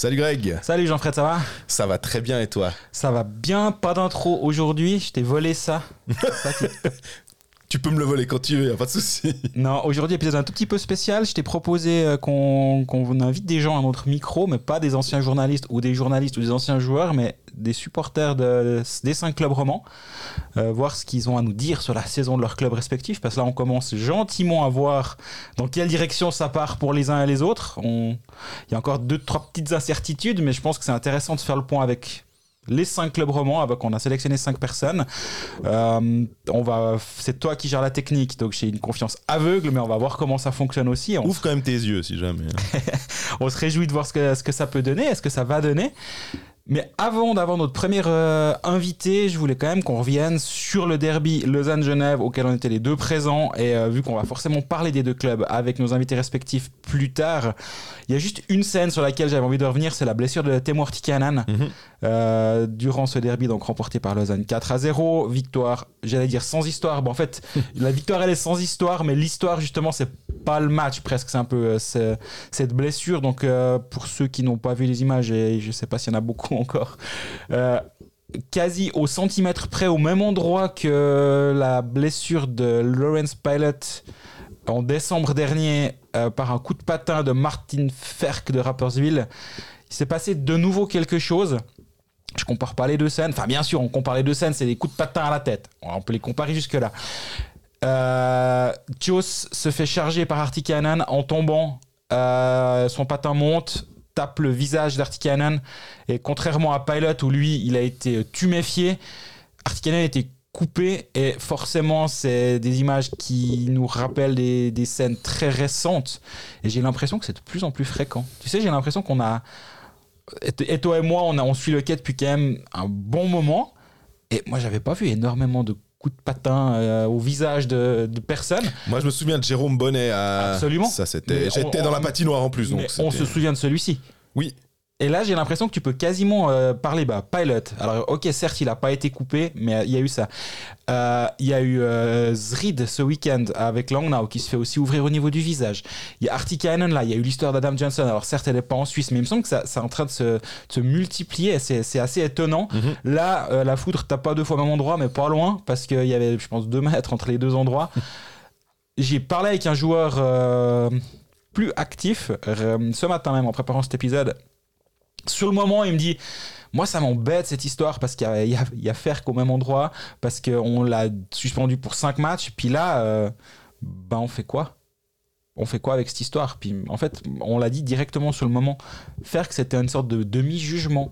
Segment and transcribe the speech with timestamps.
[0.00, 0.58] Salut Greg.
[0.62, 1.40] Salut Jean-Fred, ça va?
[1.66, 2.72] Ça va très bien et toi?
[2.90, 5.82] Ça va bien, pas d'intro aujourd'hui, je t'ai volé ça.
[6.42, 6.52] ça
[7.70, 9.32] tu peux me le voler quand tu veux, y a pas de souci.
[9.54, 11.24] Non, aujourd'hui épisode un tout petit peu spécial.
[11.24, 15.20] Je t'ai proposé euh, qu'on invite des gens à notre micro, mais pas des anciens
[15.20, 19.52] journalistes ou des journalistes ou des anciens joueurs, mais des supporters de, des cinq clubs
[19.52, 19.84] romans,
[20.56, 23.20] euh, voir ce qu'ils ont à nous dire sur la saison de leurs clubs respectifs,
[23.20, 25.16] parce que là on commence gentiment à voir
[25.56, 27.78] dans quelle direction ça part pour les uns et les autres.
[27.84, 28.16] Il
[28.72, 31.56] y a encore deux, trois petites incertitudes, mais je pense que c'est intéressant de faire
[31.56, 32.24] le point avec
[32.68, 33.60] les cinq clubs romans.
[33.60, 35.06] Avec, on a sélectionné cinq personnes.
[35.64, 39.80] Euh, on va, c'est toi qui gères la technique, donc j'ai une confiance aveugle, mais
[39.80, 41.18] on va voir comment ça fonctionne aussi.
[41.18, 42.46] On Ouvre quand même tes yeux si jamais.
[43.40, 45.44] on se réjouit de voir ce que, ce que ça peut donner, est-ce que ça
[45.44, 45.92] va donner.
[46.70, 50.98] Mais avant d'avoir notre premier euh, invité, je voulais quand même qu'on revienne sur le
[50.98, 53.50] derby Lausanne-Genève auquel on était les deux présents.
[53.56, 57.12] Et euh, vu qu'on va forcément parler des deux clubs avec nos invités respectifs plus
[57.12, 57.54] tard,
[58.08, 60.44] il y a juste une scène sur laquelle j'avais envie de revenir, c'est la blessure
[60.44, 61.70] de Temo Tikanan mhm.
[62.04, 65.28] Euh, durant ce derby, donc remporté par Lausanne 4 à 0.
[65.28, 67.02] Victoire, j'allais dire sans histoire.
[67.02, 67.42] Bon, en fait,
[67.74, 70.10] la victoire elle est sans histoire, mais l'histoire justement c'est
[70.44, 73.20] pas le match presque, c'est un peu cette blessure.
[73.20, 73.44] Donc
[73.90, 76.18] pour ceux qui n'ont pas vu les images, et je sais pas s'il y en
[76.18, 76.96] a beaucoup encore.
[77.50, 77.80] Euh,
[78.50, 84.02] quasi au centimètre près, au même endroit que la blessure de Lawrence Pilot
[84.68, 89.28] en décembre dernier euh, par un coup de patin de Martin Ferk de Rappersville.
[89.90, 91.58] Il s'est passé de nouveau quelque chose.
[92.36, 93.30] Je compare pas les deux scènes.
[93.30, 95.40] Enfin, bien sûr, on compare les deux scènes, c'est des coups de patin à la
[95.40, 95.68] tête.
[95.82, 96.92] On peut les comparer jusque-là.
[97.84, 101.80] Euh, se fait charger par Artikanen en tombant.
[102.12, 105.60] Euh, son patin monte, tape le visage d'Artikanen.
[106.08, 108.98] Et contrairement à Pilot, où lui, il a été tuméfié,
[109.64, 111.08] Artikanen a été coupé.
[111.14, 116.20] Et forcément, c'est des images qui nous rappellent des scènes très récentes.
[116.62, 118.24] Et j'ai l'impression que c'est de plus en plus fréquent.
[118.40, 119.42] Tu sais, j'ai l'impression qu'on a.
[120.42, 123.26] Et toi et moi, on, a, on suit le quai depuis quand même un bon
[123.26, 123.74] moment.
[124.30, 128.20] Et moi, j'avais pas vu énormément de coups de patin euh, au visage de, de,
[128.20, 128.64] personnes.
[128.86, 130.10] Moi, je me souviens de Jérôme Bonnet.
[130.10, 130.54] À...
[130.54, 130.86] Absolument.
[130.86, 131.50] Ça, c'était.
[131.50, 132.70] J'étais dans la patinoire en plus.
[132.70, 134.00] Donc on se souvient de celui-ci.
[134.34, 134.54] Oui.
[135.00, 137.74] Et là, j'ai l'impression que tu peux quasiment euh, parler bah, Pilot.
[137.80, 140.28] Alors, ok, certes, il n'a pas été coupé, mais il y a eu ça.
[140.90, 141.80] Euh, il y a eu
[142.34, 145.82] Zrid ce week-end avec Langnau qui se fait aussi ouvrir au niveau du visage.
[146.20, 148.02] Il y a Artikainen là, il y a eu l'histoire d'Adam Johnson.
[148.02, 149.88] Alors, certes, elle n'est pas en Suisse, mais il me semble que ça, c'est en
[149.88, 151.58] train de se, se multiplier.
[151.58, 152.68] C'est, assez étonnant.
[152.72, 153.12] Mhm.
[153.12, 156.04] Là, la foudre tape pas deux fois au même endroit, mais pas loin, parce qu'il
[156.04, 157.90] y avait, je pense, deux mètres entre les deux endroits.
[158.98, 160.90] j'ai parlé avec un joueur
[161.54, 164.36] plus actif ce matin même en préparant cet épisode.
[165.26, 166.16] Sur le moment, il me dit
[166.72, 168.28] moi, ça m'embête cette histoire parce qu'il
[168.76, 172.52] y, a faire qu'au même endroit, parce qu'on l'a suspendu pour 5 matchs.
[172.56, 173.30] Puis là, euh,
[173.82, 174.76] ben on fait quoi?
[175.56, 176.58] On fait quoi avec cette histoire?
[176.58, 178.78] Puis en fait, on l'a dit directement sur le moment.
[179.24, 181.08] Faire que c'était une sorte de demi-jugement.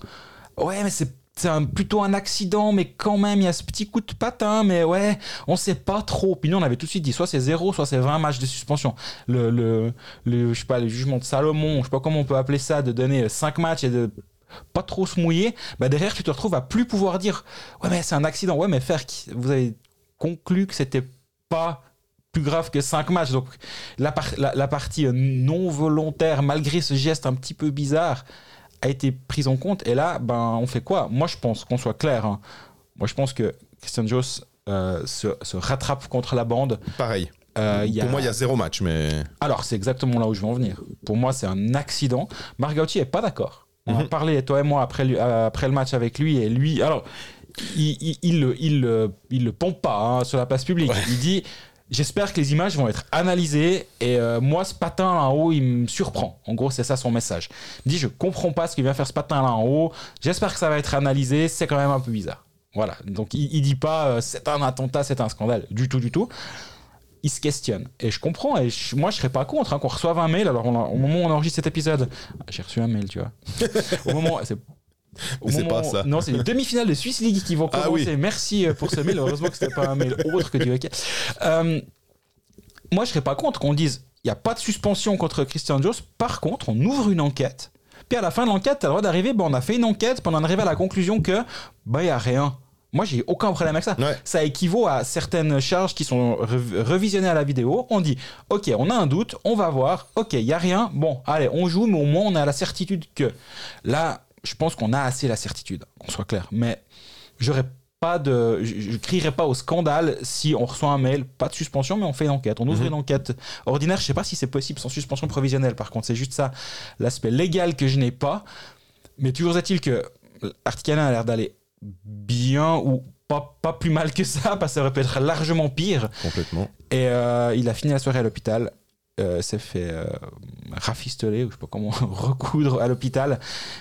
[0.57, 3.89] Ouais, mais c'est c'est plutôt un accident, mais quand même, il y a ce petit
[3.89, 6.37] coup de patin, mais ouais, on sait pas trop.
[6.37, 8.39] Puis nous, on avait tout de suite dit, soit c'est 0, soit c'est 20 matchs
[8.39, 8.95] de suspension.
[9.27, 12.37] Le, le, je sais pas, le jugement de Salomon, je sais pas comment on peut
[12.37, 14.11] appeler ça, de donner 5 matchs et de
[14.73, 17.45] pas trop se mouiller, bah derrière, tu te retrouves à plus pouvoir dire,
[17.83, 19.01] ouais, mais c'est un accident, ouais, mais faire,
[19.35, 19.75] vous avez
[20.17, 21.05] conclu que c'était
[21.49, 21.83] pas
[22.33, 23.31] plus grave que 5 matchs.
[23.31, 23.47] Donc
[23.99, 28.25] la, la partie non volontaire, malgré ce geste un petit peu bizarre,
[28.83, 29.87] a été prise en compte.
[29.87, 31.09] Et là, ben, on fait quoi?
[31.11, 32.25] Moi, je pense qu'on soit clair.
[32.25, 32.41] Hein.
[32.97, 36.79] Moi, je pense que Christian Joss euh, se, se, rattrape contre la bande.
[36.97, 37.31] Pareil.
[37.57, 39.11] Euh, Pour moi, il y a zéro match, mais.
[39.41, 40.81] Alors, c'est exactement là où je veux en venir.
[41.05, 42.29] Pour moi, c'est un accident.
[42.59, 43.67] Marc Gauthier est pas d'accord.
[43.87, 44.09] On a mhm.
[44.09, 46.37] parlé, toi et moi, après, euh, après le match avec lui.
[46.37, 47.05] Et lui, alors,
[47.77, 50.93] il, il, il, il, il le pompe pas hein, sur la place publique.
[51.09, 51.43] Il dit
[51.91, 55.53] J'espère que les images vont être analysées et euh, moi ce patin là en haut
[55.53, 56.39] il me surprend.
[56.47, 57.49] En gros c'est ça son message.
[57.87, 59.93] Il dit je comprends pas ce qu'il vient faire ce patin là en haut.
[60.21, 61.49] J'espère que ça va être analysé.
[61.49, 62.45] C'est quand même un peu bizarre.
[62.75, 62.97] Voilà.
[63.07, 66.11] Donc il, il dit pas euh, c'est un attentat, c'est un scandale du tout du
[66.11, 66.29] tout.
[67.23, 70.19] Il se questionne et je comprends et moi je serais pas contre hein, qu'on reçoive
[70.19, 70.47] un mail.
[70.47, 72.09] Alors au moment où on enregistre cet épisode,
[72.49, 73.33] j'ai reçu un mail tu vois.
[74.07, 74.59] au moment c'est
[75.49, 76.03] c'est pas ça.
[76.05, 78.17] Non, c'est les demi-finales de Swiss League qui vont ah commencer.
[78.17, 79.19] Merci euh, pour ce mail.
[79.19, 80.91] Heureusement que c'était pas un mail autre que du hockey.
[81.43, 81.81] Euh,
[82.93, 85.81] moi, je serais pas contre qu'on dise il n'y a pas de suspension contre Christian
[85.81, 85.95] Jones.
[86.19, 87.71] Par contre, on ouvre une enquête.
[88.09, 89.33] Puis à la fin de l'enquête, tu as le droit d'arriver.
[89.33, 91.45] Bon, on a fait une enquête, puis on en arrive à la conclusion que
[91.87, 92.57] bah, il n'y a rien.
[92.93, 93.97] Moi, j'ai aucun problème avec ça.
[94.25, 97.87] Ça équivaut à certaines charges qui sont revisionnées à la vidéo.
[97.91, 98.17] On dit,
[98.49, 100.09] OK, on a un doute, on va voir.
[100.17, 100.91] OK, il y a rien.
[100.95, 103.31] Bon, allez, on joue, mais au moins, on a la certitude que.
[103.85, 106.49] Là, je pense qu'on a assez la certitude, qu'on soit clair.
[106.51, 106.83] Mais
[107.39, 107.65] j'aurais
[108.01, 111.55] pas de, je, ne crierai pas au scandale si on reçoit un mail, pas de
[111.55, 112.61] suspension, mais on fait une enquête.
[112.61, 112.89] On ouvre mhm.
[112.89, 113.37] une enquête
[113.67, 113.99] ordinaire.
[113.99, 115.75] Je sais pas si c'est possible sans suspension provisionnelle.
[115.75, 116.53] Par contre, c'est juste ça,
[116.99, 118.45] l'aspect légal que je n'ai pas.
[119.19, 120.05] Mais toujours est-il que
[120.65, 124.81] Articanin a l'air d'aller bien ou pas, pas plus mal que ça, parce que ça
[124.81, 126.09] aurait pu être largement pire.
[126.23, 126.69] Complètement.
[126.91, 128.73] Et euh, il a fini la soirée à l'hôpital.
[129.19, 130.05] Euh, s'est fait euh,
[130.73, 133.41] rafistoler, ou je sais pas comment, recoudre à l'haupital.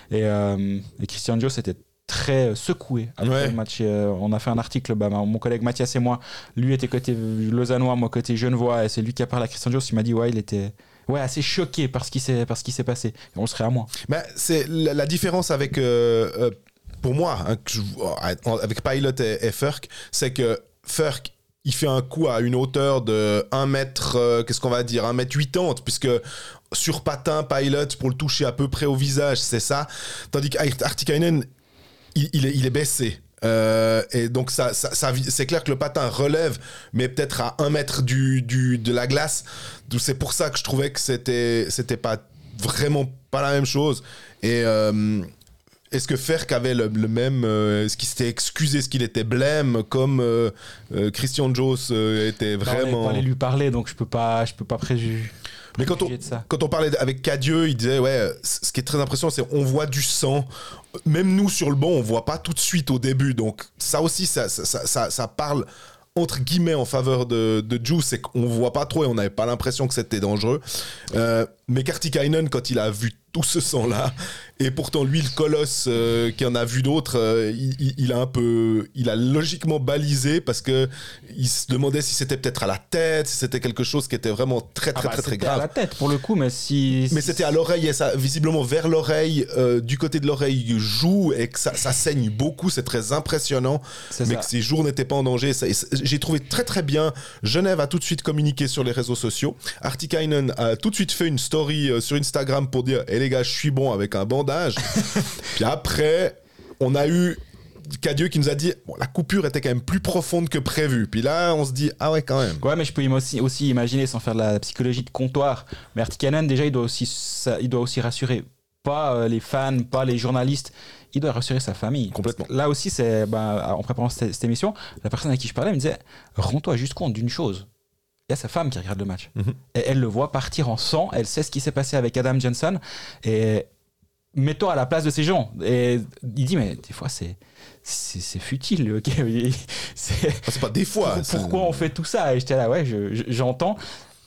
[0.09, 1.75] Et, euh, et, Christian Joe c'était
[2.07, 3.81] très secoué après le match.
[3.81, 6.19] on a fait un article, bah, mon collègue Mathias et moi,
[6.55, 9.71] lui était côté lausannois, moi côté genevois, et c'est lui qui a parlé à Christian
[9.71, 10.71] Joe Il m'a dit, ouais, il était
[11.09, 13.09] ouais, assez choqué par ce qui s'est, par ce qui s'est passé.
[13.09, 13.85] Et on serait à moi.
[14.09, 15.79] Bah, c'est la, différence avec,
[17.01, 17.57] pour moi, hein,
[18.63, 21.36] avec Pilot et, et Furk, c'est que Furk,
[21.67, 25.03] il fait un coup à une hauteur de 1 mètre, euh, qu'est-ce qu'on va dire,
[25.03, 26.07] 1 mètre 80, puisque
[26.71, 29.85] sur patin, pilot, pour le toucher à peu près au visage, c'est ça.
[30.31, 31.43] Tandis qu'Artikainen,
[32.15, 33.19] il, il, est, il est baissé.
[33.43, 36.57] Euh, et donc ça, ça, c'est clair que le patin relève,
[36.93, 39.43] mais peut-être à 1 mètre du, du, de la glace.
[39.99, 42.15] C'est pour ça que je trouvais que c'était, c'était pas
[42.57, 44.03] vraiment pas la même chose.
[44.41, 45.21] Et, euh,
[45.91, 47.43] est-ce que Ferk avait le, même.
[47.45, 50.51] Euh, est-ce qu'il s'était excusé Est-ce qu'il était blême Comme euh,
[50.93, 53.05] euh, Christian Joss était vraiment.
[53.05, 55.31] On allait lui parler, donc je peux pas, je peux pas préjuger.
[55.77, 56.09] Mais quand on,
[56.47, 59.63] quand on parlait avec Cadieux, il disait Ouais, ce qui est très impressionnant, c'est on
[59.63, 60.45] voit du sang.
[61.05, 63.33] Même nous sur le banc, on voit pas tout de suite au début.
[63.33, 65.65] Donc ça aussi, ça, ça, ça, parle
[66.15, 69.29] entre guillemets en faveur de, de Juice, c'est qu'on voit pas trop et on n'avait
[69.29, 70.61] pas l'impression que c'était dangereux.
[71.67, 74.11] mais Kartikainen, quand il a vu tout ce sang-là,
[74.59, 77.53] et pourtant, lui, le colosse euh, qui en a vu d'autres, euh,
[77.97, 80.89] il, a un peu, il a logiquement balisé parce que
[81.37, 84.31] il se demandait si c'était peut-être à la tête, si c'était quelque chose qui était
[84.31, 85.59] vraiment très très ah bah, très très grave.
[85.59, 87.07] à la tête pour le coup, mais si.
[87.11, 91.33] Mais c'était à l'oreille et ça, visiblement vers l'oreille, euh, du côté de l'oreille joue
[91.37, 93.81] et que ça, ça saigne beaucoup, c'est très impressionnant.
[94.25, 95.51] Mais que ses jours n'étaient pas en danger.
[95.91, 97.13] J'ai trouvé très très bien.
[97.43, 99.55] Genève a tout de suite communiqué sur les réseaux sociaux.
[99.81, 103.29] Artikainen a tout de suite fait une story sur Instagram pour dire, hé eh, les
[103.29, 104.25] gars, je suis bon avec un
[105.55, 106.39] Puis après,
[106.79, 107.37] on a eu
[108.01, 111.07] Cadieux qui nous a dit bon, la coupure était quand même plus profonde que prévu.
[111.07, 112.57] Puis là, on se dit ah ouais quand même.
[112.61, 115.65] Ouais, mais je peux aussi, aussi imaginer sans faire de la psychologie de comptoir.
[115.95, 118.43] Mais Artikanen déjà il doit aussi ça, il doit aussi rassurer
[118.83, 120.73] pas euh, les fans, pas les journalistes.
[121.13, 122.09] Il doit rassurer sa famille.
[122.11, 122.45] Complètement.
[122.49, 124.73] Là aussi, c'est bah, en préparant cette, émission,
[125.03, 125.97] la personne avec qui je parlais me disait
[126.35, 127.67] rends-toi juste compte d'une chose.
[128.27, 129.31] Il y a sa femme qui regarde le match.
[129.35, 129.53] Mhm.
[129.75, 131.09] Et elle le voit partir en sang.
[131.13, 132.79] Elle sait ce qui s'est passé avec Adam Johnson.
[133.23, 133.65] Et
[134.37, 135.51] mets-toi à la place de ces gens.
[135.61, 135.99] Et
[136.35, 137.35] il dit, mais des fois, c'est.
[137.83, 139.09] C'est futile, ok
[139.95, 141.19] C'est pas des fois.
[141.31, 142.35] Pourquoi on fait tout ça?
[142.35, 142.85] Et j'étais là, ouais,
[143.29, 143.77] j'entends.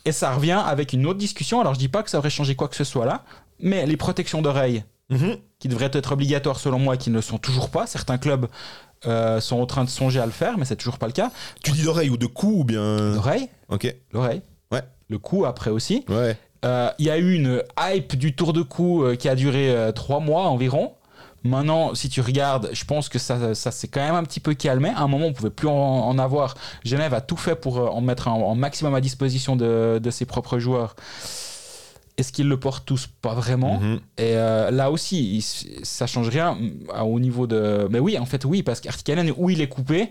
[0.06, 1.60] et ça revient avec une autre discussion.
[1.60, 3.22] Alors, je dis pas que ça aurait changé quoi que ce soit là,
[3.58, 5.36] mais les protections d'oreilles, mhm.
[5.58, 7.86] qui devraient être obligatoires selon moi, qui ne le sont toujours pas.
[7.86, 8.46] Certains clubs
[9.06, 11.30] euh, sont en train de songer à le faire, mais c'est toujours pas le cas.
[11.62, 13.48] Tu dis d'oreille ou de cou ou bien L'oreille.
[13.68, 13.94] Ok.
[14.12, 14.40] L'oreille.
[14.72, 14.82] Ouais.
[15.08, 16.04] Le cou après aussi.
[16.08, 16.38] Ouais.
[16.64, 19.70] Euh, il y a eu une hype du tour de cou euh, qui a duré
[19.70, 20.92] euh, trois mois environ.
[21.42, 24.52] Maintenant, si tu regardes, je pense que ça, ça s'est quand même un petit peu
[24.52, 24.90] calmé.
[24.90, 26.54] À un moment, on pouvait plus en, avoir.
[26.84, 30.58] Genève a tout fait pour en mettre en, maximum à disposition de, de, ses propres
[30.58, 30.96] joueurs.
[32.18, 33.06] Est-ce qu'ils le portent tous?
[33.06, 33.80] Pas vraiment.
[33.80, 34.00] Mhm.
[34.18, 35.40] Et là aussi,
[35.82, 36.58] ça change rien
[37.02, 37.88] au niveau de.
[37.90, 40.10] Mais oui, en fait, oui, parce qu'Artikanen, où il est coupé,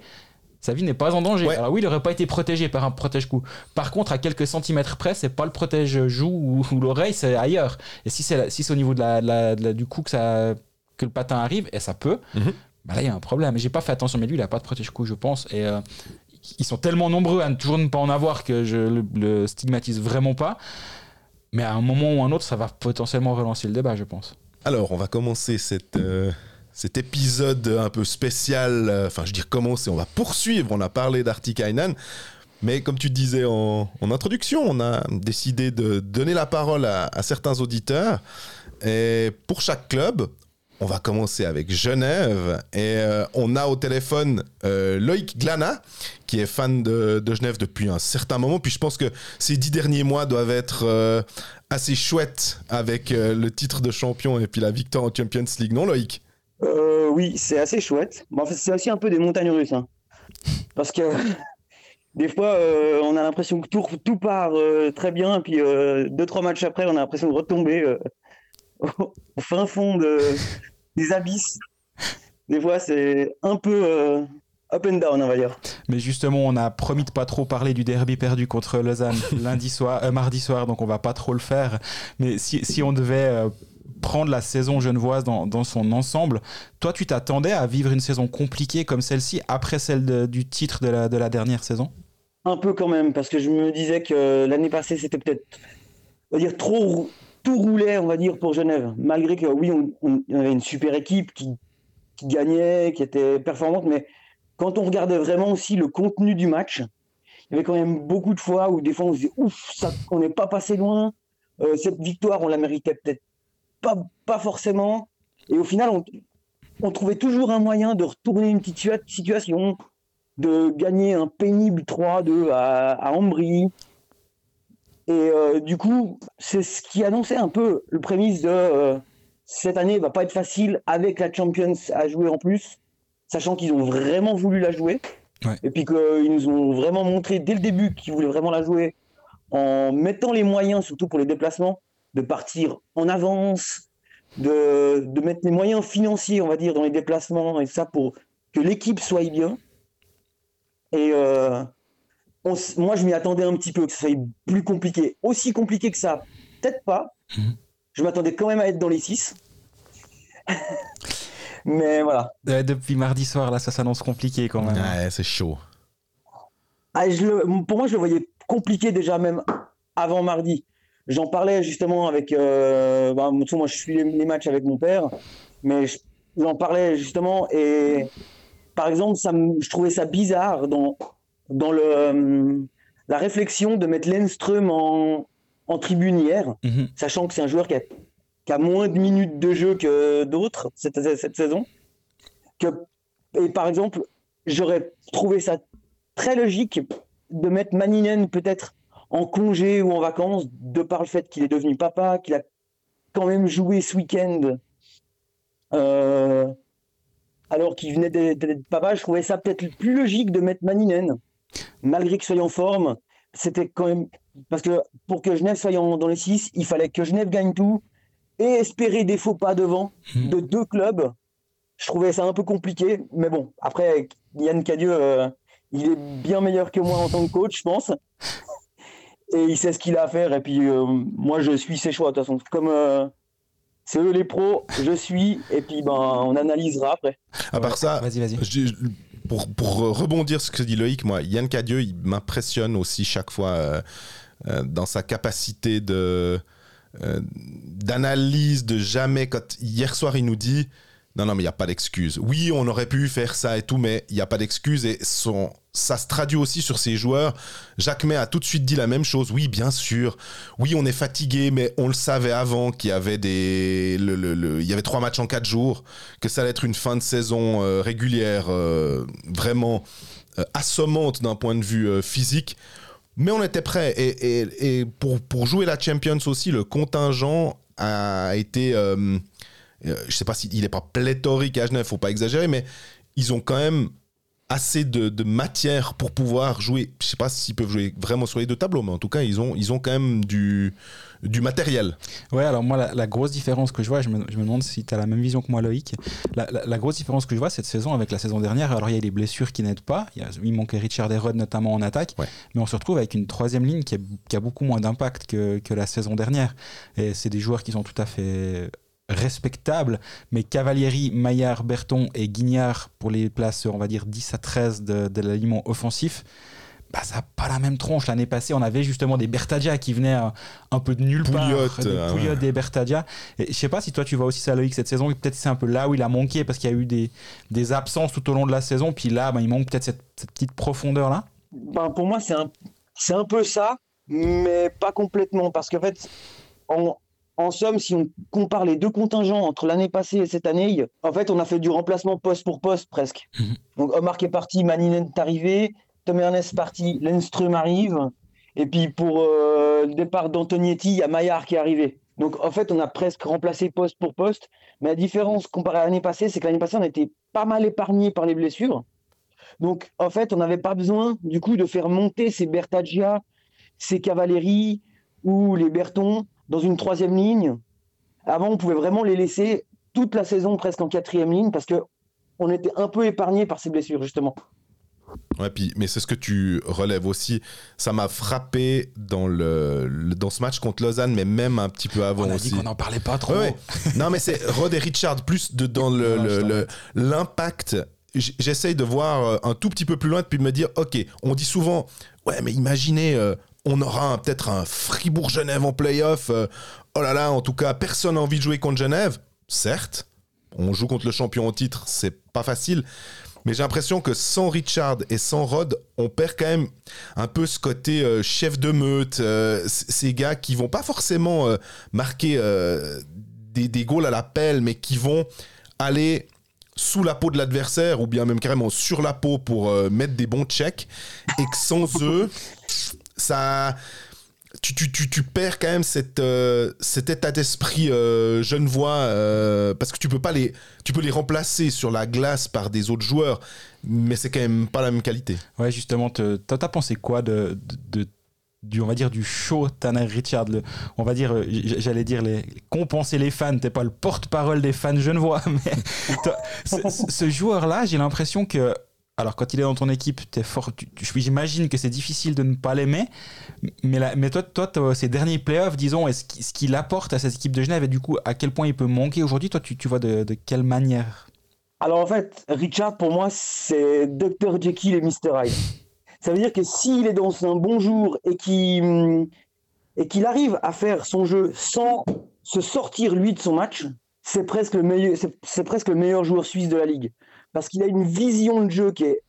[0.62, 1.50] sa vie n'est pas en danger.
[1.50, 3.44] Alors oui, il n'aurait pas été protégé par un protège-cou.
[3.76, 7.78] Par contre, à quelques centimètres près, c'est pas le protège-joue ou, l'oreille, c'est ailleurs.
[8.06, 10.56] Et si c'est si au niveau de la, du cou que, ça,
[10.98, 12.54] que le patin arrive, et ça peut, mhm.
[12.86, 13.58] bah là, il y a un problème.
[13.58, 15.48] J'ai pas fait attention, mais lui, il a pas de protège-cou, je pense.
[15.52, 15.80] Et euh,
[16.58, 20.02] ils sont tellement nombreux à ne toujours ne pas en avoir que je le, stigmatise
[20.02, 20.58] vraiment pas.
[21.54, 24.36] Mais à un moment ou un autre, ça va potentiellement relancer le débat, je pense.
[24.66, 25.96] Alors, on va commencer cette...
[25.96, 26.32] Euh,
[26.74, 30.82] cet épisode un peu spécial, euh, enfin je veux dire commencer, on va poursuivre, on
[30.82, 31.94] a parlé d'Artikainen,
[32.62, 37.60] mais comme tu disais en, introduction, on a décidé de donner la parole à, certains
[37.60, 38.22] auditeurs,
[38.82, 40.28] et pour chaque club,
[40.82, 45.82] on va commencer avec Genève, et euh, on a au téléphone euh, Loïc Glana,
[46.28, 49.72] qui est fan de, Genève depuis un certain moment, puis je pense que ces dix
[49.72, 51.26] derniers mois doivent être
[51.70, 55.86] assez chouettes avec le titre de champion et puis la victoire en Champions League, non
[55.86, 56.22] Loïc?
[56.64, 58.26] Euh, oui, c'est assez chouette.
[58.36, 59.74] en fait, c'est aussi un peu des montagnes russes.
[59.74, 59.88] Hein.
[60.76, 61.02] Parce que
[62.16, 66.26] des fois, euh, on a l'impression que tout, tout part euh, très bien, puis deux,
[66.26, 67.98] trois matchs après, on a l'impression de retomber
[68.80, 70.20] au, fin fond de,
[70.96, 71.60] des abysses.
[72.50, 74.26] Des fois, c'est un peu
[74.74, 75.60] up and down, on va dire.
[75.88, 79.70] Mais justement, on a promis de pas trop parler du derby perdu contre Lausanne lundi
[79.70, 81.80] soir, mardi soir, donc on va pas trop le faire.
[82.18, 83.50] Mais si, si on devait
[84.02, 86.42] prendre la saison genevoise dans, son ensemble.
[86.80, 90.90] Toi, tu t'attendais à vivre une saison compliquée comme celle-ci après celle du titre de
[90.90, 91.92] la, de la dernière saison?
[92.46, 95.44] Un peu quand même, parce que je me disais que l'année passée, c'était peut-être,
[96.32, 97.10] on va dire, trop
[97.44, 98.94] tout roulait, on va dire, pour Genève.
[98.98, 101.50] Malgré que, oui, on, avait une super équipe qui,
[102.16, 104.08] qui, gagnait, qui était performante, mais
[104.58, 106.82] quand on regardait vraiment aussi le contenu du match,
[107.50, 109.72] il y avait quand même beaucoup de fois où des fois on se disait, ouf,
[109.74, 111.14] ça, on n'est pas passé loin.
[111.62, 113.22] Euh, cette victoire, on la méritait peut-être
[113.82, 113.96] pas,
[114.26, 115.10] pas forcément.
[115.50, 116.04] Et au final, on,
[116.82, 119.78] on, trouvait toujours un moyen de retourner une petite situation,
[120.38, 123.70] de gagner un pénible 3-2 à, à Ambry.
[125.08, 128.98] Et euh, du coup, c'est ce qui annonçait un peu le prémisse de euh,
[129.46, 132.78] cette année va pas être facile avec la Champions à jouer en plus,
[133.28, 135.02] sachant qu'ils ont vraiment voulu la jouer.
[135.44, 135.56] Ouais.
[135.64, 138.96] Et puis qu'ils nous ont vraiment montré dès le début qu'ils voulaient vraiment la jouer
[139.52, 141.80] en mettant les moyens, surtout pour les déplacements,
[142.14, 143.90] de partir en avance,
[144.38, 148.16] de, de, mettre les moyens financiers, on va dire, dans les déplacements et ça pour
[148.54, 149.58] que l'équipe soit bien.
[150.92, 151.64] Et euh,
[152.44, 155.18] on, moi, je m'y attendais un petit peu, que ça soit plus compliqué.
[155.22, 156.22] Aussi compliqué que ça,
[156.62, 157.16] peut-être pas.
[157.38, 157.52] Mmh.
[157.94, 159.36] Je m'attendais quand même à être dans les 6.
[161.66, 162.32] Mais voilà.
[162.44, 164.76] depuis mardi soir, là, ça s'annonce compliqué quand même.
[164.76, 165.58] Ouais, c'est chaud.
[166.94, 169.44] Ah, je le, pour moi, je le voyais compliqué déjà même
[169.96, 170.66] avant mardi.
[171.10, 172.32] J'en parlais justement avec.
[172.32, 175.10] Euh, bah, moi, je suis les, matchs avec mon père,
[175.64, 175.86] mais
[176.38, 178.06] j'en parlais justement et
[178.76, 180.98] par exemple, ça je trouvais ça bizarre dans,
[181.50, 182.62] dans le, euh,
[183.10, 185.28] la réflexion de mettre Lenström en,
[185.68, 186.88] en tribune hier, mhm.
[186.96, 187.82] sachant que c'est un joueur qui a,
[188.46, 191.66] qui a, moins de minutes de jeu que d'autres cette, cette, saison.
[192.60, 192.68] Que,
[193.34, 194.04] et par exemple,
[194.46, 195.58] j'aurais trouvé ça
[196.16, 196.80] très logique
[197.32, 198.76] de mettre Maninen peut-être
[199.10, 202.44] en congé ou en vacances, de par le fait qu'il est devenu papa, qu'il a
[203.14, 204.58] quand même joué ce week-end.
[205.74, 206.48] Euh,
[207.50, 211.18] alors qu'il venait d'être papa, je trouvais ça peut-être plus logique de mettre Maninen,
[211.82, 212.98] malgré qu'il soit en forme.
[213.34, 214.08] C'était quand même.
[214.50, 217.82] Parce que pour que Genève soit dans les six, il fallait que Genève gagne tout
[218.38, 220.30] et espérer des faux pas devant hmm.
[220.30, 221.12] de deux clubs.
[221.78, 225.30] Je trouvais ça un peu compliqué, mais bon, après, Yann Cadieux, euh,
[225.72, 227.92] il est bien meilleur que moi en tant que coach, je pense.
[229.34, 230.34] Et il sait ce qu'il a à faire.
[230.34, 232.12] Et puis, euh, moi, je suis ses choix.
[232.12, 233.08] De toute façon, comme euh,
[233.86, 235.40] c'est eux les pros, je suis.
[235.52, 237.20] Et puis, ben, on analysera après.
[237.52, 238.38] À part ça, vas-y, vas-y.
[239.28, 243.30] Pour, pour, rebondir sur ce que dit Loïc, moi, Yann Cadieux, il m'impressionne aussi chaque
[243.30, 243.82] fois euh,
[244.64, 246.40] dans sa capacité de
[247.04, 249.30] d'analyse, de jamais.
[249.30, 250.68] Quand hier soir, il nous dit
[251.20, 252.18] non, non, mais il n'y a pas d'excuse.
[252.22, 254.86] Oui, on aurait pu faire ça et tout, mais il n'y a pas d'excuse.
[254.86, 257.34] Et son, ça se traduit aussi sur ses joueurs.
[257.78, 259.30] Jacques May a tout de suite dit la même chose.
[259.30, 260.16] Oui, bien sûr.
[260.60, 264.82] Oui, on est fatigué, mais on le savait avant qu'il y avait des, y avait
[264.82, 265.84] trois matchs en quatre jours,
[266.22, 269.84] que ça allait être une fin de saison euh, régulière, euh, vraiment
[270.38, 272.56] euh, assommante d'un point de vue physique.
[273.18, 273.94] Mais on était prêt.
[273.98, 278.74] Et, et, pour, pour jouer la Champions aussi, le contingent a été
[279.86, 282.66] euh, je sais pas s'il n'est pas pléthorique à Genève, faut pas exagérer, mais
[283.16, 283.90] ils ont quand même
[284.50, 286.92] assez de, matière pour pouvoir jouer.
[287.00, 289.22] Je sais pas s'ils peuvent jouer vraiment sur les deux tableaux, mais en tout cas,
[289.22, 290.74] ils ont, ils ont quand même du,
[291.22, 291.98] du matériel.
[292.32, 294.84] Ouais, alors moi, la, grosse différence que je vois, je me, je me demande si
[294.84, 295.94] tu as la même vision que moi, Loïc.
[296.36, 298.98] La, grosse différence que je vois cette saison avec la saison dernière, alors il y
[298.98, 300.08] a des blessures qui n'aident pas.
[300.16, 303.66] Il, il manquait Richard Herod notamment en attaque, mais on se retrouve avec une troisième
[303.66, 306.56] ligne qui a, qui a beaucoup moins d'impact que, que la saison dernière.
[306.98, 308.72] Et c'est des joueurs qui sont tout à fait
[309.10, 310.00] respectable,
[310.32, 314.84] mais Cavalieri, Maillard, Berton et Guignard pour les places, on va dire 10 à 13
[314.84, 316.24] de, de l'aliment offensif,
[316.92, 318.08] bah, ça n'a pas la même tronche.
[318.08, 320.30] L'année passée, on avait justement des Bertadia qui venaient euh,
[320.72, 321.48] un, peu de nulle part.
[321.48, 323.06] Des euh, Pouliot, des Bertadia.
[323.38, 325.08] Et je sais pas si toi tu vois aussi ça, Loïc, cette saison.
[325.10, 327.12] Peut-être c'est un peu là où il a manqué parce qu'il y a eu des,
[327.52, 328.92] des, absences tout au long de la saison.
[328.92, 330.02] Puis là, bah, il manque peut-être cette,
[330.34, 331.26] petite profondeur-là.
[331.52, 332.50] Ben, pour moi, c'est un,
[333.12, 335.52] un peu ça, mais pas complètement.
[335.52, 336.10] Parce qu'en fait,
[336.70, 336.96] on,
[337.40, 341.14] en somme, si on compare les deux contingents entre l'année passée et cette année, en
[341.14, 343.30] fait, on a fait du remplacement poste pour poste presque.
[343.40, 343.56] Mhm.
[343.78, 347.98] Donc Omar qui est parti, Maninen est arrivé, Tom Ernest est parti, Lenström arrive.
[348.58, 352.02] Et puis pour euh, le départ d'Antonietti, il y a Maillard qui est arrivé.
[352.18, 354.50] Donc en fait, on a presque remplacé poste pour poste.
[354.82, 357.64] Mais la différence comparée à l'année passée, c'est que l'année passée, on était pas mal
[357.64, 358.84] épargné par les blessures.
[359.62, 363.22] Donc en fait, on n'avait pas besoin du coup de faire monter ces Bertagia,
[363.78, 364.82] ces Cavalieri
[365.24, 367.56] ou les Bertons dans une troisième ligne.
[368.26, 371.76] Avant, on pouvait vraiment les laisser toute la saison presque en quatrième ligne parce que
[372.40, 374.36] on était un peu épargné par ces blessures justement.
[375.40, 377.42] Ouais, puis, mais c'est ce que tu relèves aussi.
[377.78, 381.88] Ça m'a frappé dans, le, le- dans ce match contre Lausanne, mais même un petit
[381.88, 382.50] peu avant On a aussi.
[382.50, 383.34] dit qu'on n'en parlait pas trop.
[383.34, 383.56] Ouais, ouais.
[383.96, 387.76] non, mais c'est Rod et Richard, plus de, dans le- le- le- l'impact.
[388.14, 390.68] J- J'essaye de voir euh, un tout petit peu plus loin, puis de me dire,
[390.76, 391.88] ok, on dit souvent,
[392.28, 393.36] ouais, mais imaginez, euh,
[393.70, 396.30] on aura peut-être un Fribourg-Genève en playoff.
[396.32, 396.48] euh,
[396.96, 399.20] oh là là, en tout cas, personne n'a envie de jouer contre Genève.
[399.48, 400.08] Certes,
[400.58, 402.84] on joue contre le champion au titre, c'est pas facile.
[403.46, 406.68] Mais j'ai l'impression que sans Richard et sans Rod, on perd quand même
[407.16, 411.48] un peu ce côté euh, chef de meute, euh, ces gars qui vont pas forcément
[411.94, 412.38] marquer
[413.54, 415.26] des, des goals à la pelle, mais qui vont
[415.78, 416.28] aller
[416.80, 420.14] sous la peau de l'adversaire ou bien même carrément sur la peau pour euh, mettre
[420.14, 420.88] des bons checks.
[421.38, 422.30] Et que sans eux,
[423.20, 423.76] ça.
[424.64, 429.76] Tu, tu, tu, tu perds quand même cette, euh, cet état d'esprit euh, genevois euh,
[429.76, 432.90] parce que tu peux pas les tu peux les remplacer sur la glace par des
[432.90, 433.40] autres joueurs
[433.84, 437.22] mais c'est quand même pas la même qualité Ouais, justement, te- toi, t'as pensé quoi
[437.22, 437.60] de,
[437.92, 438.08] de-
[438.64, 440.64] du, on va dire, du show Tanner Richard le-
[440.98, 441.46] On va dire, euh,
[441.78, 443.58] j'allais dire, les, compenser les fans.
[443.58, 445.72] T'es pas le porte-parole des fans genevois, mais
[446.66, 446.76] ce,
[447.08, 448.74] ce joueur-là, j'ai l'impression que.
[449.20, 450.72] Alors, quand il est dans ton équipe, t'es fort.
[450.96, 453.10] J'imagine que c'est difficile de ne pas l'aimer.
[453.84, 457.90] Mais, toi, ces derniers playoffs, disons, ce qu'il apporte à cette équipe de Genève et
[457.90, 461.28] du coup, à quel point il peut manquer aujourd'hui, toi, tu, vois de, quelle manière?
[461.82, 464.62] Alors en fait, Richard, pour moi, c'est Dr.
[464.62, 465.44] Jekyll et Mr.
[465.44, 465.54] Hyde.
[466.22, 469.28] Ça veut dire que s'il est dans un bon jour et qu'il
[470.26, 472.06] arrive à faire son jeu sans
[472.44, 473.86] se sortir lui de son match,
[474.22, 477.12] c'est presque le meilleur joueur suisse de la ligue.
[477.54, 479.22] Parce qu'il a une vision de jeu qui est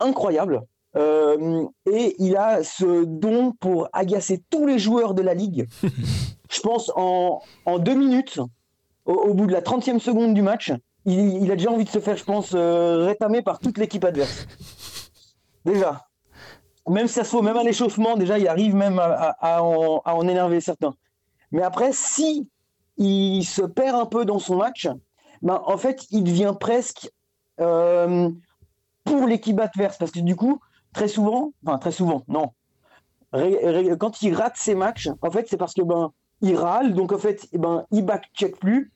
[0.00, 0.62] incroyable.
[0.96, 5.66] euh, et il a ce don pour agacer tous les joueurs de la ligue.
[6.50, 8.40] Je pense en, en deux minutes,
[9.04, 10.72] au, au bout de la 30e seconde du match,
[11.04, 14.04] il, il a déjà envie de se faire, je pense, euh, rétamer par toute l'équipe
[14.04, 14.46] adverse.
[15.64, 16.06] Déjà.
[16.88, 19.62] Même si ça se faut, même à l'échauffement, déjà, il arrive même à, à- à
[19.62, 20.94] en, à en énerver certains.
[21.50, 22.48] Mais après, si
[22.96, 24.88] il se perd un peu dans son match,
[25.42, 27.10] ben, en fait, il devient presque
[27.60, 28.30] euh,
[29.04, 29.98] pour l'équipe adverse.
[29.98, 30.60] Parce que du coup,
[30.92, 32.50] très souvent, enfin très souvent, non.
[33.32, 37.18] Quand il rate ses matchs, en fait, c'est parce que ben, il râle, donc en
[37.18, 38.92] fait, eh ben, il back-check plus,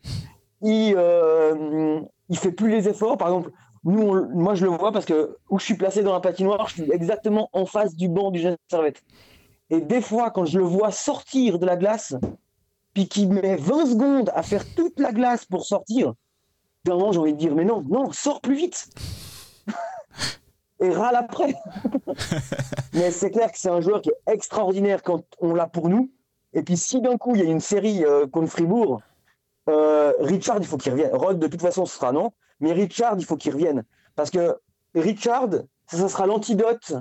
[0.63, 2.01] il, euh,
[2.33, 3.19] fait plus les efforts.
[3.19, 3.51] Par exemple,
[3.85, 6.83] nous, moi, je le vois parce que où je suis placé dans la patinoire, je
[6.83, 9.03] suis exactement en face du banc du jeune Servette.
[9.71, 12.15] Et des fois, quand je le vois sortir de la glace,
[12.93, 16.15] puis qu'il met 20 secondes à faire toute la glace pour sortir,
[16.85, 18.89] d'un moment, j'ai envie de dire, mais non, non, sors plus vite.
[20.81, 21.55] Et râle après.
[22.95, 26.11] mais c'est clair que c'est un joueur qui est extraordinaire quand on l'a pour nous.
[26.55, 29.03] Et puis si d'un coup, il y a une série euh, contre Fribourg,
[29.69, 31.15] euh, Richard, il faut qu'il revienne.
[31.15, 32.33] Rod, de toute façon, ce sera non.
[32.61, 33.85] Mais Richard, il faut qu'il revienne.
[34.17, 34.57] Parce que
[34.95, 35.49] Richard,
[35.87, 36.95] ça, ça sera l'antidote,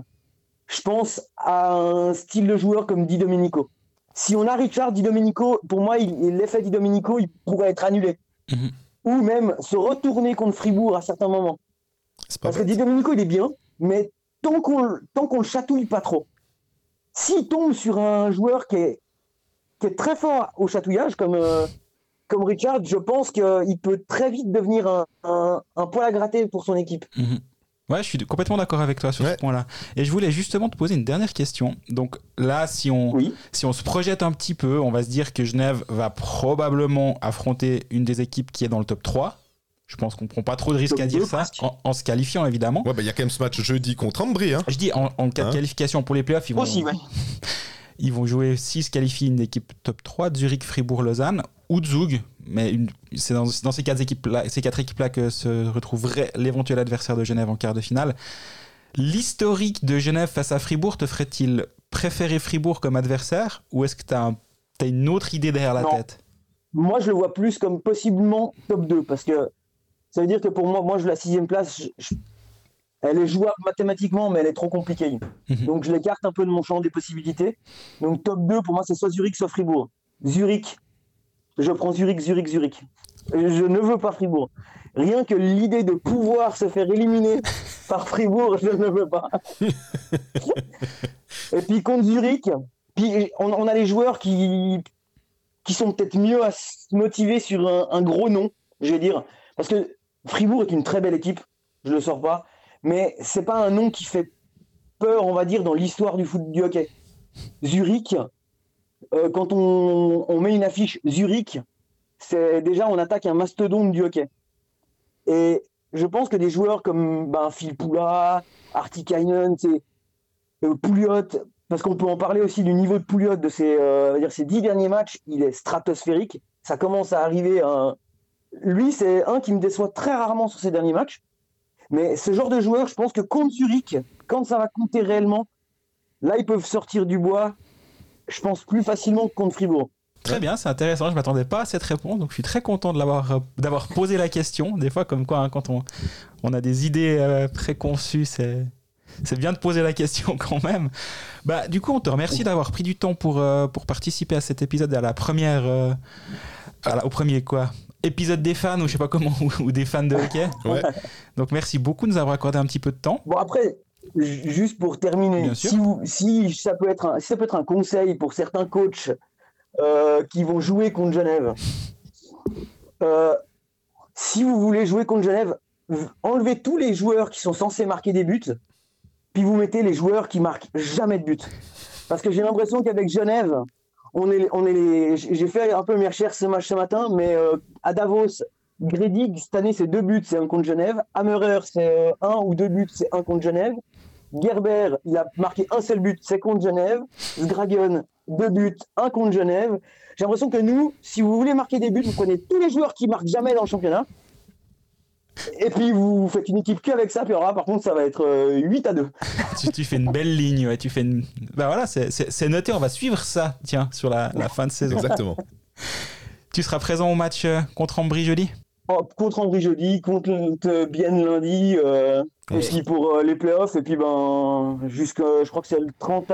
[0.68, 3.70] je pense, à un style de joueur comme Di Domenico.
[4.13, 8.20] Si on a Richard, Di Domenico, pour moi, l'effet Di Domenico, il pourrait être annulé.
[8.52, 8.72] Mhm.
[9.06, 11.60] Ou même se retourner contre Fribourg à certains moments.
[12.42, 12.64] Parce que.
[12.64, 16.28] Di Domenico, il est bien, mais tant qu'on tant qu'on le chatouille pas trop,
[17.14, 19.00] s'il tombe sur un joueur qui est,
[19.80, 21.66] qui est très fort au chatouillage, comme, euh,
[22.28, 26.48] comme Richard, je pense qu'il peut très vite devenir un, un, un poil à gratter
[26.48, 27.06] pour son équipe.
[27.16, 27.40] Mhm.
[27.89, 29.32] Ouais, je suis complètement d'accord avec toi sur Ouais.
[29.34, 29.65] ce point-là.
[29.95, 31.75] Et je voulais justement te poser une dernière question.
[31.89, 33.34] Donc là, si on, Oui.
[33.52, 37.17] si on se projette un petit peu, on va se dire que Genève va probablement
[37.21, 39.38] affronter une des équipes qui est dans le top 3.
[39.88, 42.45] Je pense qu'on prend pas trop de risques à dire ça, en, en se qualifiant
[42.45, 42.84] évidemment.
[42.86, 44.54] Ouais, bah, il y a quand même ce match jeudi contre Ambry.
[44.54, 44.62] Hein.
[44.67, 46.91] Je dis en, en cas de Hein qualification pour les playoffs, ils vont, Aussi, ouais.
[47.97, 52.21] ils vont jouer s'ils se qualifient une équipe top 3, Zurich, Fribourg, Lausanne ou Zug.
[52.47, 52.73] Mais
[53.15, 57.73] c'est dans, dans ces quatre équipes-là, que se retrouverait l'éventuel adversaire de Genève en quart
[57.73, 58.15] de finale.
[58.95, 64.03] L'historique de Genève face à Fribourg te ferait-il préférer Fribourg comme adversaire ou est-ce que
[64.03, 64.34] tu as,
[64.86, 65.89] une autre idée derrière la Non.
[65.91, 66.19] tête?
[66.73, 69.49] Moi, je le vois plus comme possiblement top 2, parce que
[70.12, 72.15] ça veut dire que pour moi, moi, je la sixième place, je- je-
[73.01, 75.19] elle est jouable mathématiquement, mais elle est trop compliquée.
[75.49, 75.65] Mhm.
[75.65, 77.58] Donc, je l'écarte un peu de mon champ des possibilités.
[78.01, 79.89] Donc, top 2, pour moi, c'est soit Zurich, soit Fribourg.
[80.25, 80.77] Zurich,
[81.60, 82.82] je prends Zurich, Zurich, Zurich.
[83.34, 84.50] Je ne veux pas Fribourg.
[84.95, 87.41] Rien que l'idée de pouvoir se faire éliminer
[87.88, 89.30] par Fribourg, je ne veux pas.
[91.54, 92.50] Et puis contre Zurich,
[92.95, 94.84] puis on, on a les joueurs qui,
[95.63, 98.50] qui sont peut-être mieux à se motiver sur un, un gros nom,
[98.82, 99.24] je vais dire.
[99.56, 99.95] Parce que
[100.26, 101.39] Fribourg est une très belle équipe,
[101.84, 102.45] je ne le sors pas,
[102.84, 104.32] mais c'est pas un nom qui fait
[105.00, 106.89] peur, on va dire, dans l'histoire du foot du hockey.
[107.63, 108.15] Zurich,
[109.14, 111.60] euh, quand on, met une affiche Zurich,
[112.18, 114.30] c'est déjà on attaque un mastodonte du hockey.
[115.26, 119.82] Et je pense que des joueurs comme ben, Phil Poula, Artikainen, c'est
[120.64, 121.24] euh, Pouliot,
[121.70, 124.46] parce qu'on peut en parler aussi du niveau de Pouliot de ces, euh, dire ces
[124.46, 126.42] dix derniers matchs, il est stratosphérique.
[126.64, 127.62] Ça commence à arriver.
[128.62, 131.22] Lui, c'est un qui me déçoit très rarement sur ces derniers matchs.
[131.90, 135.48] Mais ce genre de joueur, je pense que contre Zurich, quand ça va compter réellement,
[136.22, 137.56] là, ils peuvent sortir du bois,
[138.30, 139.89] je pense, plus facilement que contre Fribourg.
[140.24, 141.06] Très bien, c'est intéressant.
[141.06, 143.39] Je ne m'attendais pas à cette réponse, donc je suis très content de l'avoir, euh,
[143.58, 144.78] d'avoir posé la question.
[144.78, 145.84] Des fois, comme quoi, hein, quand on,
[146.44, 148.65] on a des idées euh, préconçues, c'est,
[149.24, 150.89] c'est bien de poser la question quand même.
[151.46, 154.42] Bah, du coup, on te remercie d'avoir pris du temps pour, euh, pour participer à
[154.42, 155.63] cet épisode, à la première,
[157.04, 157.72] au premier quoi,
[158.04, 160.50] épisode des fans ou je sais pas comment ou, des fans de hockey.
[160.65, 160.82] Ouais.
[161.38, 163.22] Donc merci beaucoup de nous avoir accordé un petit peu de temps.
[163.26, 163.78] Bon après,
[164.15, 168.15] juste pour terminer, si, si, ça peut être un, si ça peut être un conseil
[168.15, 169.12] pour certains coachs
[169.80, 171.54] euh, qui vont jouer contre Genève.
[173.04, 173.36] Euh,
[174.13, 175.58] si vous voulez jouer contre Genève,
[176.24, 178.52] enlevez tous les joueurs qui sont censés marquer des buts,
[179.34, 181.38] puis vous mettez les joueurs qui marquent jamais de buts.
[182.08, 183.56] Parce que j'ai l'impression qu'avec Genève,
[184.13, 185.17] on est, on est les...
[185.17, 188.43] J'ai fait un peu mes recherches ce match ce matin, mais euh, à Davos,
[188.82, 191.04] Gredig, cette année, c'est deux buts, c'est un contre Genève.
[191.13, 193.74] Hammerer, c'est un ou deux buts, c'est un contre Genève.
[194.34, 197.02] Gerber, il a marqué un seul but, c'est contre Genève.
[197.18, 199.78] Sgragen, deux buts, un contre Genève.
[200.18, 202.94] J'ai l'impression que nous, si vous voulez marquer des buts, vous prenez tous les joueurs
[202.94, 204.06] qui marquent jamais dans le championnat.
[205.60, 208.52] Et puis vous faites une équipe qu'avec ça, puis alors par contre ça va être
[208.62, 209.10] 8 euh, à 2.
[209.74, 211.24] tu, fais une belle ligne, ouais, tu fais une...
[211.56, 214.98] Bah voilà, c'est noté, on va suivre ça, tiens, sur la, fin de saison.
[214.98, 215.38] Exactement.
[216.54, 218.52] tu seras présent au match euh, contre Ambry jeudi?
[219.15, 225.43] Contre Ambry jeudi, contre Bienne lundi, euh, aussi pour les playoffs, et puis ben, jusqu'à,
[225.43, 226.32] je crois que c'est le 30...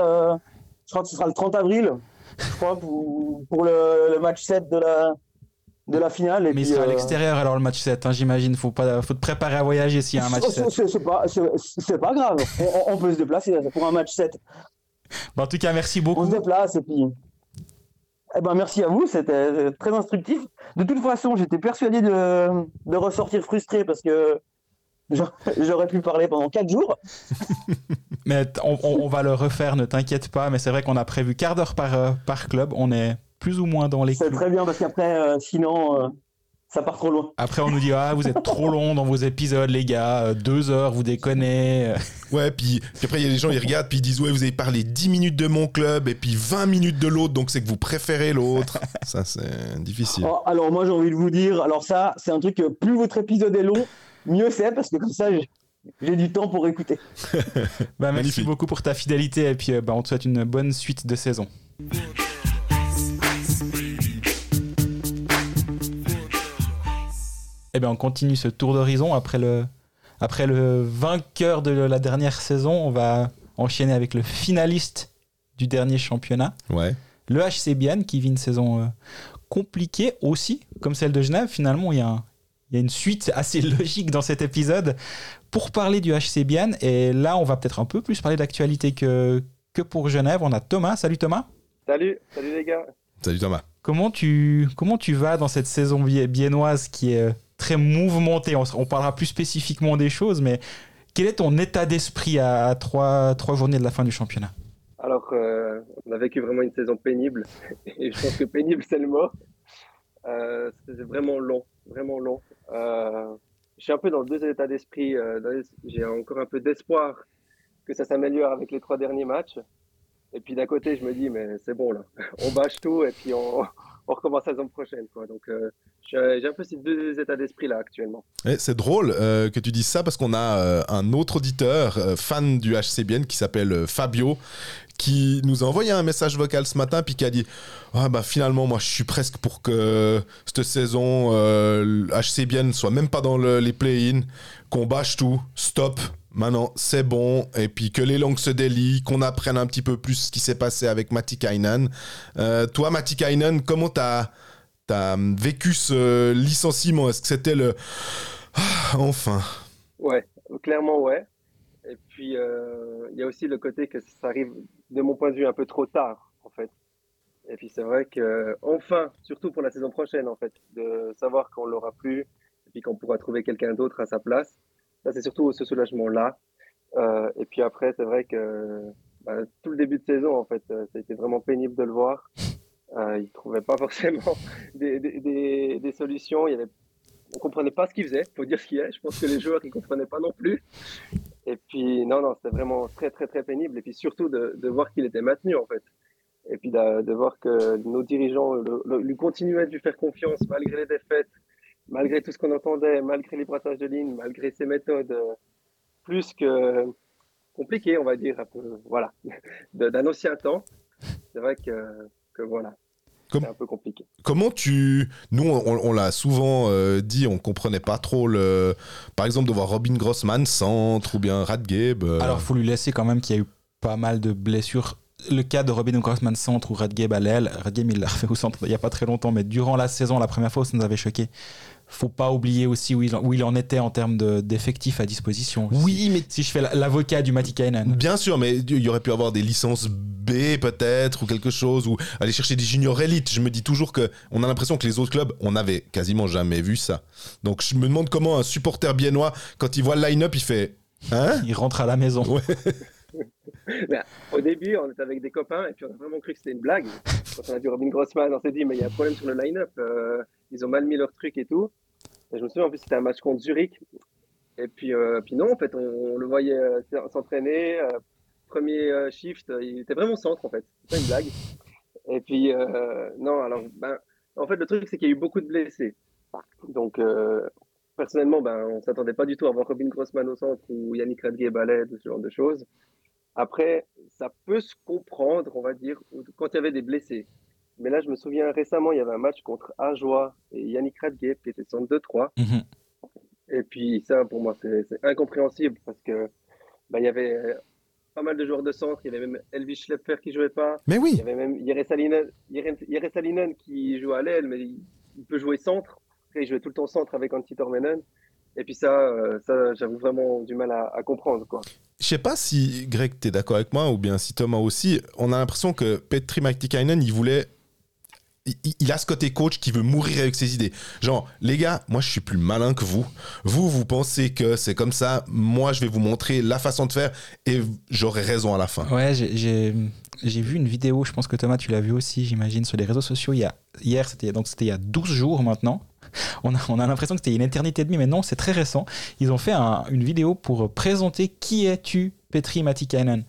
[0.86, 1.92] Je crois que ce sera le 30 avril,
[2.38, 5.12] je crois, pour, le, match 7 de la,
[5.88, 6.50] de la finale.
[6.54, 8.52] Mais il sera à euh, l'extérieur alors le match 7, hein, j'imagine.
[8.52, 10.70] Il faut, pas, faut te préparer à voyager s'il y a un match 7.
[10.70, 11.24] C'est pas,
[11.98, 12.36] pas, grave,
[12.86, 14.38] on, peut se déplacer pour un match 7.
[15.36, 16.22] en tout cas, merci beaucoup.
[16.22, 17.04] On se déplace et puis.
[18.36, 20.42] Eh ben, merci à vous, c'était très instructif.
[20.76, 22.48] De toute façon, j'étais persuadé de,
[22.86, 24.40] de ressortir frustré parce que
[25.10, 26.98] J'aurais pu parler pendant 4 jours.
[28.26, 30.50] mais on, va le refaire, ne t'inquiète pas.
[30.50, 32.72] Mais c'est vrai qu'on a prévu quart d'heure par, euh, par club.
[32.74, 34.14] On est plus ou moins dans les.
[34.14, 36.08] C'est très bien parce qu'après, euh, sinon, euh,
[36.76, 37.32] ça part trop loin.
[37.38, 40.34] Après, on nous dit Ah, vous êtes trop long dans vos épisodes, les gars.
[40.34, 41.94] Deux heures, vous déconnez.
[42.32, 44.42] Ouais, puis, après, il y a des gens, ils regardent, puis ils disent Ouais, vous
[44.42, 47.62] avez parlé 10 minutes de mon club et puis 20 minutes de l'autre, donc c'est
[47.62, 48.78] que vous préférez l'autre.
[49.06, 50.26] ça, c'est difficile.
[50.28, 52.96] Oh, alors, moi, j'ai envie de vous dire Alors, ça, c'est un truc que plus
[52.96, 53.86] votre épisode est long,
[54.26, 55.28] mieux c'est parce que comme ça,
[56.02, 56.98] j'ai du temps pour écouter.
[57.98, 60.72] bah, merci beaucoup pour ta fidélité et puis euh, bah, on te souhaite une bonne
[60.72, 61.46] suite de saison.
[67.76, 69.66] Eh bien on continue ce tour d'horizon après le,
[70.20, 72.72] après le vainqueur de la dernière saison.
[72.72, 75.12] On va enchaîner avec le finaliste
[75.58, 76.54] du dernier championnat.
[76.70, 76.94] Ouais.
[77.28, 78.86] Le HC Bienne qui vit une saison euh,
[79.48, 81.48] compliquée aussi, comme celle de Genève.
[81.48, 82.24] Finalement, il y a un,
[82.70, 84.96] il y a une suite assez logique dans cet épisode
[85.50, 86.72] pour parler du HC Bian.
[86.80, 90.38] Et là, on va peut-être un peu plus parler d'actualité que, que pour Genève.
[90.42, 90.96] On a Thomas.
[90.96, 91.46] Salut Thomas.
[91.86, 92.84] Salut, salut les gars.
[93.22, 93.62] Salut Thomas.
[93.82, 98.86] Comment tu, comment tu vas dans cette saison biennoise qui est euh, très mouvementée on,
[98.86, 100.60] parlera plus spécifiquement des choses, mais
[101.14, 104.50] quel est ton état d'esprit à, trois, trois journées de la fin du championnat?
[104.98, 107.44] Alors, euh, on a vécu vraiment une saison pénible.
[107.86, 109.30] Et je pense que pénible, c'est le mot.
[110.26, 112.40] Euh, C'était vraiment long, vraiment long.
[112.72, 113.34] Euh,
[113.78, 115.14] je suis un peu dans deux états d'esprit.
[115.84, 117.14] J'ai encore un peu d'espoir
[117.86, 119.58] que ça s'améliore avec les trois derniers matchs.
[120.32, 122.00] Et puis d'un côté, je me dis, mais c'est bon là,
[122.44, 123.62] on bâche tout et puis on,
[124.08, 125.06] on recommence la saison prochaine.
[125.12, 125.26] Quoi.
[125.26, 125.70] Donc euh,
[126.10, 128.24] j'ai un peu ces deux états d'esprit là actuellement.
[128.58, 132.58] C'est drôle euh, que tu dises ça parce qu'on a euh, un autre auditeur, fan
[132.58, 134.38] du HCBN, qui s'appelle Fabio,
[134.98, 137.46] qui nous a envoyé un message vocal ce matin puis qui a dit
[137.92, 141.32] ah bah finalement moi je suis presque pour que cette saison
[142.08, 144.22] HCBN soit même pas dans les play-in
[144.70, 146.00] qu'on bâche tout stop
[146.36, 147.48] maintenant c'est bon.
[147.56, 150.40] Et puis que les langues se délient qu'on apprenne un petit peu plus ce qui
[150.40, 151.88] s'est passé avec Matti Kainen.
[152.38, 154.30] Euh, toi Matti Kainen comment t'as
[154.90, 157.08] as vécu ce licenciement?
[157.08, 157.74] Est-ce que c'était le
[158.54, 159.40] ah, enfin.
[159.98, 160.24] Ouais
[160.62, 161.26] clairement ouais.
[161.88, 164.52] Et puis, euh, il y a aussi le côté que ça arrive,
[164.90, 166.70] de mon point de vue, un peu trop tard, en fait.
[167.48, 171.48] Et puis, c'est vrai que, enfin, surtout pour la saison prochaine, en fait, de savoir
[171.50, 174.58] qu'on l'aura plus, et puis qu'on pourra trouver quelqu'un d'autre à sa place.
[175.12, 176.38] C'est surtout ce soulagement-là.
[176.96, 178.82] Euh, et puis après, c'est vrai que
[179.24, 181.82] bah, tout le début de saison, en fait, euh, ça a été vraiment pénible de
[181.82, 182.30] le voir.
[182.96, 184.36] Euh, il ne trouvait pas forcément
[184.74, 186.46] des, des, solutions.
[186.48, 186.68] Il y avait
[187.34, 188.92] on comprenait pas ce qu'il faisait, faut dire ce qu'il est.
[188.92, 190.62] Je pense que les joueurs, ils comprenaient pas non plus.
[191.44, 193.76] Et puis, non, non, c'était vraiment très, très, très pénible.
[193.78, 195.82] Et puis surtout de, de voir qu'il était maintenu, en fait.
[196.48, 200.86] Et puis de, voir que nos dirigeants lui continuaient de lui faire confiance malgré les
[200.86, 201.28] défaites,
[201.88, 205.34] malgré tout ce qu'on entendait, malgré les brassages de ligne, malgré ses méthodes euh,
[206.04, 206.86] plus que
[207.54, 209.12] compliquées, on va dire, un peu, voilà,
[209.74, 210.64] d'un ancien temps.
[211.32, 212.74] C'est vrai que, que voilà,
[213.30, 214.04] Comme- un peu compliqué.
[214.22, 215.08] Comment tu.
[215.30, 218.74] Nous, on, on l'a souvent euh, dit, on comprenait pas trop le.
[219.14, 222.04] Par exemple, de voir Robin Grossman centre ou bien Radgabe.
[222.04, 223.46] euh, Alors, faut lui laisser quand même qu'il y a eu
[223.80, 224.98] pas mal de blessures.
[225.30, 228.34] Le cas de Robin Grossman centre ou Radgeb à l'aile, Radgeb il l'a refait au
[228.34, 230.76] centre il n'y a pas très longtemps, mais durant la saison, la première fois, ça
[230.76, 231.28] nous avait choqué.
[231.88, 235.00] Faut pas oublier aussi où il, en- où il en était en termes de- d'effectifs
[235.00, 235.68] à disposition.
[235.72, 237.94] Oui, mais Si je fais la- l'avocat du Matikainen.
[237.94, 241.86] Bien sûr, mais il y aurait pu avoir des licences B peut-être ou quelque chose
[241.86, 243.30] ou aller chercher des juniors élites.
[243.30, 246.26] Je me dis toujours que on a l'impression que les autres clubs, on n'avait quasiment
[246.26, 247.02] jamais vu ça.
[247.44, 250.74] Donc je me demande comment un supporter biennois, quand il voit le line-up, il fait
[251.12, 251.40] hein?
[251.46, 252.24] Il rentre à la maison.
[252.24, 252.42] Ouais.
[253.88, 254.00] Mais
[254.32, 256.52] au début, on était avec des copains et puis on a vraiment cru que c'était
[256.52, 256.86] une blague.
[257.36, 259.14] Quand on a vu Robin Grossman, on s'est dit, mais il y a un problème
[259.14, 259.70] sur le line-up.
[259.78, 261.70] euh, ils ont mal mis leur truc et tout.
[262.32, 263.80] Je me souviens, en plus, c'était un match contre Zurich.
[264.58, 266.80] Et puis, euh, puis non, en fait, on, le voyait euh,
[267.10, 267.80] s'entraîner.
[267.80, 267.98] euh,
[268.48, 270.64] premier shift, il était vraiment centre, en fait.
[270.82, 271.32] C'est pas une blague.
[272.08, 272.54] Et puis,
[273.18, 273.98] non, alors, ben,
[274.36, 275.96] en fait, le truc, c'est qu'il y a eu beaucoup de blessés.
[276.68, 277.00] Donc,
[277.96, 281.22] personnellement, ben, on s'attendait pas du tout à voir Robin Grossman au centre ou Yannick
[281.22, 282.64] Radgeb à l'aide, ce genre de choses.
[283.34, 286.00] Après, ça peut se comprendre, on va dire,
[286.36, 287.26] quand il y avait des blessés.
[287.78, 290.98] Mais là, je me souviens récemment, il y avait un match contre Ajoie et Yannick
[291.00, 292.30] Radgeb qui était centre 2-3.
[292.38, 292.62] Mhm.
[293.48, 296.28] Et puis ça, pour moi, c'est incompréhensible parce que
[296.90, 297.54] bah, il y avait euh,
[298.14, 299.00] pas mal de joueurs de centre.
[299.04, 300.76] Il y avait même Elvis Schlepper qui jouait pas.
[300.86, 304.80] Mais Il oui, y avait même Jere Salinen, qui joue à l'aile, mais il,
[305.16, 306.00] il peut jouer centre.
[306.28, 308.00] Après, il jouait tout le temps centre avec Antti Tormenen.
[308.56, 311.46] Et puis ça, euh, ça j'avoue vraiment du mal à, à comprendre.
[311.46, 311.60] Quoi.
[312.00, 315.02] je sais pas si Greg t'es d'accord avec moi ou bien si Thomas aussi.
[315.18, 317.44] On a l'impression que Petri Maktikainen, il voulait
[318.80, 320.72] il- a ce côté coach qui veut mourir avec ses idées.
[321.00, 323.04] Genre, les gars, moi je suis plus malin que vous.
[323.44, 325.24] Vous, vous pensez que c'est comme ça.
[325.28, 327.10] Moi, je vais vous montrer la façon de faire
[327.46, 328.86] et j'aurai raison à la fin.
[328.88, 329.74] Ouais, j'ai-
[330.40, 333.00] vu une vidéo, je pense que Thomas, tu l'as vu aussi, j'imagine, sur les réseaux
[333.02, 333.32] sociaux.
[333.32, 335.82] Il y a, hier, c'était il y a 12 jours maintenant.
[336.44, 338.52] On a, on a l'impression que c'était une éternité et demie, mais non, c'est très
[338.52, 338.86] récent.
[339.20, 343.24] Ils ont fait un- une vidéo pour présenter qui es-tu, Petri Matikainen.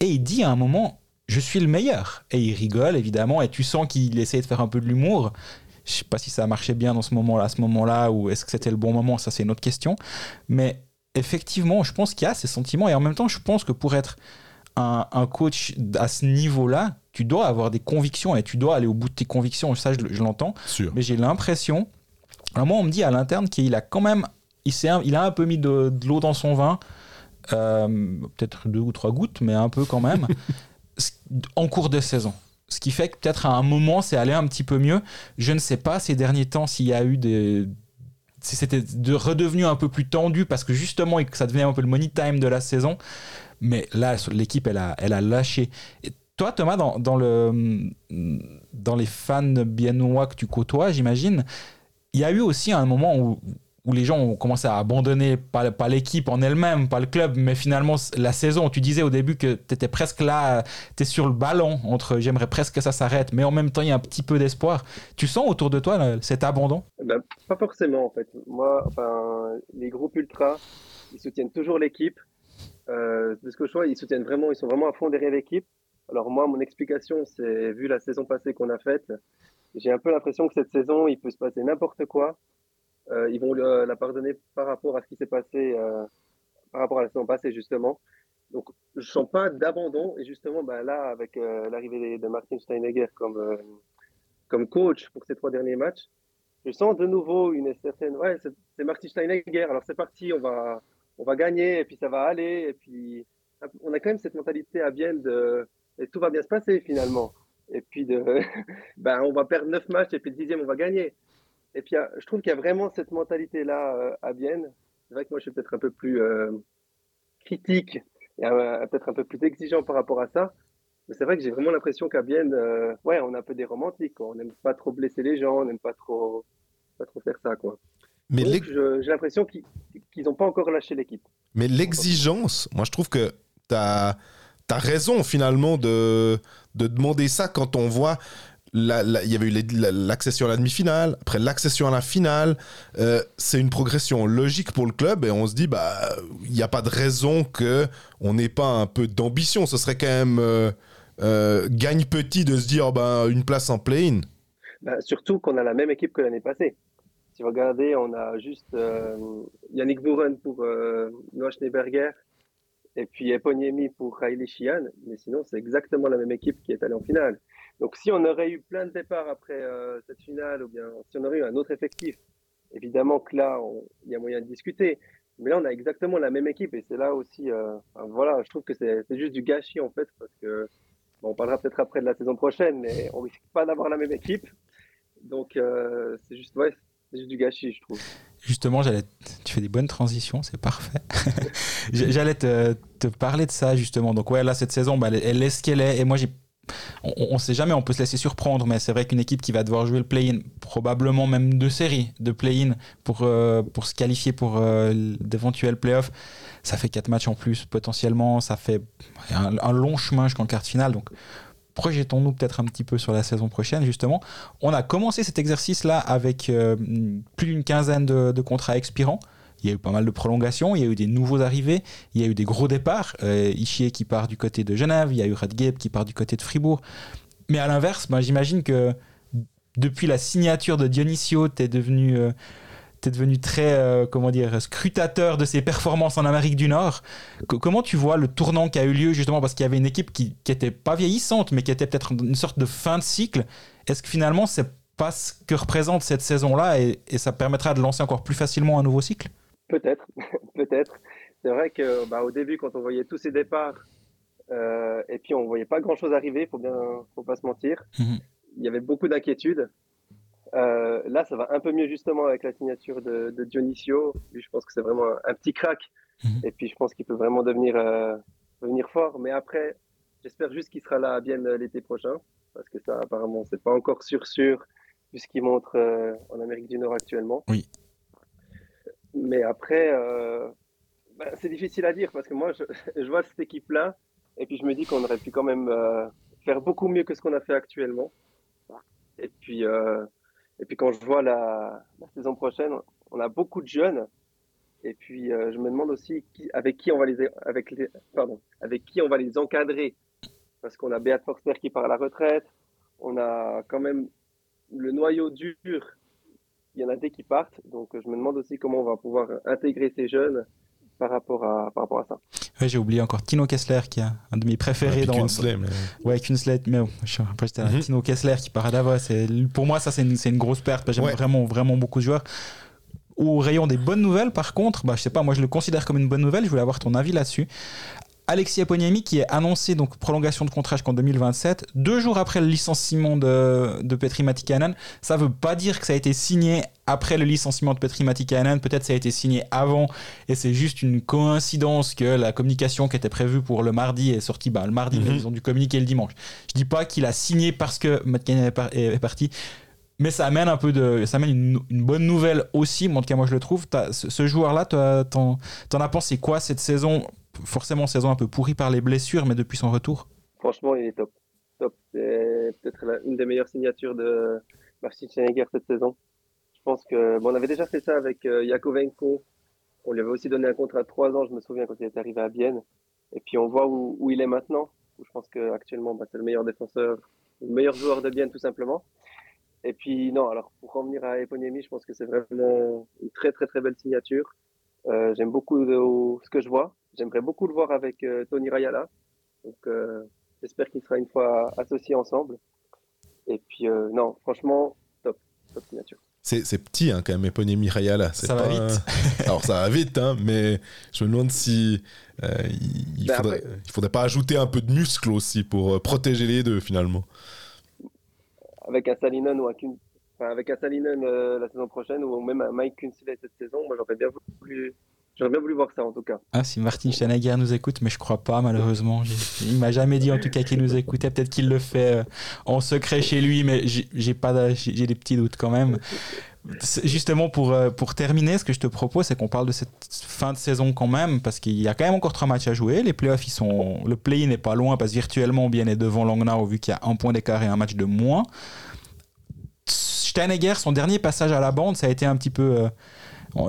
[0.00, 2.24] Et il dit à un moment, je suis le meilleur.
[2.30, 5.32] Et il rigole, évidemment, et tu sens qu'il essaie de faire un peu de l'humour.
[5.84, 8.30] Je sais pas si ça a marché bien dans ce moment-là, à ce moment-là, ou
[8.30, 9.96] est-ce que c'était le bon moment, ça c'est une autre question.
[10.48, 10.82] Mais
[11.14, 13.72] effectivement, je pense qu'il y a ces sentiments, et en même temps, je pense que
[13.72, 14.16] pour être
[14.76, 18.86] un, un coach à ce niveau-là, tu dois avoir des convictions et tu dois aller
[18.86, 19.74] au bout de tes convictions.
[19.74, 20.54] Ça, je, je l'entends.
[20.94, 21.88] Mais j'ai l'impression.
[22.54, 24.26] Alors, moi, on me dit à l'interne qu'il a quand même.
[24.66, 26.78] Il, un- il a un peu mis de, de l'eau dans son vin.
[27.52, 27.88] Euh,
[28.36, 30.26] peut-être deux ou trois gouttes, mais un peu quand même.
[31.56, 32.32] En cours de saison.
[32.68, 35.00] Ce qui fait que peut-être à un moment, c'est allé un petit peu mieux.
[35.38, 37.68] Je ne sais pas ces derniers temps s'il y a eu des.
[38.40, 41.80] Si c'était de redevenu un peu plus tendu parce que justement ça devenait un peu
[41.80, 42.98] le money time de la saison.
[43.60, 45.70] Mais là, l'équipe, elle a, elle a lâché.
[46.04, 47.90] Et toi, Thomas, dans, dans, le,
[48.72, 51.44] dans les fans biennois que tu côtoies, j'imagine,
[52.12, 53.40] il y a eu aussi un moment où,
[53.86, 57.36] où les gens ont commencé à abandonner, pas, pas l'équipe en elle-même, pas le club,
[57.36, 58.68] mais finalement la saison.
[58.68, 60.64] Tu disais au début que tu étais presque là,
[60.96, 63.82] tu es sur le ballon entre j'aimerais presque que ça s'arrête, mais en même temps,
[63.82, 64.84] il y a un petit peu d'espoir.
[65.16, 66.82] Tu sens autour de toi cet abandon?
[67.02, 68.28] Ben, pas forcément en fait.
[68.46, 70.56] Moi, enfin, les groupes ultras,
[71.12, 72.18] ils soutiennent toujours l'équipe.
[72.88, 75.30] Euh, de ce que je vois, ils soutiennent vraiment, ils sont vraiment à fond derrière
[75.30, 75.66] l'équipe.
[76.08, 79.12] Alors moi, mon explication, c'est vu la saison passée qu'on a faite,
[79.76, 82.38] j'ai un peu l'impression que cette saison, il peut se passer n'importe quoi.
[83.10, 86.04] Euh, ils vont le- la pardonner par rapport à ce qui s'est passé, euh,
[86.72, 88.00] par rapport à la saison passée justement.
[88.50, 90.16] Donc, je sens pas d'abandon.
[90.18, 93.56] Et justement, ben là, avec euh, l'arrivée de Martin Steinegger comme euh,
[94.48, 96.04] comme coach pour ces trois derniers matchs,
[96.64, 98.16] je sens de nouveau une certaine.
[98.16, 98.36] Ouais,
[98.76, 99.64] c'est Martin Steinegger.
[99.64, 100.82] Alors c'est parti, on va,
[101.18, 102.66] on va gagner et puis ça va aller.
[102.68, 103.26] Et puis
[103.82, 106.80] on a quand même cette mentalité à Vienne de et tout va bien se passer
[106.80, 107.32] finalement.
[107.72, 108.22] Et puis de,
[108.96, 111.14] ben on va perdre neuf matchs et puis le dixième on va gagner.
[111.76, 114.72] Et puis euh, je trouve qu'il y a vraiment cette mentalité là à Vienne.
[115.08, 116.50] C'est vrai que moi je suis peut-être un peu plus euh,
[117.44, 117.98] critique
[118.38, 120.54] et euh, peut-être un peu plus exigeant par rapport à ça.
[121.08, 123.54] Mais c'est vrai que j'ai vraiment l'impression qu'à Vienne, euh, ouais, on est un peu
[123.54, 124.14] des romantiques.
[124.14, 124.28] quoi.
[124.28, 126.44] On n'aime pas trop blesser les gens, on n'aime pas trop,
[126.98, 127.78] pas trop faire ça, quoi.
[128.28, 131.22] Mais Donc, j'ai l'impression qu'ils n'ont pas encore lâché l'équipe.
[131.54, 133.30] Mais l'exigence, moi je trouve que
[133.68, 134.16] tu as,
[134.68, 136.38] raison finalement de,
[136.74, 138.18] de demander ça quand on voit
[138.76, 139.62] il y avait eu
[140.06, 142.56] l'accession à la demi-finale, après l'accession à la finale.
[142.98, 145.94] Euh, c'est une progression logique pour le club et on se dit, bah,
[146.44, 147.86] il n'y a pas de raison que
[148.20, 149.64] on n'ait pas un peu d'ambition.
[149.66, 150.70] Ce serait quand même euh,
[151.22, 154.20] euh, gagne petit de se dire, bah, une place en play-in.
[154.82, 156.76] Bah, surtout qu'on a la même équipe que l'année passée.
[157.32, 158.74] Si vous regardez, on a juste
[159.74, 160.64] Yannick Bouren pour
[161.34, 162.10] Noah Schneeberger
[162.96, 164.84] et puis Eponiemi pour Riley Sheehan.
[165.06, 167.38] Mais sinon, c'est exactement la même équipe qui est allée en finale.
[167.80, 171.18] Donc, si on aurait eu plein de départs après euh, cette finale, ou bien si
[171.18, 172.16] on aurait eu un autre effectif,
[172.72, 173.60] évidemment que là,
[174.04, 174.98] il y a moyen de discuter.
[175.38, 177.76] Mais là, on a exactement la même équipe et c'est là aussi, euh,
[178.08, 180.66] voilà, je trouve que c'est juste du gâchis en fait parce que
[181.22, 184.12] on parlera peut-être après de la saison prochaine, mais on risque pas d'avoir la même
[184.12, 184.46] équipe.
[185.22, 186.74] Donc, euh, c'est juste, ouais,
[187.10, 188.00] c'est juste du gâchis, je trouve.
[188.40, 191.00] Justement, tu fais des bonnes transitions, c'est parfait.
[191.92, 192.74] j'allais te,
[193.18, 194.14] parler de ça justement.
[194.14, 195.98] Donc ouais, là cette saison, bah, elle est ce qu'elle est.
[195.98, 196.28] Et moi, j'ai,
[197.02, 199.52] on, ne sait jamais, on peut se laisser surprendre, mais c'est vrai qu'une équipe qui
[199.52, 202.74] va devoir jouer le play-in, probablement même deux séries de play-in
[203.04, 206.10] pour euh, se qualifier pour euh, d'éventuels playoffs,
[206.62, 208.40] ça fait quatre matchs en plus potentiellement.
[208.40, 208.82] Ça fait
[209.30, 210.92] un, long chemin jusqu'en quart de finale.
[210.92, 211.10] Donc
[211.74, 214.20] projetons-nous peut-être un petit peu sur la saison prochaine, justement.
[214.60, 216.76] On a commencé cet exercice-là avec euh,
[217.36, 219.20] plus d'une quinzaine de contrats expirants.
[219.66, 221.82] Il y a eu pas mal de prolongations, il y a eu des nouveaux arrivés,
[222.14, 223.16] il y a eu des gros départs.
[223.24, 226.04] Euh, Ishier qui part du côté de Genève, il y a eu Radgeb qui part
[226.04, 226.80] du côté de Fribourg.
[227.48, 228.94] Mais à l'inverse, j'imagine que
[229.76, 232.30] depuis la signature de Dionisio, tu es devenu, euh,
[233.02, 237.02] devenu très euh, comment dire, scrutateur de ses performances en Amérique du Nord.
[237.48, 239.86] Comment tu vois le tournant qui a eu lieu justement parce qu'il y avait une
[239.86, 243.46] équipe qui n'était pas vieillissante, mais qui était peut-être une sorte de fin de cycle
[243.88, 248.02] Est-ce que finalement, c'est pas ce que représente cette saison-là et, ça permettra de lancer
[248.02, 249.28] encore plus facilement un nouveau cycle?
[249.68, 250.06] Peut-être,
[250.54, 250.98] peut-être.
[251.42, 253.84] C'est vrai que bah, au début, quand on voyait tous ces départs,
[254.50, 256.74] euh, et puis on voyait pas grand-chose arriver, faut bien,
[257.14, 257.82] faut pas se mentir.
[257.98, 258.20] -hmm.
[258.56, 259.68] Il y avait beaucoup d'inquiétudes.
[260.54, 264.14] Euh, là, ça va un peu mieux justement avec la signature de, de Dionisio.
[264.32, 265.80] Lui, je pense que c'est vraiment un, un, petit crack.
[266.24, 266.40] Mhm.
[266.44, 268.16] Et puis, je pense qu'il peut vraiment devenir, euh,
[268.62, 269.18] devenir fort.
[269.18, 269.76] Mais après,
[270.22, 272.16] j'espère juste qu'il sera là à Bienne l'été prochain.
[272.54, 274.64] Parce que ça, apparemment, c'est pas encore sûr sûr,
[275.12, 275.76] vu ce qu'il montre
[276.30, 277.44] en Amérique du Nord actuellement.
[277.48, 277.68] Oui.
[279.16, 280.46] Mais après, euh,
[281.16, 282.52] bah, c'est difficile à dire parce que moi,
[282.96, 283.96] je, vois cette équipe-là
[284.36, 286.06] et puis je me dis qu'on aurait pu quand même euh,
[286.44, 288.12] faire beaucoup mieux que ce qu'on a fait actuellement.
[289.18, 290.04] Et puis, euh,
[290.60, 292.72] et puis quand je vois la, saison prochaine,
[293.10, 294.06] on a beaucoup de jeunes.
[294.84, 298.84] Et puis je me demande aussi avec qui on va les, avec les, pardon, avec
[298.84, 299.96] qui on va les encadrer.
[300.60, 302.46] Parce qu'on a Beat Forster qui part à la retraite.
[303.00, 304.08] On a quand même
[304.70, 305.95] le noyau dur
[306.76, 307.60] il y en a des qui partent.
[307.70, 310.44] Donc, je me demande aussi comment on va pouvoir intégrer ces jeunes
[310.98, 312.18] par rapport à, par rapport à ça.
[312.60, 315.14] Ouais, j'ai oublié encore Tino Kessler, qui est un de mes préférés ouais, dans.
[315.14, 315.68] Kunsley, mais...
[316.04, 316.88] Ouais, Kunsley, mais oh,
[317.30, 317.84] après, c'était mm -hmm.
[317.84, 319.08] Tino Kessler qui part à Davos.
[319.52, 320.90] Pour moi, ça, c'est une, une, grosse perte.
[320.92, 321.12] J'aime ouais.
[321.12, 322.24] vraiment, vraiment beaucoup de joueurs.
[323.16, 325.84] Au rayon des bonnes nouvelles, par contre, bah, je sais pas, moi, je le considère
[325.86, 326.44] comme une bonne nouvelle.
[326.44, 327.46] Je voulais avoir ton avis là-dessus.
[328.28, 332.48] Alexis Aponiemi qui est annoncé donc prolongation de contrat jusqu'en 2027, deux jours après le
[332.48, 334.74] licenciement de, de Petri Matikanen.
[335.00, 338.58] Ça veut pas dire que ça a été signé après le licenciement de Petri Matikanen,
[338.58, 339.86] peut-être ça a été signé avant
[340.28, 344.20] et c'est juste une coïncidence que la communication qui était prévue pour le mardi est
[344.20, 345.08] sortie bah, le mardi, mm -hmm.
[345.08, 346.12] mais ils ont dû communiquer le dimanche.
[346.50, 349.30] Je dis pas qu'il a signé parce que Matikanen est, par est, parti,
[349.98, 352.88] mais ça amène un peu de, ça amène une, une, bonne nouvelle aussi.
[352.88, 353.66] En tout cas, moi je le trouve.
[353.92, 355.38] Ce, ce joueur-là, t'en,
[355.70, 357.02] t'en as pensé quoi cette saison
[357.44, 360.92] forcément saison un peu pourrie par les blessures, mais depuis son retour Franchement, il est
[360.92, 361.10] top.
[361.58, 361.74] top.
[361.92, 364.40] C'est peut-être une des meilleures signatures de
[364.82, 365.96] Marcin Schenegger cette saison.
[366.54, 369.22] Je pense que bon, on avait déjà fait ça avec euh, Yakovenko.
[369.84, 371.86] On lui avait aussi donné un contrat de 3 ans, je me souviens, quand il
[371.86, 372.62] est arrivé à Bienne.
[373.12, 374.70] Et puis on voit où, il est maintenant.
[374.98, 376.98] Je pense qu'actuellement, bah, c'est le meilleur défenseur,
[377.40, 378.84] le meilleur joueur de Bienne, tout simplement.
[379.64, 383.32] Et puis non, alors pour revenir à Eponiemi, je pense que c'est vraiment une très
[383.32, 384.34] très très belle signature.
[384.86, 385.76] Euh, J'aime beaucoup de,
[386.24, 386.74] ce que je vois.
[386.96, 388.88] J'aimerais beaucoup le voir avec euh, Tony Rayala.
[389.44, 390.04] Donc, euh,
[390.42, 392.38] j'espère qu'il sera une fois associé ensemble.
[393.26, 395.18] Et puis, euh, non, franchement, top,
[395.54, 395.98] top signature.
[396.22, 398.12] C'est petit hein, quand même, Eponymi Rayala.
[398.12, 398.80] Ça va vite.
[399.26, 400.60] Alors, ça va vite, hein, mais
[400.92, 401.84] je me demande si
[402.20, 403.50] il, il, ben faudrait, après...
[403.64, 407.04] il faudrait pas ajouter un peu de muscle aussi pour protéger les deux finalement.
[408.66, 409.54] Avec un Salinen ou un
[410.18, 413.66] Enfin, avec un Salinen euh, la saison prochaine ou même un Mike Kunsley cette saison,
[413.66, 414.08] moi j'aurais bien
[414.40, 414.74] voulu
[415.18, 416.18] J'aurais bien voulu voir ça en tout cas.
[416.32, 419.02] Ah, si Martin Schneider nous écoute, mais je crois pas malheureusement.
[419.40, 421.10] Il m'a jamais dit en tout cas qu'il nous écoutait.
[421.10, 422.04] Peut-être qu'il le fait euh,
[422.44, 425.78] en secret chez lui, mais j'ai pas, j'ai des petits doutes quand même.
[426.84, 429.88] Justement, pour, euh, pour terminer, ce que je te propose, c'est qu'on parle de cette
[429.90, 432.54] fin de saison quand même, parce qu'il y a quand même encore trois matchs à
[432.54, 432.82] jouer.
[432.82, 436.04] Les playoffs, ils sont, le play n'est pas loin, parce que virtuellement, bien est devant
[436.04, 438.22] Langnau, vu qu'il y a un point d'écart et un match de moins.
[439.66, 442.68] Steinegger, son dernier passage à la bande, ça a été un petit peu.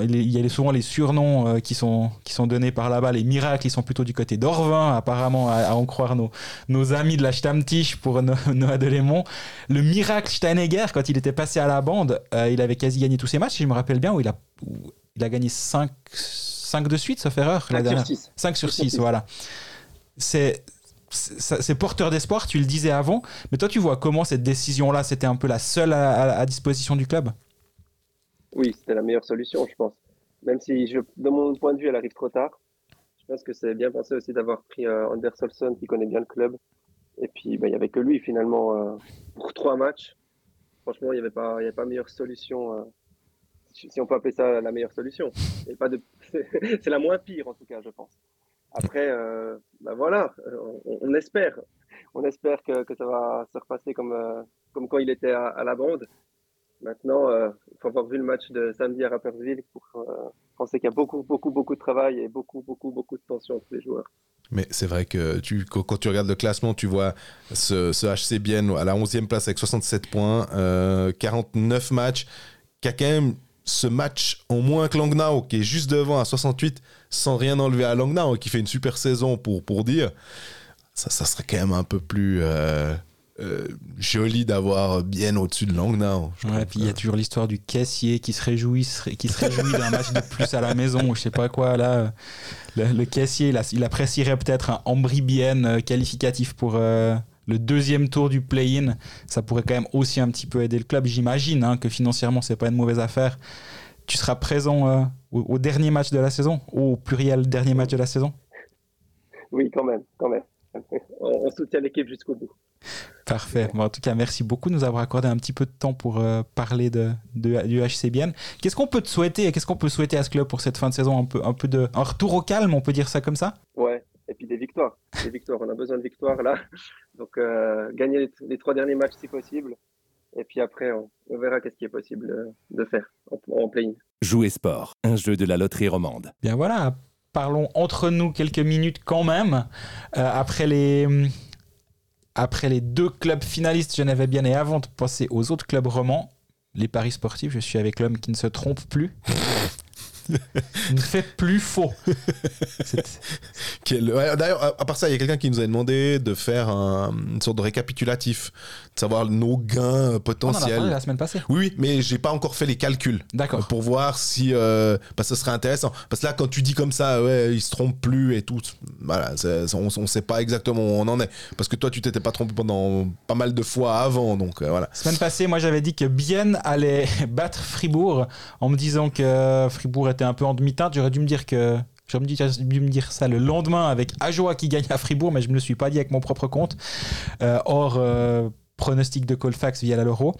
[0.01, 3.11] Il y a souvent les surnoms euh, qui, sont, qui sont donnés par là-bas.
[3.11, 6.31] Les miracles, ils sont plutôt du côté d'Orvin, apparemment, à, en croire nos,
[6.67, 8.21] nos amis de la Stammtisch pour
[8.53, 9.23] Noah Delémont.
[9.69, 13.17] Le miracle Steinegger, quand il était passé à la bande, euh, il avait quasi gagné
[13.17, 14.35] tous ses matchs, si je me rappelle bien, où il a,
[15.15, 17.67] il a gagné 5, 5 de suite, sauf erreur.
[17.67, 18.05] 5 la dernière.
[18.05, 18.31] sur 6.
[18.35, 19.25] 5 sur 6, voilà.
[20.17, 20.63] C'est
[21.09, 23.21] c'est porteur d'espoir, tu le disais avant,
[23.51, 27.07] mais toi tu vois comment cette décision-là, c'était un peu la seule à, disposition du
[27.07, 27.31] club?
[28.57, 29.93] Oui, c'était la meilleure solution, je pense.
[30.41, 32.59] Même si, je, de mon point de vue, elle arrive trop tard.
[33.19, 36.19] Je pense que c'est bien pensé aussi d'avoir pris euh, Anders Olsson qui connaît bien
[36.19, 36.57] le club.
[37.19, 38.97] Et puis, ben, il n'y avait que lui finalement euh,
[39.35, 40.17] pour trois matchs.
[40.81, 42.73] Franchement, il n'y avait, pas, avait pas meilleure solution.
[42.73, 42.83] Euh,
[43.73, 45.31] si on peut appeler ça la meilleure solution.
[46.31, 48.17] C'est la moins pire en tout cas, je pense.
[48.71, 49.07] Après,
[49.81, 50.33] bah voilà,
[50.85, 51.59] on, espère.
[52.15, 56.07] On espère que, ça va se repasser comme, comme quand il était à, la bande.
[56.81, 59.87] Maintenant, euh, il faut avoir vu le match de samedi à Rappersville pour
[60.57, 63.55] penser qu'il y a beaucoup, beaucoup, beaucoup de travail et beaucoup, beaucoup, beaucoup de tension
[63.55, 64.05] entre les joueurs.
[64.51, 67.15] Mais c'est vrai que tu, quand tu regardes le classement, tu vois
[67.51, 70.45] ce, HC Bienne à la 11e place avec 67 points,
[71.19, 72.27] 49 matchs,
[72.79, 73.33] qui a quand même
[73.67, 77.83] ce match en moins que Langnau, qui est juste devant à 68, sans rien enlever
[77.83, 80.11] à Langnau, qui fait une super saison pour, pour dire,
[80.93, 82.95] ça, serait quand même un peu plus euh,
[83.39, 83.67] euh,
[83.97, 86.31] joli d'avoir bien au-dessus de Langnau.
[86.45, 89.71] Ouais, puis il y a toujours l'histoire du caissier qui se réjouit, qui se réjouit
[89.71, 91.77] d'un match de plus à la maison, ou je sais pas quoi.
[91.77, 92.13] Là,
[92.75, 96.77] le, caissier, il, apprécierait peut-être un Ambri Bienne euh, qualificatif pour
[97.47, 100.83] le deuxième tour du play-in, ça pourrait quand même aussi un petit peu aider le
[100.83, 101.05] club.
[101.05, 103.37] J'imagine hein, que financièrement, c'est pas une mauvaise affaire.
[104.05, 107.97] Tu seras présent euh, au, dernier match de la saison, au pluriel dernier match de
[107.97, 108.33] la saison?
[109.51, 110.43] Oui, quand même, quand même.
[111.19, 112.51] On, soutient l'équipe jusqu'au bout.
[113.25, 113.67] Parfait.
[113.73, 116.19] en tout cas, merci beaucoup de nous avoir accordé un petit peu de temps pour
[116.19, 118.31] euh, parler de, de, du HCBN.
[118.61, 120.89] Qu'est-ce qu'on peut te souhaiter Qu'est-ce qu'on peut souhaiter à ce club pour cette fin
[120.89, 121.17] de saison?
[121.17, 123.55] Un peu, un peu de un retour au calme, on peut dire ça comme ça?
[123.75, 124.97] Ouais, et puis des victoires.
[125.23, 125.59] Des victoires.
[125.61, 126.55] On a besoin de victoires là.
[127.15, 129.75] Donc, euh, gagner les, trois derniers matchs si possible.
[130.35, 133.93] Et puis après, on, verra qu'est-ce qui est possible euh, de faire en, en play-in.
[134.21, 136.31] Jouer sport, un jeu de la loterie romande.
[136.41, 136.95] Bien voilà,
[137.37, 139.67] parlons entre nous quelques minutes quand même.
[140.17, 141.07] Euh, après les.
[142.33, 146.31] Après les deux clubs finalistes Genève bien et avant de passer aux autres clubs romans,
[146.73, 149.15] les paris sportifs, je suis avec l'homme qui ne se trompe plus.
[150.29, 151.93] Ne fait plus faux.
[153.89, 157.41] D'ailleurs, à part ça, il y a quelqu'un qui nous a demandé de faire une
[157.41, 158.51] sorte de récapitulatif,
[158.95, 160.79] de savoir nos gains potentiels.
[160.79, 161.41] On en a la semaine passée.
[161.49, 163.23] Oui, mais j'ai pas encore fait les calculs.
[163.33, 163.67] D'accord.
[163.67, 164.53] Pour voir si.
[164.53, 165.91] Euh, parce que ce serait intéressant.
[166.09, 168.59] Parce que là, quand tu dis comme ça, ouais, il se trompe plus et tout,
[169.01, 169.33] voilà,
[169.73, 171.29] on, on sait pas exactement où on en est.
[171.55, 174.69] Parce que toi, tu t'étais pas trompé pendant pas mal de fois avant, donc euh,
[174.69, 174.89] voilà.
[174.93, 178.27] Semaine passée, moi, j'avais dit que Bien allait battre Fribourg
[178.59, 180.93] en me disant que Fribourg était un peu en demi-teinte.
[180.93, 184.69] J'aurais dû me dire que J'aurais dû me dire ça le lendemain avec Ajoa qui
[184.69, 186.77] gagne à Fribourg, mais je ne me le suis pas dit avec mon propre compte.
[187.43, 190.33] Euh, or, euh, pronostic de Colfax via l'euro.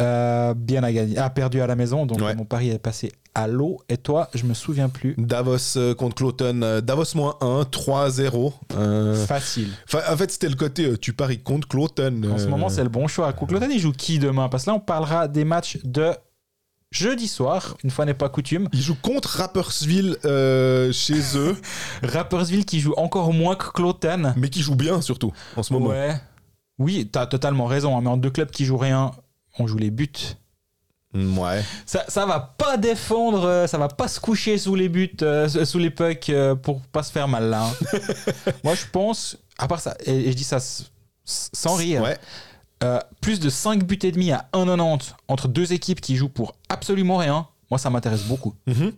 [0.00, 3.46] Euh, bien a, gagné, a perdu à la maison, donc mon pari est passé à
[3.46, 3.80] l'eau.
[3.88, 5.14] Et toi, je me souviens plus.
[5.16, 6.80] Davos contre Cloton.
[6.82, 9.26] Davos moins 1, 3-0.
[9.26, 9.68] Facile.
[9.92, 12.22] En fait, c'était le côté tu paries contre Cloton.
[12.32, 13.32] En ce moment, c'est le bon choix.
[13.32, 14.48] Cloton, il joue qui demain?
[14.48, 16.10] Parce que là, on parlera des matchs de
[16.90, 18.68] jeudi soir, une fois n'est pas coutume.
[18.72, 21.56] Ils jouent contre Rappersville euh, chez eux.
[22.02, 24.34] Rappersville qui joue encore moins que Cloten.
[24.36, 25.88] Mais qui joue bien surtout en ce moment.
[25.88, 26.14] Ouais.
[26.78, 27.96] Oui, t'as totalement raison.
[27.96, 29.12] Hein, mais en deux clubs qui jouent rien,
[29.58, 30.10] on joue les buts.
[31.12, 31.64] Mm, ouais.
[31.86, 35.48] Ça, ça va pas défendre, euh, ça va pas se coucher sous les buts, euh,
[35.48, 36.30] sous les pucks
[36.62, 37.66] pour pas se faire mal là.
[37.66, 37.98] Hein.
[38.64, 40.58] Moi je pense, à part ça, et, je dis ça
[41.24, 42.02] sans rire.
[42.02, 42.16] Ouais.
[42.82, 46.54] Euh, plus de 5 buts et demi à 1,90 entre deux équipes qui jouent pour
[46.70, 48.54] absolument rien, moi ça m'intéresse beaucoup.
[48.66, 48.92] Mhm.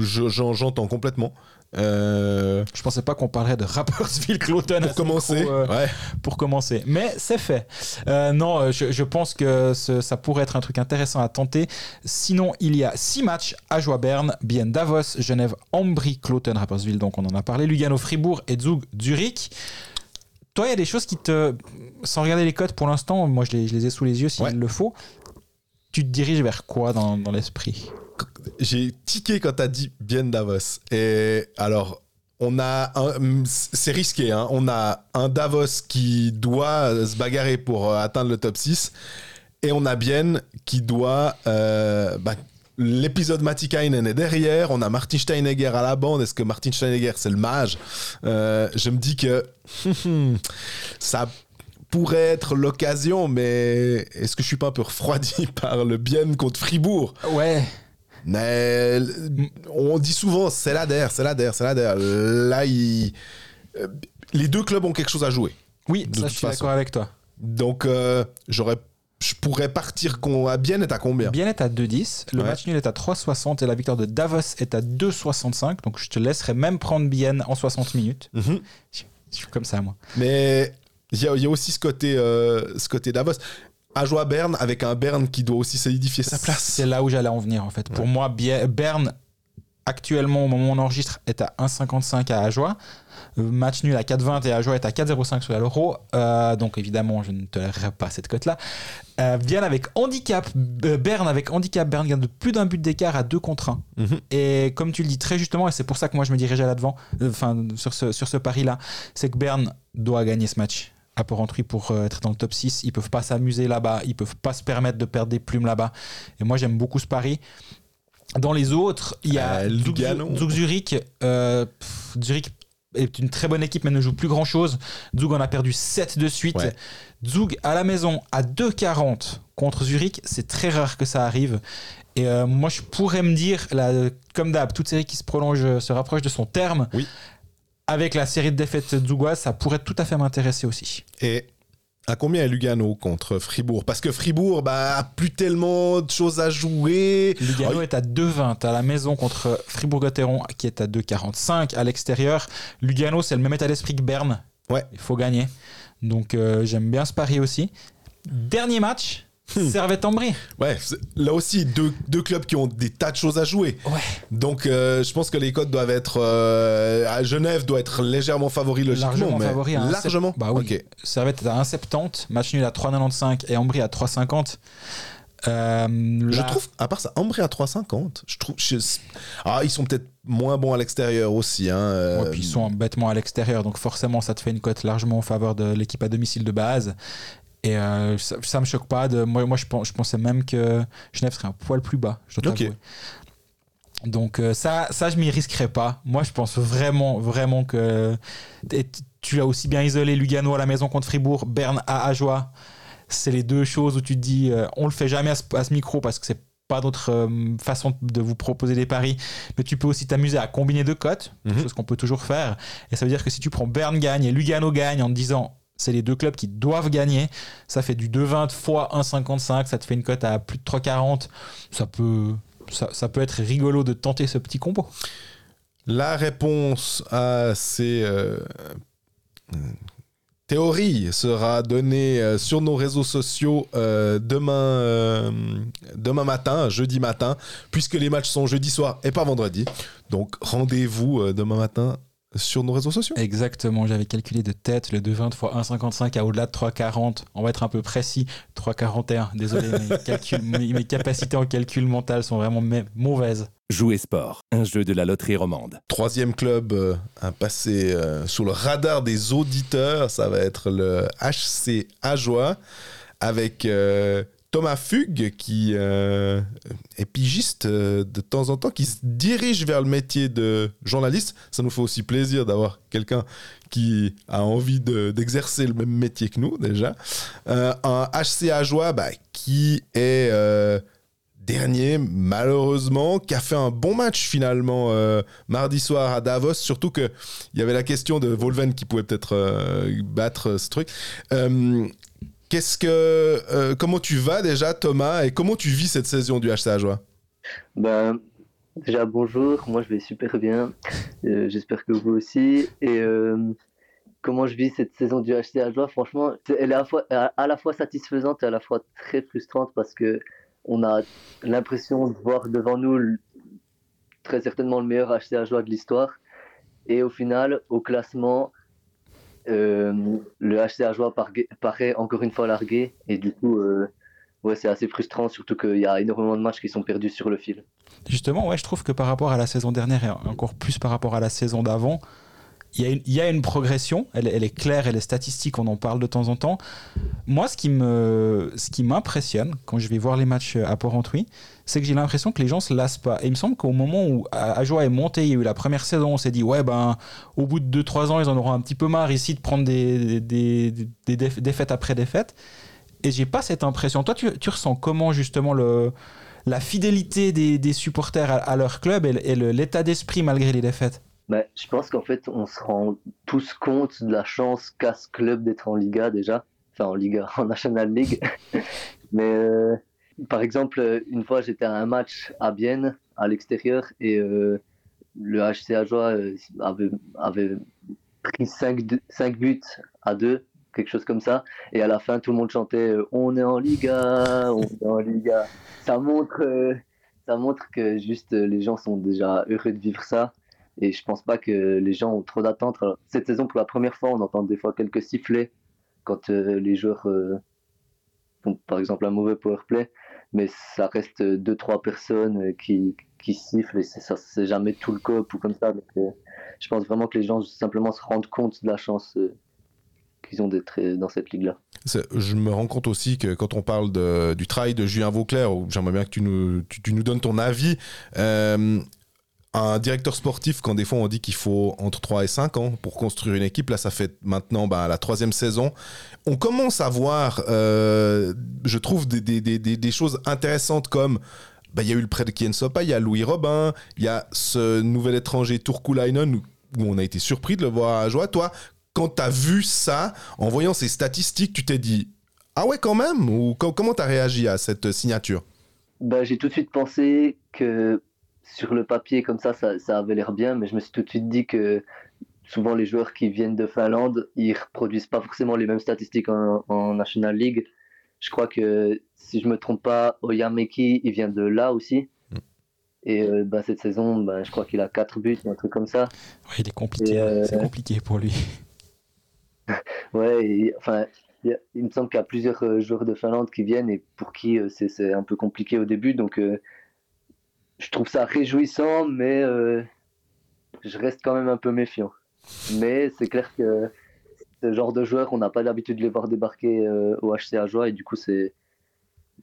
[0.00, 1.32] J'entends complètement.
[1.76, 2.64] Euh...
[2.74, 5.44] Je pensais pas qu'on parlerait de Rappersville Cloton pour commencer.
[5.46, 5.86] Euh, ouais.
[6.22, 7.66] Pour commencer, mais c'est fait.
[8.08, 11.66] Euh, non, je, pense que ça pourrait être un truc intéressant à tenter.
[12.04, 16.98] Sinon, il y a 6 matchs à Joie Berne, Bien Davos, Genève, Ambry, Cloton, Rappersville,
[16.98, 19.50] donc on en a parlé, Lugano, Fribourg et Zug, Zurich.
[20.54, 21.54] Toi, il y a des choses qui te.
[22.04, 24.68] Sans regarder les codes pour l'instant, moi je les, ai sous les yeux s'il le
[24.68, 24.94] faut.
[25.92, 27.90] Tu te diriges vers quoi dans, l'esprit?
[28.58, 30.80] J'ai tiqué quand tu as dit bien Davos.
[30.90, 32.02] Et alors,
[32.40, 32.92] on a.
[33.44, 34.46] C'est risqué, hein.
[34.50, 38.92] On a un Davos qui doit se bagarrer pour euh, atteindre le top 6
[39.62, 41.36] Et on a Bien qui doit.
[41.46, 42.34] euh, bah,
[42.80, 46.22] L'épisode Matikainen est derrière, on a Martin Steinegger à la bande.
[46.22, 47.76] Est-ce que Martin Steinegger c'est le mage?
[48.24, 49.44] Euh, Je me dis que
[51.00, 51.28] ça
[51.90, 56.32] pourrait être l'occasion, mais est-ce que je suis pas un peu refroidi par le bien
[56.34, 57.14] contre Fribourg?
[57.32, 57.64] Ouais,
[58.24, 59.00] mais
[59.74, 61.94] on dit souvent c'est l'ADER, c'est l'ADER, c'est l'ADER.
[61.98, 63.12] Là, il-
[63.76, 63.88] euh,
[64.32, 65.52] les deux clubs ont quelque chose à jouer.
[65.88, 67.08] oui, De ça, je suis d'accord avec toi.
[67.38, 68.76] Donc, euh, j'aurais,
[69.20, 72.26] je pourrais partir à Bienne est à combien Bien est à 2,10.
[72.32, 72.44] Le Ouais.
[72.48, 75.82] match nul est à 3,60 et la victoire de Davos est à 2,65.
[75.82, 78.30] Donc je te laisserai même prendre Bien en 60 minutes.
[78.32, 78.60] Mhm.
[78.92, 79.96] Je suis comme ça, moi.
[80.16, 80.72] Mais
[81.12, 83.32] il y, a- il y a aussi ce côté, euh, ce côté Davos.
[83.94, 86.62] À jouer à Berne avec un Berne qui doit aussi solidifier sa place.
[86.62, 87.88] C'est là où j'allais en venir, en fait.
[87.88, 89.12] Pour moi, Berne,
[89.88, 92.76] actuellement, au moment où on enregistre, est à 1,55 à Ajoie.
[93.38, 95.96] Euh, Match nul à 4,20 et Ajoie est à 4,05 sur l'euro.
[96.14, 98.56] Euh, donc évidemment, je ne tolérerai pas cette cote-là.
[99.20, 100.48] Euh, avec handicap,
[100.84, 103.82] euh, Berne avec handicap, Berne gagne de plus d'un but d'écart à 2 contre 1.
[103.96, 104.20] Mhm.
[104.30, 106.36] Et comme tu le dis très justement, et c'est pour ça que moi je me
[106.36, 108.78] dirigeais là-devant, euh, enfin sur ce, sur ce pari-là,
[109.14, 112.84] c'est que Berne doit gagner ce match à Porrentruy pour être dans le top 6.
[112.84, 115.92] Ils peuvent pas s'amuser là-bas, ils peuvent pas se permettre de perdre des plumes là-bas.
[116.40, 117.40] Et moi j'aime beaucoup ce pari.
[118.36, 120.36] Dans les autres, il y a Euh, Zug, Lugano.
[120.36, 120.96] Zug Zurich.
[121.22, 122.50] euh, pff, Zurich
[122.94, 124.78] est une très bonne équipe mais ne joue plus grand-chose.
[125.18, 126.56] Zug en a perdu 7 de suite.
[126.56, 126.74] Ouais.
[127.26, 131.60] Zug à la maison à 2,40 contre Zurich, c'est très rare que ça arrive.
[132.16, 133.92] Et euh, moi, je pourrais me dire, là,
[134.34, 136.88] comme d'hab, toute série qui se prolonge euh, se rapproche de son terme.
[136.92, 137.06] Oui.
[137.86, 141.04] Avec la série de défaites zugoises, ça pourrait tout à fait m'intéresser aussi.
[141.22, 141.46] Et
[142.08, 143.84] à combien est Lugano contre Fribourg?
[143.84, 147.36] Parce que Fribourg bah, a plus tellement de choses à jouer.
[147.40, 151.84] Lugano Oh, est à 2,20 à la maison contre Fribourg-Gotteron qui est à 2,45 à
[151.84, 152.46] l'extérieur.
[152.80, 154.42] Lugano, c'est le même état d'esprit que Berne.
[154.70, 154.84] Ouais.
[154.92, 155.48] Il faut gagner.
[156.02, 157.70] Donc euh, j'aime bien ce pari aussi.
[158.26, 159.68] Dernier match, Hmm.
[159.70, 160.34] Servette-en-Brie.
[160.58, 163.78] Ouais, c'est- là aussi, deux, deux clubs qui ont des tas de choses à jouer.
[163.86, 164.00] Ouais.
[164.30, 166.18] Donc, euh, je pense que les codes doivent être.
[166.20, 169.08] euh, à Genève doit être légèrement favori, logiquement.
[169.10, 170.80] Largement mais favori à Largement Bah oui.
[171.02, 174.58] Servette est à 1,70, match nul à 3,95 et Ambry à 3,50.
[175.46, 175.86] Euh,
[176.30, 178.22] Je trouve, à part ça, Ambry à 3,50.
[178.26, 178.56] Je trouve.
[178.58, 178.76] je-
[179.44, 181.70] Ah, ils sont peut-être moins bons à l'extérieur aussi.
[181.70, 184.60] Hein, euh, Ouais, puis ils sont bêtement à l'extérieur, donc forcément ça te fait une
[184.60, 186.94] cote largement en faveur de l'équipe à domicile de base.
[187.68, 189.08] Et euh, ça, ça me choque pas.
[189.08, 192.20] De, moi, moi je, pensais même que Genève serait un poil plus bas.
[192.28, 192.58] Je dois Ok.
[192.58, 192.76] t'avouer.
[194.04, 196.00] Donc euh, ça, ça, je m'y risquerais pas.
[196.04, 198.16] Moi, je pense vraiment, vraiment que
[199.20, 202.52] tu as aussi bien isolé Lugano à la maison contre Fribourg, Berne à Ajoie.
[203.08, 205.42] C'est les deux choses où tu te dis, euh, on le fait jamais à ce,
[205.56, 209.16] à ce micro parce que c'est pas d'autre euh, façon de vous proposer des paris,
[209.56, 211.62] mais tu peux aussi t'amuser à combiner deux cotes, Mhm.
[211.62, 212.56] chose qu'on peut toujours faire.
[212.92, 215.12] Et ça veut dire que si tu prends Berne gagne et Lugano gagne en te
[215.14, 217.28] disant c'est les deux clubs qui doivent gagner,
[217.68, 221.28] ça fait du 2,20 fois 1,55, ça te fait une cote à plus de 3,40.
[221.70, 222.34] Ça peut,
[222.70, 224.88] ça, ça peut être rigolo de tenter ce petit combo.
[225.86, 228.36] La réponse à ces euh,
[230.46, 235.32] théories sera donnée euh, sur nos réseaux sociaux euh, demain,
[235.94, 237.38] demain matin, jeudi matin,
[237.70, 239.64] puisque les matchs sont jeudi soir et pas vendredi.
[240.10, 241.96] Donc rendez-vous demain matin
[242.36, 243.14] sur nos réseaux sociaux.
[243.18, 247.24] Exactement, j'avais calculé de tête le 2,20 fois 1,55 à au-delà de 3,40.
[247.34, 248.26] On va être un peu précis,
[248.56, 249.28] 3,41.
[249.34, 253.48] Désolé, mes, calculs- mes- mes capacités en calcul mental sont vraiment ma- mauvaises.
[253.70, 255.78] Jouer sport, un jeu de la loterie romande.
[255.88, 261.06] Troisième club euh, à passer euh, sous le radar des auditeurs, ça va être le
[261.20, 262.56] HC Ajoie
[263.20, 266.40] avec euh, Thomas Fugue qui euh,
[266.96, 271.34] est pigiste euh, de temps en temps, qui se dirige vers le métier de journaliste.
[271.50, 273.24] Ça nous fait aussi plaisir d'avoir quelqu'un
[273.68, 276.96] qui a envie de- d'exercer le même métier que nous déjà.
[277.46, 280.32] Euh, un HC Ajoie bah, qui est...
[281.36, 284.92] dernier, malheureusement, qui a fait un bon match finalement
[285.48, 287.10] mardi soir à Davos, surtout que
[287.54, 289.34] il y avait la question de Volven qui pouvait peut-être
[290.02, 290.88] battre ce truc.
[292.48, 296.48] Qu'est-ce que, euh, comment tu vas déjà, Thomas, et comment tu vis cette saison du
[296.48, 297.00] HC Ajoie
[297.76, 298.18] Ben,
[298.76, 300.72] déjà bonjour, moi je vais super bien,
[301.24, 302.68] Euh, j'espère que vous aussi.
[302.80, 303.52] Et euh,
[304.22, 306.74] comment je vis cette saison du HC Ajoie, franchement, elle est
[307.10, 310.20] à la, fois, satisfaisante et à la fois très frustrante parce que
[310.64, 311.02] on a
[311.42, 313.16] l'impression de voir devant nous
[314.22, 316.18] très certainement le meilleur HC Ajoie de l'histoire.
[316.86, 318.52] Et au final, au classement,
[319.48, 319.92] euh,
[320.38, 322.94] le HC Ajoie parga- paraît encore une fois largué.
[323.08, 323.88] Et du coup, euh,
[324.44, 327.30] ouais, c'est assez frustrant, surtout qu'il y a énormément de matchs qui sont perdus sur
[327.30, 327.64] le fil.
[328.08, 330.90] Justement, ouais, je trouve que par rapport à la saison dernière et encore plus par
[330.90, 332.00] rapport à la saison d'avant,
[332.74, 336.06] il y, a une, progression, elle, est claire, elle est statistique, on en parle de
[336.06, 336.58] temps en temps.
[337.26, 341.26] Moi, ce qui m'impressionne quand je vais voir les matchs à Port-Rentruy,
[341.66, 343.18] c'est que j'ai l'impression que les gens se lassent pas.
[343.22, 345.54] Et il me semble qu'au moment où Ajoie est monté, il y a eu la
[345.54, 346.96] première saison, on s'est dit, ouais, ben,
[347.36, 349.64] au bout de 2-3 ans, ils en auront un petit peu marre ici de prendre
[349.64, 352.34] des, des, des, des défaites après défaites.
[353.02, 354.02] Et j'ai pas cette impression.
[354.04, 355.92] Toi, tu, ressens comment justement le,
[356.46, 361.02] la fidélité des, supporters à, leur club et l'état d'esprit malgré les défaites?
[361.28, 365.08] Bah, Je pense qu'en fait, on se rend tous compte de la chance qu'a ce
[365.08, 366.44] club d'être en Liga déjà.
[366.72, 368.20] Enfin, en Liga, en National League.
[369.12, 369.76] Mais euh,
[370.28, 374.60] par exemple, une fois, j'étais à un match à Bienne, à l'extérieur, et euh,
[375.20, 377.56] le HC Ajoie euh, avait, avait
[378.22, 379.60] pris 5, 5 buts
[380.02, 381.44] à 2 quelque chose comme ça.
[381.72, 384.98] Et à la fin, tout le monde chantait On est en Liga, on est en
[384.98, 385.46] Liga.
[385.82, 386.44] Ça montre,
[387.26, 390.32] ça montre que juste les gens sont déjà heureux de vivre ça.
[390.80, 392.78] Et je pense pas que les gens ont trop d'attentes.
[393.08, 395.52] Cette saison, pour la première fois, on entend des fois quelques sifflets
[396.04, 397.06] quand les joueurs
[398.42, 399.90] font par exemple un mauvais power play.
[400.32, 404.98] Mais ça reste deux, trois personnes qui, qui sifflent et ça, c'est jamais tout le
[404.98, 405.72] cop ou comme ça.
[405.96, 409.16] Je pense vraiment que les gens simplement se rendent compte de la chance
[410.28, 411.58] qu'ils ont d'être dans cette ligue-là.
[411.86, 415.50] Je me rends compte aussi que quand on parle de, du travail de Julien Vauclair,
[415.68, 417.78] j'aimerais bien que tu nous, tu, nous donnes ton avis.
[418.16, 418.80] Euh,
[419.58, 422.72] un directeur sportif, quand des fois on dit qu'il faut entre 3 et 5 ans
[422.82, 425.72] pour construire une équipe, là ça fait maintenant bah, la troisième saison,
[426.26, 428.34] on commence à voir, euh,
[428.64, 431.18] je trouve, des, des, des, des, choses intéressantes comme
[431.74, 433.72] bah, il y a eu le prêt de Kien Sopa, il y a Louis Robin,
[433.96, 436.42] il y a ce nouvel étranger Turkulainen où
[436.78, 438.28] on a été surpris de le voir à joie.
[438.28, 438.52] Toi,
[438.92, 442.08] quand tu as vu ça, en voyant ces statistiques, tu t'es dit
[442.56, 445.44] Ah ouais, quand même Ou comment tu as réagi à cette signature?
[446.00, 448.02] Bah, J'ai tout de suite pensé que
[448.54, 451.02] sur le papier, comme ça, ça, ça avait l'air bien, mais je me suis tout
[451.02, 451.84] de suite dit que
[452.44, 456.64] souvent les joueurs qui viennent de Finlande, ils reproduisent pas forcément les mêmes statistiques en,
[456.68, 457.66] en National League.
[458.20, 462.08] Je crois que si je me trompe pas, Oyameki, il vient de là aussi.
[463.04, 465.86] Et euh, bah, cette saison, bah, je crois qu'il a 4 buts, un truc comme
[465.86, 466.08] ça.
[466.48, 467.44] Ouais, il est compliqué, euh...
[467.44, 468.34] c'est compliqué pour lui.
[470.14, 471.06] ouais, et, enfin,
[471.44, 474.32] il, me semble qu'il y a plusieurs euh, joueurs de Finlande qui viennent et pour
[474.32, 476.14] qui euh, c'est un peu compliqué au début.
[476.14, 476.60] Donc, euh,
[477.78, 479.42] je trouve ça réjouissant, mais
[480.84, 482.12] je reste quand même un peu méfiant.
[482.74, 483.90] Mais c'est clair que
[484.62, 486.88] ce genre de joueurs, on n'a pas l'habitude de les voir débarquer
[487.22, 488.52] au HCA Joie et du coup, c'est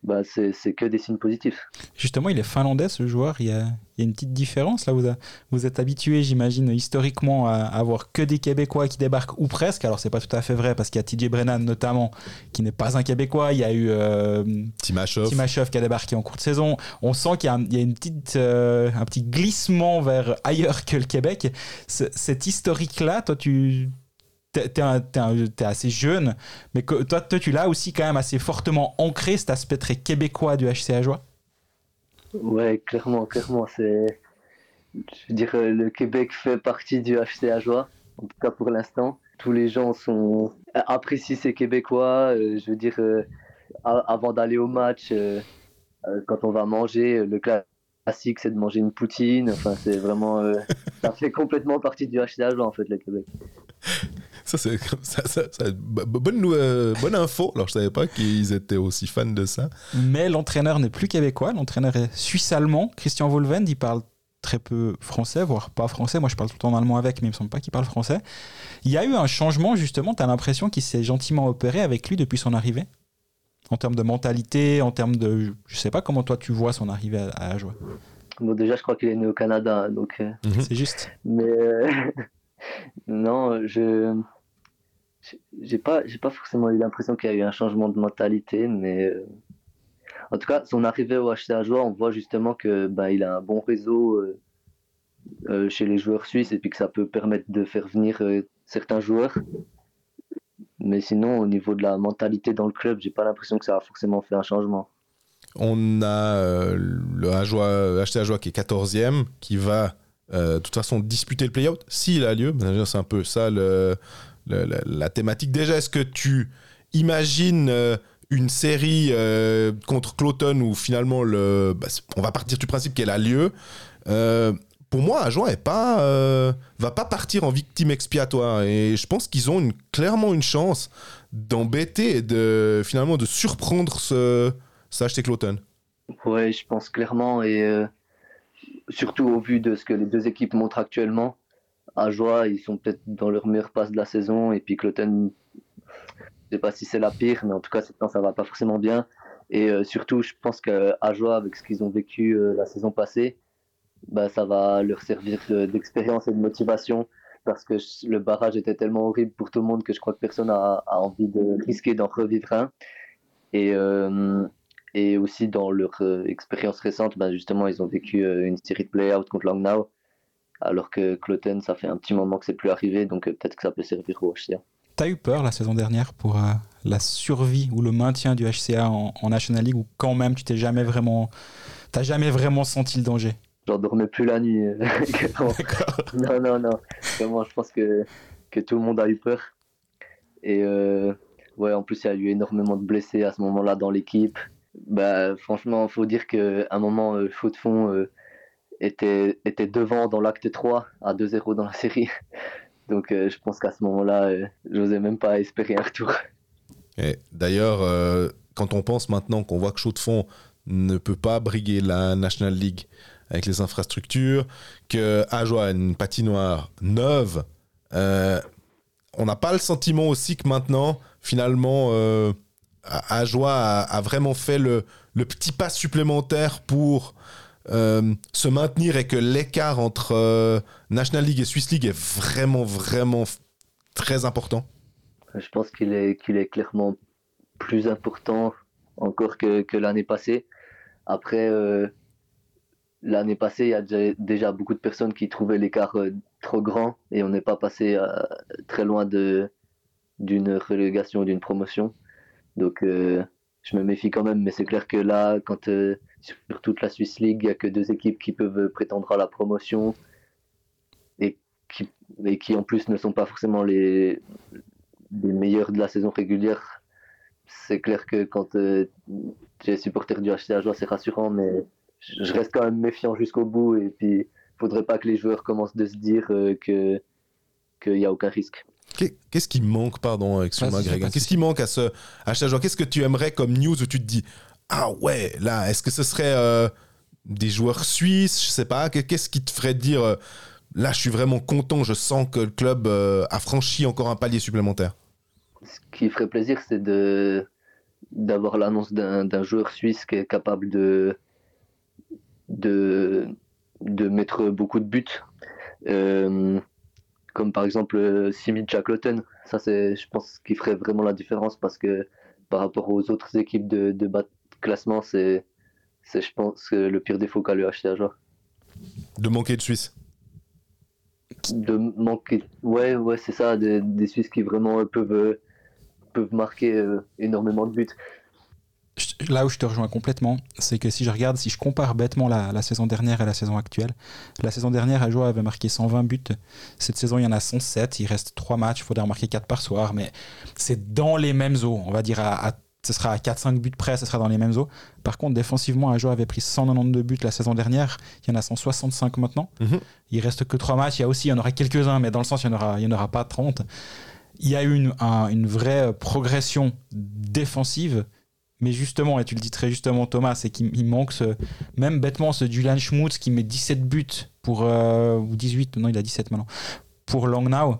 [0.03, 1.67] bah, c'est que des signes positifs.
[1.95, 3.35] Justement, il est finlandais ce joueur.
[3.39, 3.65] Il y a,
[3.97, 4.93] il y a une petite différence là.
[4.93, 5.15] Vous, a,
[5.51, 9.85] vous êtes habitué, j'imagine, historiquement à avoir que des Québécois qui débarquent ou presque.
[9.85, 12.11] Alors, c'est pas tout à fait vrai parce qu'il y a TJ Brennan notamment
[12.53, 13.53] qui n'est pas un Québécois.
[13.53, 14.43] Il y a eu euh,
[14.81, 15.29] Timashov.
[15.29, 16.77] Timashov qui a débarqué en cours de saison.
[17.01, 20.01] On sent qu'il y a, un, il y a une petite, euh, un petit glissement
[20.01, 21.51] vers ailleurs que le Québec.
[21.87, 23.89] C cet historique là, toi, tu
[24.59, 26.35] t'es es, assez jeune,
[26.73, 30.57] mais que, toi, tu l'as aussi quand même assez fortement ancré, cet aspect très québécois
[30.57, 31.23] du HC Ajoie
[32.33, 33.67] Ouais, clairement, clairement.
[33.67, 34.19] C'est,
[34.93, 34.99] je
[35.29, 39.19] veux dire, le Québec fait partie du HC Ajoie, en tout cas pour l'instant.
[39.37, 42.35] Tous les gens sont apprécient ces Québécois.
[42.35, 43.23] Euh, je veux dire, euh,
[43.83, 45.41] avant d'aller au match, euh,
[46.27, 47.39] quand on va manger, le
[48.05, 49.49] classique, c'est de manger une poutine.
[49.49, 50.41] Enfin, c'est vraiment,
[51.01, 53.25] ça fait complètement partie du HC Ajoie en fait, le Québec.
[54.43, 57.51] Ça, c'est ça, ça, ça, bonne, euh, bonne info.
[57.55, 59.69] Alors, je savais pas qu'ils étaient aussi fans de ça.
[59.95, 61.51] Mais l'entraîneur n'est plus québécois.
[61.53, 62.91] L'entraîneur est suisse-allemand.
[62.95, 64.01] Christian Wolvend, il parle
[64.41, 66.19] très peu français, voire pas français.
[66.19, 67.71] Moi, je parle tout le temps en allemand avec, mais il me semble pas qu'il
[67.71, 68.19] parle français.
[68.83, 70.13] Il y a eu un changement, justement.
[70.13, 72.83] Tu as l'impression qu'il s'est gentiment opéré avec lui depuis son arrivée?
[73.71, 75.53] En termes de mentalité, en termes de.
[75.67, 77.73] Je sais pas comment toi tu vois son arrivée à, à jouer.
[78.39, 80.17] Bon, déjà, je crois qu'il est né au Canada, donc.
[80.19, 80.29] Euh...
[80.43, 80.61] Mm -hmm.
[80.61, 81.11] C'est juste.
[81.23, 81.43] Mais.
[81.43, 81.89] Euh...
[83.07, 84.15] non, je
[85.61, 88.67] j'ai pas j'ai pas forcément eu l'impression qu'il y a eu un changement de mentalité
[88.67, 89.25] mais euh,
[90.31, 93.37] en tout cas son arrivée au HCA Joie on voit justement que bah, il a
[93.37, 94.39] un bon réseau euh,
[95.49, 98.47] euh, chez les joueurs suisses et puis que ça peut permettre de faire venir euh,
[98.65, 99.35] certains joueurs
[100.79, 103.77] mais sinon au niveau de la mentalité dans le club j'ai pas l'impression que ça
[103.77, 104.89] a forcément fait un changement
[105.57, 109.95] on a euh, le HCA Joie qui est 14e qui va
[110.31, 112.53] de toute façon disputer le play-out s'il a lieu
[112.85, 113.49] c'est un peu ça
[114.47, 115.51] la, thématique.
[115.51, 116.49] Déjà, est-ce que tu
[116.93, 117.97] imagines euh,
[118.29, 123.09] une série euh, contre Cloton où finalement le, bah, on va partir du principe qu'elle
[123.09, 123.51] a lieu
[124.07, 124.53] euh,
[124.89, 125.97] Pour moi, Ajoie est pas,
[126.79, 130.89] va pas partir en victime expiatoire et je pense qu'ils ont clairement une chance
[131.33, 134.51] d'embêter et de finalement de surprendre ce,
[134.91, 135.57] HT Cloton.
[136.23, 137.85] Ouais, je pense clairement et
[138.89, 141.35] surtout au vu de ce que les deux équipes montrent actuellement
[141.95, 144.51] à Joie, ils sont peut-être dans leur meilleure passe de la saison.
[144.51, 145.31] Et puis Cloten,
[146.15, 146.21] je
[146.51, 148.43] sais pas si c'est la pire, mais en tout cas, cette temps, ça va pas
[148.43, 149.07] forcément bien.
[149.49, 152.91] Et euh, surtout, je pense qu'à Joie, avec ce qu'ils ont vécu euh, la saison
[152.91, 153.37] passée,
[154.07, 157.07] bah, ça va leur servir d'expérience et de motivation
[157.43, 157.75] parce que
[158.07, 160.83] le barrage était tellement horrible pour tout le monde que je crois que personne a,
[160.87, 162.71] a envie de risquer d'en revivre un.
[163.53, 164.47] Et, euh,
[164.95, 169.29] et aussi dans leur expérience récente, bah, justement, ils ont vécu une série de play-out
[169.29, 169.89] contre Langnau,
[170.59, 173.61] alors que Cloten, ça fait un petit moment que c'est plus arrivé, donc peut-être que
[173.61, 174.57] ça peut servir au HCA.
[174.95, 176.37] T'as eu peur la saison dernière pour
[176.85, 180.55] la survie ou le maintien du HCA en, National League ou quand même tu t'es
[180.55, 181.29] jamais vraiment
[181.91, 183.33] t'as jamais vraiment senti le danger?
[183.67, 184.63] J'en dormais plus la nuit.
[186.13, 186.79] non, non, non.
[187.17, 188.05] Vraiment, je pense que,
[188.51, 189.41] que tout le monde a eu peur.
[190.43, 191.13] Et euh,
[191.57, 194.37] ouais, en plus, il y a eu énormément de blessés à ce moment-là dans l'équipe.
[194.87, 198.11] Bah, franchement, il faut dire qu'à un moment, euh, Faux de Fond euh,
[198.79, 202.09] était, était devant dans l'acte 3 à 2-0 dans la série.
[202.89, 204.31] Donc euh, je pense qu'à ce moment-là,
[204.69, 206.11] je n'osais même pas espérer un retour.
[207.33, 207.79] D'ailleurs,
[208.53, 210.27] quand on pense maintenant qu'on voit que Chaud de Fond
[210.65, 212.85] ne peut pas briguer la National League
[213.29, 214.45] avec les infrastructures,
[214.89, 217.43] que Ajoie a une patinoire neuve,
[217.93, 218.39] euh,
[219.17, 222.33] on n'a pas le sentiment aussi que maintenant, finalement, euh,
[222.83, 227.15] Ajoie a, vraiment fait le, petit pas supplémentaire pour
[227.69, 230.59] euh, se maintenir et que l'écart entre euh,
[230.89, 233.23] National League et Swiss League est vraiment, vraiment
[233.95, 234.67] très important
[235.33, 236.15] Je pense qu'il est,
[236.51, 236.95] clairement
[237.57, 238.53] plus important
[238.97, 240.45] encore que, que l'année passée.
[241.07, 241.49] Après,
[243.05, 243.81] l'année passée, il y a
[244.17, 247.95] déjà, beaucoup de personnes qui trouvaient l'écart euh, trop grand et on n'est pas passé
[247.95, 248.07] euh,
[248.67, 249.51] très loin de,
[250.19, 251.93] d'une relégation ou d'une promotion.
[252.57, 255.69] Donc, je me méfie quand même, mais c'est clair que là, quand
[256.21, 259.17] sur toute la Swiss League, il n'y a que deux équipes qui peuvent prétendre à
[259.17, 259.93] la promotion
[261.19, 261.37] et
[261.67, 261.89] qui,
[262.23, 264.21] et qui en plus ne sont pas forcément les,
[265.11, 266.81] les meilleurs de la saison régulière.
[267.45, 268.87] C'est clair que quand tu
[269.67, 271.65] es supporter du HCA c'est rassurant, mais
[271.99, 273.75] je reste quand même méfiant jusqu'au bout.
[273.77, 277.01] Et puis, il faudrait pas que les joueurs commencent de se dire euh, que
[277.81, 278.65] qu'il n'y a aucun risque.
[279.29, 281.89] Qu'est-ce qui manque, pardon, excuse-moi, Greg, qu'est-ce qui manque à ce
[282.25, 284.23] HCA Qu'est-ce que tu aimerais comme news où tu te dis
[284.69, 286.69] Ah ouais, là, est-ce que ce serait euh,
[287.25, 288.41] des joueurs suisses?
[288.41, 288.89] Je sais pas.
[288.89, 290.15] Qu'est-ce qui te ferait dire euh,
[290.75, 294.39] Là, je suis vraiment content, je sens que le club a franchi encore un palier
[294.39, 294.95] supplémentaire?
[295.63, 297.47] Ce qui ferait plaisir, c'est de
[298.11, 301.17] d'avoir l'annonce d'un joueur suisse qui est capable de,
[302.49, 303.27] de,
[303.81, 305.05] de mettre beaucoup de buts.
[305.87, 306.59] Euh,
[307.33, 309.21] comme par exemple Simi Chakloten.
[309.45, 312.07] Ça, c'est, je pense, ce qui ferait vraiment la différence parce que
[312.49, 314.29] par rapport aux autres équipes de, de bas de
[314.61, 315.45] classement, c'est,
[316.03, 317.95] c'est, je pense, le pire défaut qu'a le HCA
[319.17, 319.93] De manquer de Suisse
[321.51, 322.43] De manquer.
[322.63, 325.37] Ouais, ouais, c'est ça, des, des Suisses qui vraiment peuvent
[326.15, 327.87] peuvent marquer euh, énormément de buts.
[329.27, 332.29] Là où je te rejoins complètement, c'est que si je regarde, si je compare bêtement
[332.29, 333.91] la, saison dernière et la saison actuelle,
[334.41, 336.23] la saison dernière, Ajoa avait marqué 120 buts.
[336.79, 337.99] Cette saison, il y en a 107.
[337.99, 338.79] Il reste 3 matchs.
[338.79, 339.93] Il faudrait en marquer 4 par soir.
[339.93, 340.11] Mais
[340.55, 341.81] c'est dans les mêmes eaux.
[341.85, 342.53] On va dire à,
[342.85, 344.69] ce sera à 4-5 buts près, ce sera dans les mêmes eaux.
[345.03, 347.97] Par contre, défensivement, Ajoa avait pris 192 buts la saison dernière.
[348.23, 349.49] Il y en a 165 maintenant.
[349.59, 349.79] Mhm.
[350.11, 350.99] Il reste que 3 matchs.
[350.99, 352.55] Il y a aussi, il y en aura quelques-uns, mais dans le sens, il n'y
[352.55, 353.61] en, aura, il y en aura pas 30
[354.39, 358.05] il y a eu une, une vraie progression défensive.
[358.61, 361.35] Mais justement, et tu le dis très justement, Thomas, c'est qu'il manque ce,
[361.77, 364.05] même bêtement ce Julian Schmutz qui met 17 buts
[364.41, 364.63] pour.
[364.63, 366.47] Euh, ou 18, non, il a 17 maintenant.
[367.05, 367.77] Pour Langnau.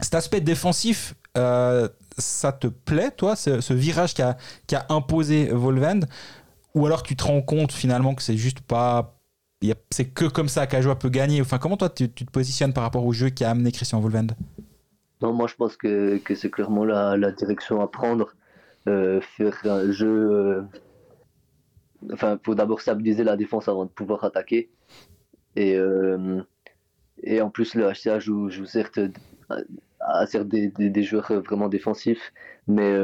[0.00, 1.88] Cet aspect défensif, euh,
[2.18, 4.36] ça te plaît, toi, ce, virage qu'a
[4.72, 6.00] a imposé Volvend
[6.74, 9.18] Ou alors tu te rends compte finalement que c'est juste pas.
[9.90, 11.40] C'est que comme ça qu'Ajoa peut gagner?
[11.40, 14.26] Enfin, comment toi tu, te positionnes par rapport au jeu qui a amené Christian Volvend
[15.20, 18.34] non, moi je pense que, que c'est clairement la, la, direction à prendre.
[18.88, 20.08] Euh, faire un jeu.
[20.32, 20.62] Euh,
[22.12, 24.70] enfin, faut d'abord stabiliser la défense avant de pouvoir attaquer.
[25.56, 26.42] Et, euh,
[27.22, 28.98] et en plus, le HCA joue, certes,
[30.00, 32.32] a, certes des, des, joueurs vraiment défensifs,
[32.66, 32.96] mais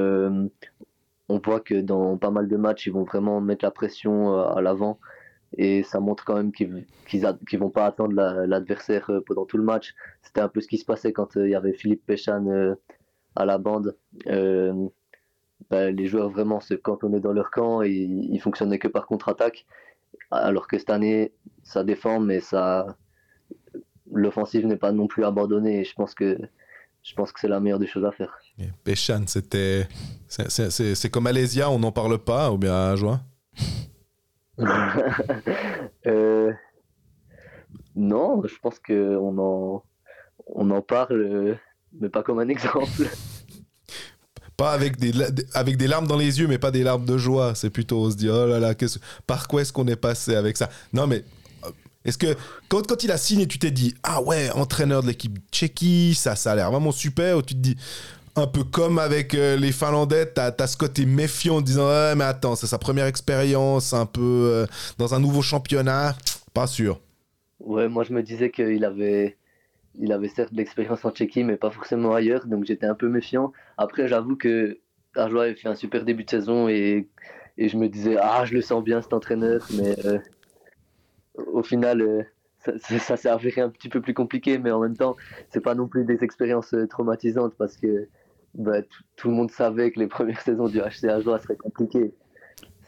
[1.29, 4.61] on voit que dans pas mal de matchs, ils vont vraiment mettre la pression à
[4.63, 4.99] l'avant
[5.57, 9.63] et ça montre quand même qu'ils qu'ils vont pas attendre l'adversaire euh, pendant tout le
[9.63, 9.95] match.
[10.23, 12.75] C'était un peu ce qui se passait quand euh, il y avait Philippe Péchan euh,
[13.35, 13.97] à la bande.
[15.71, 19.67] Ben, les joueurs vraiment se cantonnaient dans leur camp et ils fonctionnaient que par contre-attaque.
[20.31, 21.33] Alors que cette année,
[21.63, 22.97] ça défend, mais ça,
[24.11, 25.81] l'offensive n'est pas non plus abandonnée.
[25.81, 26.39] Et je pense que
[27.03, 28.39] je pense que c'est la meilleure des choses à faire.
[28.85, 29.87] Péchan, c'était,
[30.29, 33.21] c'est comme Alésia, on n'en parle pas ou bien à Joie
[36.07, 36.53] euh,
[37.95, 39.85] non, je pense qu'on en,
[40.47, 41.59] on en parle,
[41.93, 43.09] mais pas comme un exemple.
[44.59, 45.13] Pas avec des,
[45.87, 47.55] larmes dans les yeux, mais pas des larmes de joie.
[47.55, 48.75] C'est plutôt on se dit, oh là là,
[49.25, 50.69] par quoi est-ce qu'on est passé avec ça?
[50.93, 51.23] Non, mais
[51.65, 51.71] euh,
[52.05, 52.37] est-ce que
[52.69, 56.51] quand, il a signé, tu t'es dit, ah ouais, entraîneur de l'équipe tchéquie, ça, ça
[56.51, 57.77] a l'air vraiment super, ou tu te dis,
[58.35, 62.17] un peu comme avec euh, les Finlandais, t'as as ce côté méfiant en disant, ouais,
[62.17, 64.67] mais attends, c'est sa première expérience, un peu euh,
[64.99, 66.17] dans un nouveau championnat,
[66.53, 67.01] pas sûr.
[67.61, 69.37] Ouais, moi je me disais qu'il avait,
[70.01, 73.09] il avait certes de l'expérience en Tchéquie, mais pas forcément ailleurs, donc j'étais un peu
[73.09, 73.53] méfiant.
[73.77, 74.79] Après, j'avoue que
[75.15, 77.09] Arjois avait fait un super début de saison et,
[77.57, 80.19] et je me disais, ah, je le sens bien cet entraîneur, mais euh,
[81.37, 82.23] au final, euh,
[82.99, 85.17] ça, s'est avéré un petit peu plus compliqué, mais en même temps,
[85.51, 88.09] c'est pas non plus des expériences euh, traumatisantes parce que
[88.55, 88.83] bah,
[89.17, 92.15] tout, le monde savait que les premières saisons du HC Arjois seraient compliquées.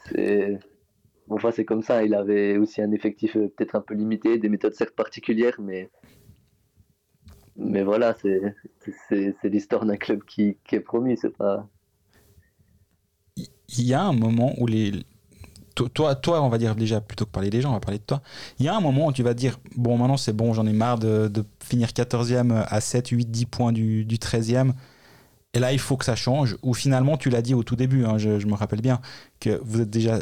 [0.05, 0.57] C'est.
[1.29, 4.73] Enfin, c'est comme ça, il avait aussi un effectif peut-être un peu limité, des méthodes
[4.73, 5.89] certes particulières, mais,
[7.61, 8.55] mais voilà, c'est,
[9.43, 11.67] l'histoire d'un club qui, qui est promis, c'est pas.
[13.77, 14.91] il y a un moment où les.
[15.75, 17.99] to- Toi, toi, on va dire déjà, plutôt que parler des gens, on va parler
[17.99, 18.21] de toi.
[18.59, 20.73] Il y a un moment où tu vas dire Bon, maintenant c'est bon, j'en ai
[20.73, 24.73] marre de, de finir 14e à 7, 8, 10 points du, du 13e.
[25.53, 26.57] Et là, il faut que ça change.
[26.63, 29.01] Ou finalement, tu l'as dit au tout début, hein, je, me rappelle bien,
[29.39, 30.19] que vous êtes déjà.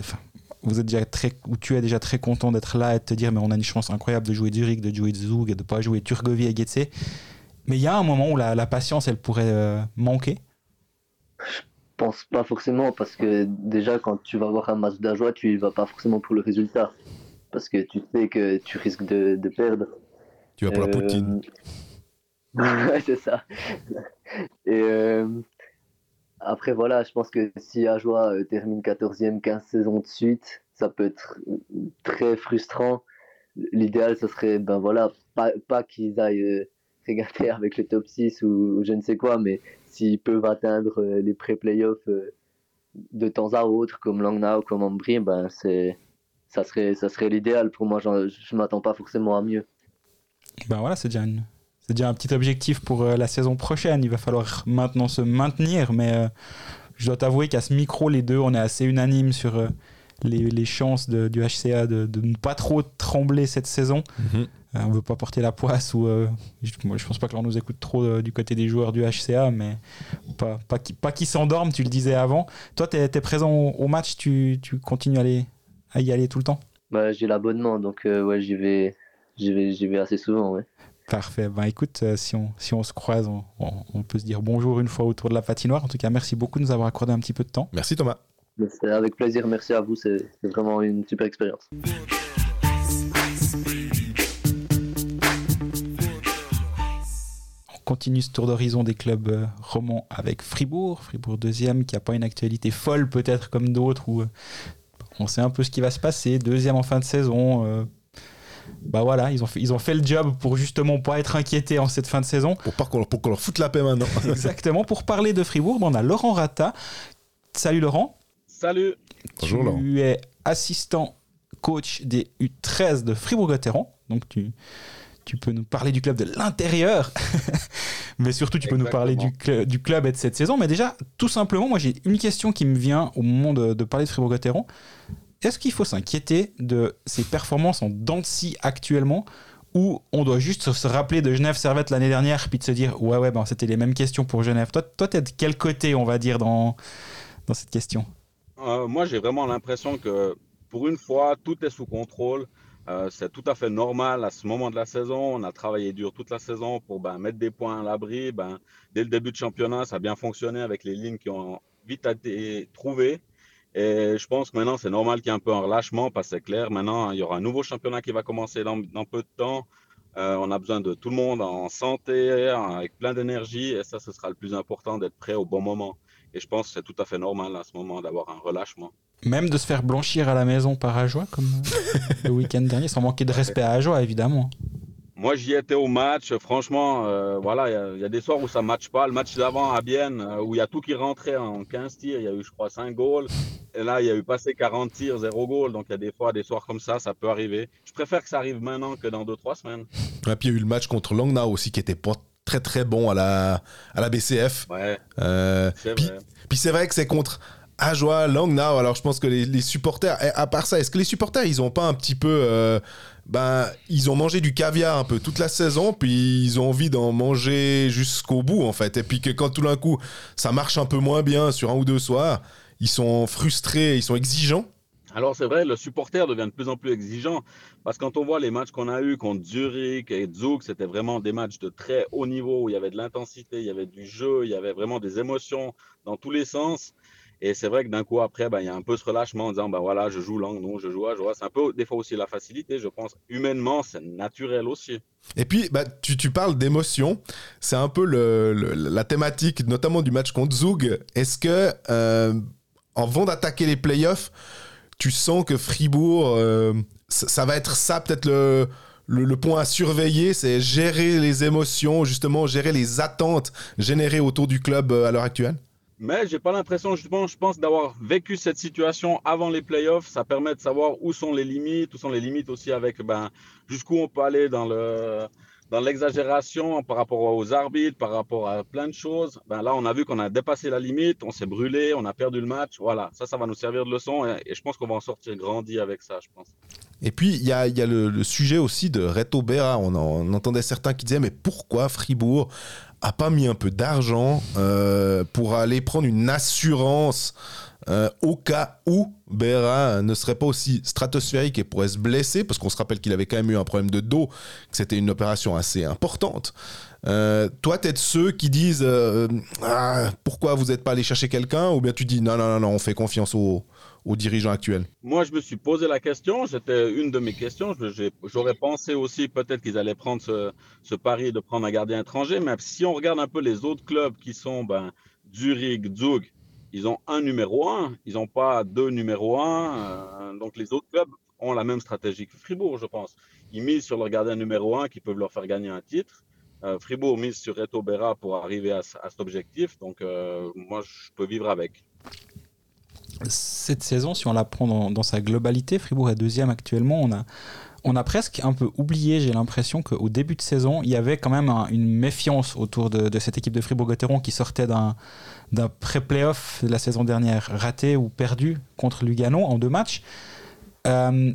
[0.64, 3.14] Vous êtes déjà très, ou tu es déjà très content d'être là et de te
[3.14, 5.82] dire, mais on a une chance incroyable de jouer Zurich, de jouer Zug, de pas
[5.82, 6.90] jouer Turgovie et Getse.
[7.70, 10.40] Mais il y a un moment où la, la patience, elle pourrait euh, manquer?
[11.40, 11.62] Je
[11.98, 15.58] pense pas forcément, parce que déjà, quand tu vas voir un match d'Ajoie, tu y
[15.58, 16.96] vas pas forcément pour le résultat.
[17.52, 19.88] Parce que tu sais que tu risques de, de perdre.
[20.56, 21.42] Tu vas pour la Euh, poutine.
[22.54, 23.44] ouais, c'est ça.
[24.66, 25.28] Et euh,
[26.40, 30.90] après, voilà, je pense que si Ajoie euh, termine 14e 15 saisons de suite, ça
[30.90, 31.40] peut être
[32.04, 33.04] très frustrant.
[33.74, 36.68] L'idéal, ce serait, ben voilà, pas, pas qu'ils aillent
[37.52, 41.34] avec le top 6 ou, je ne sais quoi, mais s'ils peuvent atteindre euh, les
[41.34, 42.34] pré-playoffs euh,
[43.14, 45.98] de temps à autre, comme Langnau, comme Ambry, ben c'est,
[46.48, 47.72] ça serait, ça serait l'idéal.
[47.72, 49.66] Pour moi, je ne m'attends pas forcément à mieux.
[50.68, 54.04] Ben voilà, c'est déjà, un petit objectif pour euh, la saison prochaine.
[54.04, 56.28] Il va falloir maintenant se maintenir, mais
[56.96, 59.70] je dois t'avouer qu'à ce micro, les deux, on est assez unanimes sur
[60.24, 64.04] les, les chances de- du HCA de, de ne pas trop trembler cette saison.
[64.34, 64.48] Mhm.
[64.76, 66.28] Euh, on veut pas porter la poisse ou euh,
[66.62, 68.92] je, moi, je pense pas que l'on nous écoute trop euh, du côté des joueurs
[68.92, 69.78] du HCA, mais
[70.38, 72.46] pas, pas qu'ils pas qu'ils s'endorment, tu le disais avant.
[72.76, 75.48] Toi, tu es, présent au, au match, tu, tu continues à, aller,
[75.92, 76.60] à y aller tout le temps?
[76.92, 78.96] Bah, j'ai l'abonnement, donc euh, ouais, j'y vais,
[79.38, 80.66] j'y vais, j'y vais assez souvent, ouais.
[81.08, 81.50] Parfait.
[81.50, 84.44] Ben écoute, euh, si, on, si on se croise, on, on- on peut se dire
[84.44, 85.84] bonjour une fois autour de la patinoire.
[85.84, 87.68] En tout cas, merci beaucoup de nous avoir accordé un petit peu de temps.
[87.74, 88.18] Merci Thomas.
[88.60, 91.70] Mais c'est avec plaisir, merci à vous, c'est c'est vraiment une super expérience.
[97.74, 101.02] On continue ce tour d'horizon des clubs euh, romans avec Fribourg.
[101.02, 104.28] Fribourg deuxième, qui n'a pas une actualité folle peut-être comme d'autres, où euh,
[105.20, 106.38] on sait un peu ce qui va se passer.
[106.38, 107.66] Deuxième en fin de saison.
[107.66, 107.86] euh,
[108.82, 111.80] bah voilà, ils ont, fait, ils ont fait le job pour justement pas être inquiétés
[111.80, 112.56] en cette fin de saison.
[112.56, 114.06] Pour pas qu'on pour qu'on leur foute la paix maintenant.
[114.30, 114.84] Exactement.
[114.84, 116.74] Pour parler de Fribourg, ben, on a Laurent Rata.
[117.54, 118.19] Salut Laurent.
[118.60, 118.96] Salut.
[119.40, 119.82] Bonjour, tu Laurent.
[119.98, 121.16] es assistant
[121.62, 123.88] coach des U13 de Fribourg-Gotteron.
[124.10, 124.52] Donc tu,
[125.24, 127.12] tu peux nous parler du club de l'intérieur.
[128.20, 130.58] Mais surtout, tu peux nous parler du, cl- du club et de cette saison.
[130.58, 133.84] Mais déjà, tout simplement, moi j'ai une question qui me vient au moment de, de
[133.86, 134.66] parler de Fribourg-Gotteron.
[135.42, 137.90] Est-ce qu'il faut s'inquiéter de ses performances en
[138.24, 139.24] scie actuellement
[139.74, 143.02] ou on doit juste se rappeler de Genève Servette l'année dernière puis de se dire
[143.02, 144.70] ouais ouais ben c'était les mêmes questions pour Genève.
[144.72, 146.76] Toi toi t'es de quel côté on va dire dans
[147.48, 148.06] dans cette question?
[148.62, 150.36] Euh, moi, j'ai vraiment l'impression que
[150.70, 152.46] pour une fois, tout est sous contrôle.
[152.90, 155.36] Euh, c'est tout à fait normal à ce moment de la saison.
[155.36, 158.32] On a travaillé dur toute la saison pour ben, mettre des points à l'abri.
[158.32, 158.60] Ben,
[158.94, 162.06] dès le début de championnat, ça a bien fonctionné avec les lignes qui ont vite
[162.06, 163.22] été trouvées.
[163.76, 166.28] Et je pense que maintenant, c'est normal qu'il y ait un peu un relâchement parce
[166.28, 166.72] que c'est clair.
[166.72, 169.68] Maintenant, il y aura un nouveau championnat qui va commencer dans, peu de temps.
[170.18, 173.74] Euh, on a besoin de tout le monde en santé, avec plein d'énergie.
[173.74, 175.98] Et ça, ce sera le plus important d'être prêt au bon moment.
[176.34, 178.92] Et je pense que c'est tout à fait normal à ce moment d'avoir un relâchement.
[179.26, 182.88] Même de se faire blanchir à la maison par Ajoie, comme euh, le week-end dernier,
[182.88, 184.50] sans manquer de respect à Ajoie, évidemment.
[185.16, 186.34] Moi, j'y étais au match.
[186.38, 188.88] Franchement, euh, voilà, il y a- il y, a des soirs où ça ne matche
[188.88, 189.06] pas.
[189.06, 191.98] Le match d'avant à Bienne, euh, où il y a tout qui rentrait en 15
[191.98, 193.28] tirs, il y a eu, je crois, 5 goals.
[193.76, 195.74] Et là, il y a eu passé 40 tirs, 0 goal.
[195.74, 197.68] Donc, il y a des fois, des soirs comme ça, ça peut arriver.
[197.84, 199.86] Je préfère que ça arrive maintenant que dans 2-3 semaines.
[200.26, 202.14] Et puis il y a eu le match contre Langnau aussi qui était pas
[202.46, 203.62] très très bon à la,
[203.94, 204.68] à la BCF.
[204.70, 205.72] Ouais, Euh,
[206.50, 207.40] puis c'est vrai que c'est contre
[207.78, 208.78] Ajoie, Langnau.
[208.78, 211.46] Alors je pense que les, les supporters, eh, à part ça, est-ce que les supporters
[211.46, 212.80] ils ont pas un petit peu euh,
[213.30, 216.90] ben, ils ont mangé du caviar un peu toute la saison, puis ils ont envie
[216.90, 218.98] d'en manger jusqu'au bout, en fait.
[218.98, 220.00] Et puis que quand tout d'un coup,
[220.36, 222.42] ça marche un peu moins bien sur un ou deux soirs,
[222.80, 224.66] ils sont frustrés, ils sont exigeants.
[225.16, 227.44] Alors c'est vrai, le supporter devient de plus en plus exigeant
[227.84, 230.86] parce que quand on voit les matchs qu'on a eus contre Zurich et Zug, c'était
[230.86, 233.70] vraiment des matchs de très haut niveau où il y avait de l'intensité, il y
[233.70, 235.74] avait du jeu, il y avait vraiment des émotions
[236.06, 236.94] dans tous les sens.
[237.42, 239.48] Et c'est vrai que d'un coup après, ben, il y a un peu ce relâchement
[239.48, 241.34] en disant ben voilà, je joue langue, non, je joue à joie.
[241.34, 243.16] C'est un peu des fois aussi la facilité, je pense.
[243.30, 245.00] Humainement, c'est naturel aussi.
[245.38, 247.22] Et puis, bah, tu, parles d'émotion.
[247.62, 251.00] C'est un peu la thématique, notamment du match contre Zug.
[251.16, 252.34] Est-ce que, euh,
[252.96, 254.32] en d'attaquer les playoffs,
[255.00, 256.74] tu sens que Fribourg, euh,
[257.08, 258.68] ça, va être ça, peut-être le,
[259.08, 264.46] le, le point à surveiller, c'est gérer les émotions, justement, gérer les attentes générées autour
[264.46, 265.56] du club euh, à l'heure actuelle?
[266.02, 270.08] Mais j'ai pas l'impression, justement, je pense d'avoir vécu cette situation avant les playoffs.
[270.08, 273.30] Ça permet de savoir où sont les limites, où sont les limites aussi avec ben,
[273.68, 275.28] jusqu'où on peut aller dans le
[275.70, 279.40] dans l'exagération par rapport aux arbitres, par rapport à plein de choses.
[279.48, 282.14] Ben là, on a vu qu'on a dépassé la limite, on s'est brûlé, on a
[282.14, 282.78] perdu le match.
[282.80, 285.36] Voilà, ça, ça va nous servir de leçon et, je pense qu'on va en sortir
[285.36, 286.48] grandi avec ça, je pense.
[287.02, 289.78] Et puis, il y a, le, sujet aussi de Reto Berra.
[289.78, 292.50] On entendait certains qui disaient, mais pourquoi Fribourg
[293.02, 297.34] a pas mis un peu d'argent euh, pour aller prendre une assurance
[297.90, 302.60] euh, au cas où Berra ne serait pas aussi stratosphérique et pourrait se blesser, parce
[302.60, 305.10] qu'on se rappelle qu'il avait quand même eu un problème de dos, que c'était une
[305.10, 306.54] opération assez importante.
[307.08, 309.28] Euh, toi, t'es de ceux qui disent euh,
[309.64, 311.70] Ah, pourquoi vous n'êtes pas allé chercher quelqu'un?
[311.72, 313.66] Ou bien tu dis non, non, non, non, on fait confiance aux,
[314.06, 317.76] aux dirigeants actuels Moi, je me suis posé la question, c'était une de mes questions.
[318.24, 322.56] J'aurais pensé aussi peut-être qu'ils allaient prendre ce, pari de prendre un gardien étranger, mais
[322.60, 324.92] si on regarde un peu les autres clubs qui sont ben,
[325.34, 326.32] Zurich, Zug,
[326.72, 329.78] ils ont un numéro un, ils n'ont pas deux numéro un.
[329.78, 333.16] euh, donc les autres clubs ont la même stratégie que Fribourg, je pense.
[333.52, 336.24] Ils misent sur leur gardien numéro un qui peuvent leur faire gagner un titre.
[336.64, 339.80] Euh, Fribourg mise sur Reto Berra pour arriver à cet objectif.
[339.80, 341.84] Donc euh, moi, je peux vivre avec.
[343.28, 347.02] Cette saison, si on la prend dans, dans sa globalité, Fribourg est deuxième actuellement.
[347.02, 347.26] On a,
[347.84, 351.18] on a presque un peu oublié, j'ai l'impression qu'au début de saison, il y avait
[351.18, 354.96] quand même un- une méfiance autour de, de cette équipe de Fribourg-Gotteron qui sortait d'un
[355.52, 360.04] d'un pré-playoff de la saison dernière raté ou perdu contre Lugano en deux matchs.
[360.86, 361.34] Euh,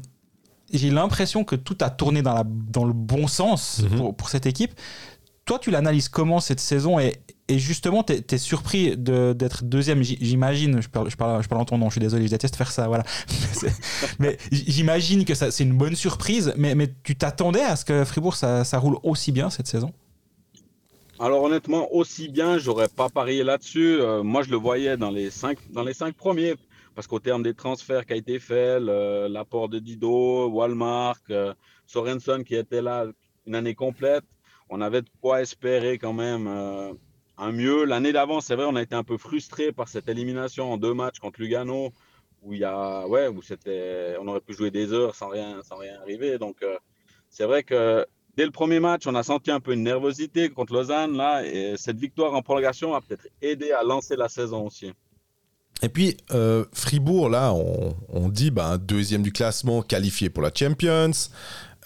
[0.72, 3.96] j'ai l'impression que tout a tourné dans, la, dans le bon sens Mhm.
[3.98, 4.72] pour, pour cette équipe.
[5.46, 10.02] Toi, tu l'analyses comment cette saison et, et justement, tu es, surpris de- d'être deuxième,
[10.02, 10.80] j'imagine.
[10.80, 12.88] Je parle, je, parle, en ton nom, je suis désolé, je déteste faire ça.
[12.88, 13.04] Voilà.
[14.18, 18.34] Mais j'imagine que c'est une bonne surprise, mais, mais tu t'attendais à ce que Fribourg
[18.34, 19.92] ça, ça roule aussi bien cette saison?
[21.18, 24.00] Alors honnêtement, aussi bien, j'aurais pas parié là-dessus.
[24.00, 26.54] Euh, moi, je le voyais dans les cinq, dans les cinq premiers,
[26.94, 31.54] parce qu'au terme des transferts qui a été fait, l'apport de Dido, Walmart, euh,
[31.86, 33.06] Sorensen qui était là
[33.46, 34.24] une année complète,
[34.70, 36.92] on avait de quoi espérer quand même euh,
[37.38, 37.84] un mieux.
[37.84, 40.94] L'année d'avant, c'est vrai, on a été un peu frustré par cette élimination en deux
[40.94, 41.92] matchs contre Lugano,
[42.42, 45.62] où il y a, ouais, où c'était, on aurait pu jouer des heures sans rien,
[45.62, 46.38] sans rien arriver.
[46.38, 46.76] Donc euh,
[47.30, 48.06] c'est vrai que
[48.36, 51.74] Dès le premier match, on a senti un peu une nervosité contre Lausanne, là, et
[51.76, 54.92] cette victoire en prolongation a peut-être aidé à lancer la saison aussi.
[55.82, 61.12] Et puis, euh, Fribourg, là, on, dit ben, deuxième du classement, qualifié pour la Champions,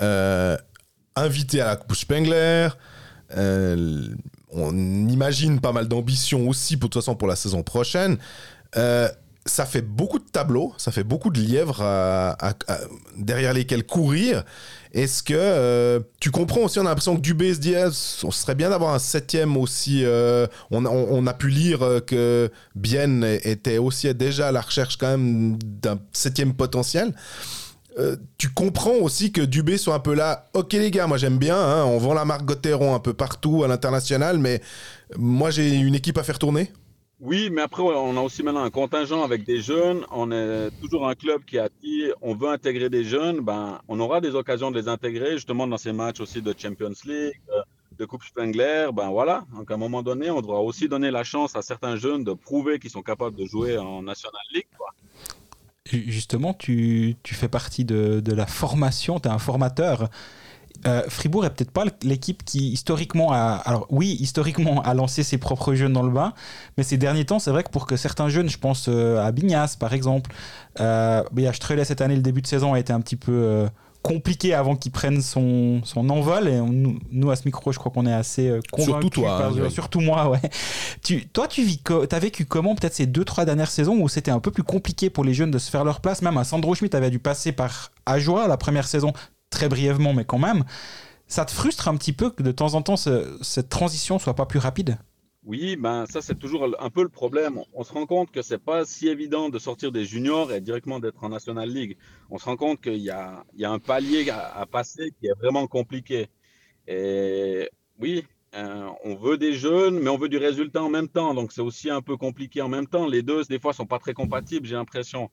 [0.00, 0.56] euh,
[1.16, 2.68] invité à la Coupe Spengler.
[4.52, 4.72] On
[5.08, 8.18] imagine pas mal d'ambition aussi, pour, de toute façon, pour la saison prochaine.
[8.76, 9.08] Euh,
[9.46, 11.82] ça fait beaucoup de tableaux, ça fait beaucoup de lièvres
[13.16, 14.44] derrière lesquels courir.
[14.92, 17.88] Est-ce que euh, tu comprends aussi, on a l'impression que Dubé se dit, ah,
[18.24, 20.02] on serait bien d'avoir un septième aussi.
[20.04, 20.84] euh, on,
[21.26, 26.52] a- pu lire que Bienne était aussi déjà à la recherche quand même d'un septième
[26.54, 27.14] potentiel.
[27.98, 30.48] Euh, tu comprends aussi que Dubé soit un peu là.
[30.54, 31.56] Ok les gars, moi j'aime bien.
[31.56, 34.60] hein, on vend la marque Gotteron un peu partout à l'international, mais
[35.16, 36.70] moi j'ai une équipe à faire tourner.
[37.20, 40.04] Oui, mais après, on a aussi maintenant un contingent avec des jeunes.
[40.12, 43.40] On est toujours un club qui a dit on veut intégrer des jeunes.
[43.40, 46.92] Ben, on aura des occasions de les intégrer, justement, dans ces matchs aussi de Champions
[47.04, 47.62] League, euh,
[47.98, 48.90] de Coupe Spengler.
[48.94, 49.44] Ben voilà.
[49.52, 52.34] Donc, à un moment donné, on devra aussi donner la chance à certains jeunes de
[52.34, 54.68] prouver qu'ils sont capables de jouer en National League.
[55.90, 60.08] Ju- Justement, tu, tu fais partie de, de la formation, tu es un formateur.
[60.86, 65.36] Euh, Fribourg est peut-être pas l'équipe qui historiquement a, alors oui, historiquement a lancé ses
[65.36, 66.34] propres jeunes dans le bain,
[66.76, 69.32] mais ces derniers temps, c'est vrai que pour que certains jeunes, je pense euh, à
[69.32, 70.30] Bignas par exemple,
[70.78, 73.32] euh, mais à Strelay cette année, le début de saison a été un petit peu
[73.32, 73.66] euh,
[74.02, 76.48] compliqué avant qu'il prenne son, son envol.
[76.48, 78.92] Et on- nous, nous, à ce micro, je crois qu'on est assez euh, convaincus.
[78.94, 80.40] Surtout toi, par- hein, surtout moi, ouais.
[81.02, 81.80] Tu, toi, tu vis,
[82.10, 85.10] as vécu comment peut-être ces deux, trois dernières saisons où c'était un peu plus compliqué
[85.10, 86.22] pour les jeunes de se faire leur place?
[86.22, 89.12] Même un Sandro Schmidt avait dû passer par Ajoie la première saison.
[89.50, 90.64] très brièvement, mais quand même.
[91.26, 94.46] Ça te frustre un petit peu que de temps en temps cette transition soit pas
[94.46, 94.98] plus rapide?
[95.48, 97.62] Oui, ben ça c'est toujours un peu le problème.
[97.72, 101.00] On se rend compte que c'est pas si évident de sortir des juniors et directement
[101.00, 101.96] d'être en National League.
[102.28, 106.28] On se rend compte qu'il y a, un palier à, passer qui est vraiment compliqué.
[106.86, 111.32] Et oui, euh, on veut des jeunes, mais on veut du résultat en même temps.
[111.32, 113.06] Donc c'est aussi un peu compliqué en même temps.
[113.06, 115.30] Les deux, des fois, sont pas très compatibles, j'ai l'impression.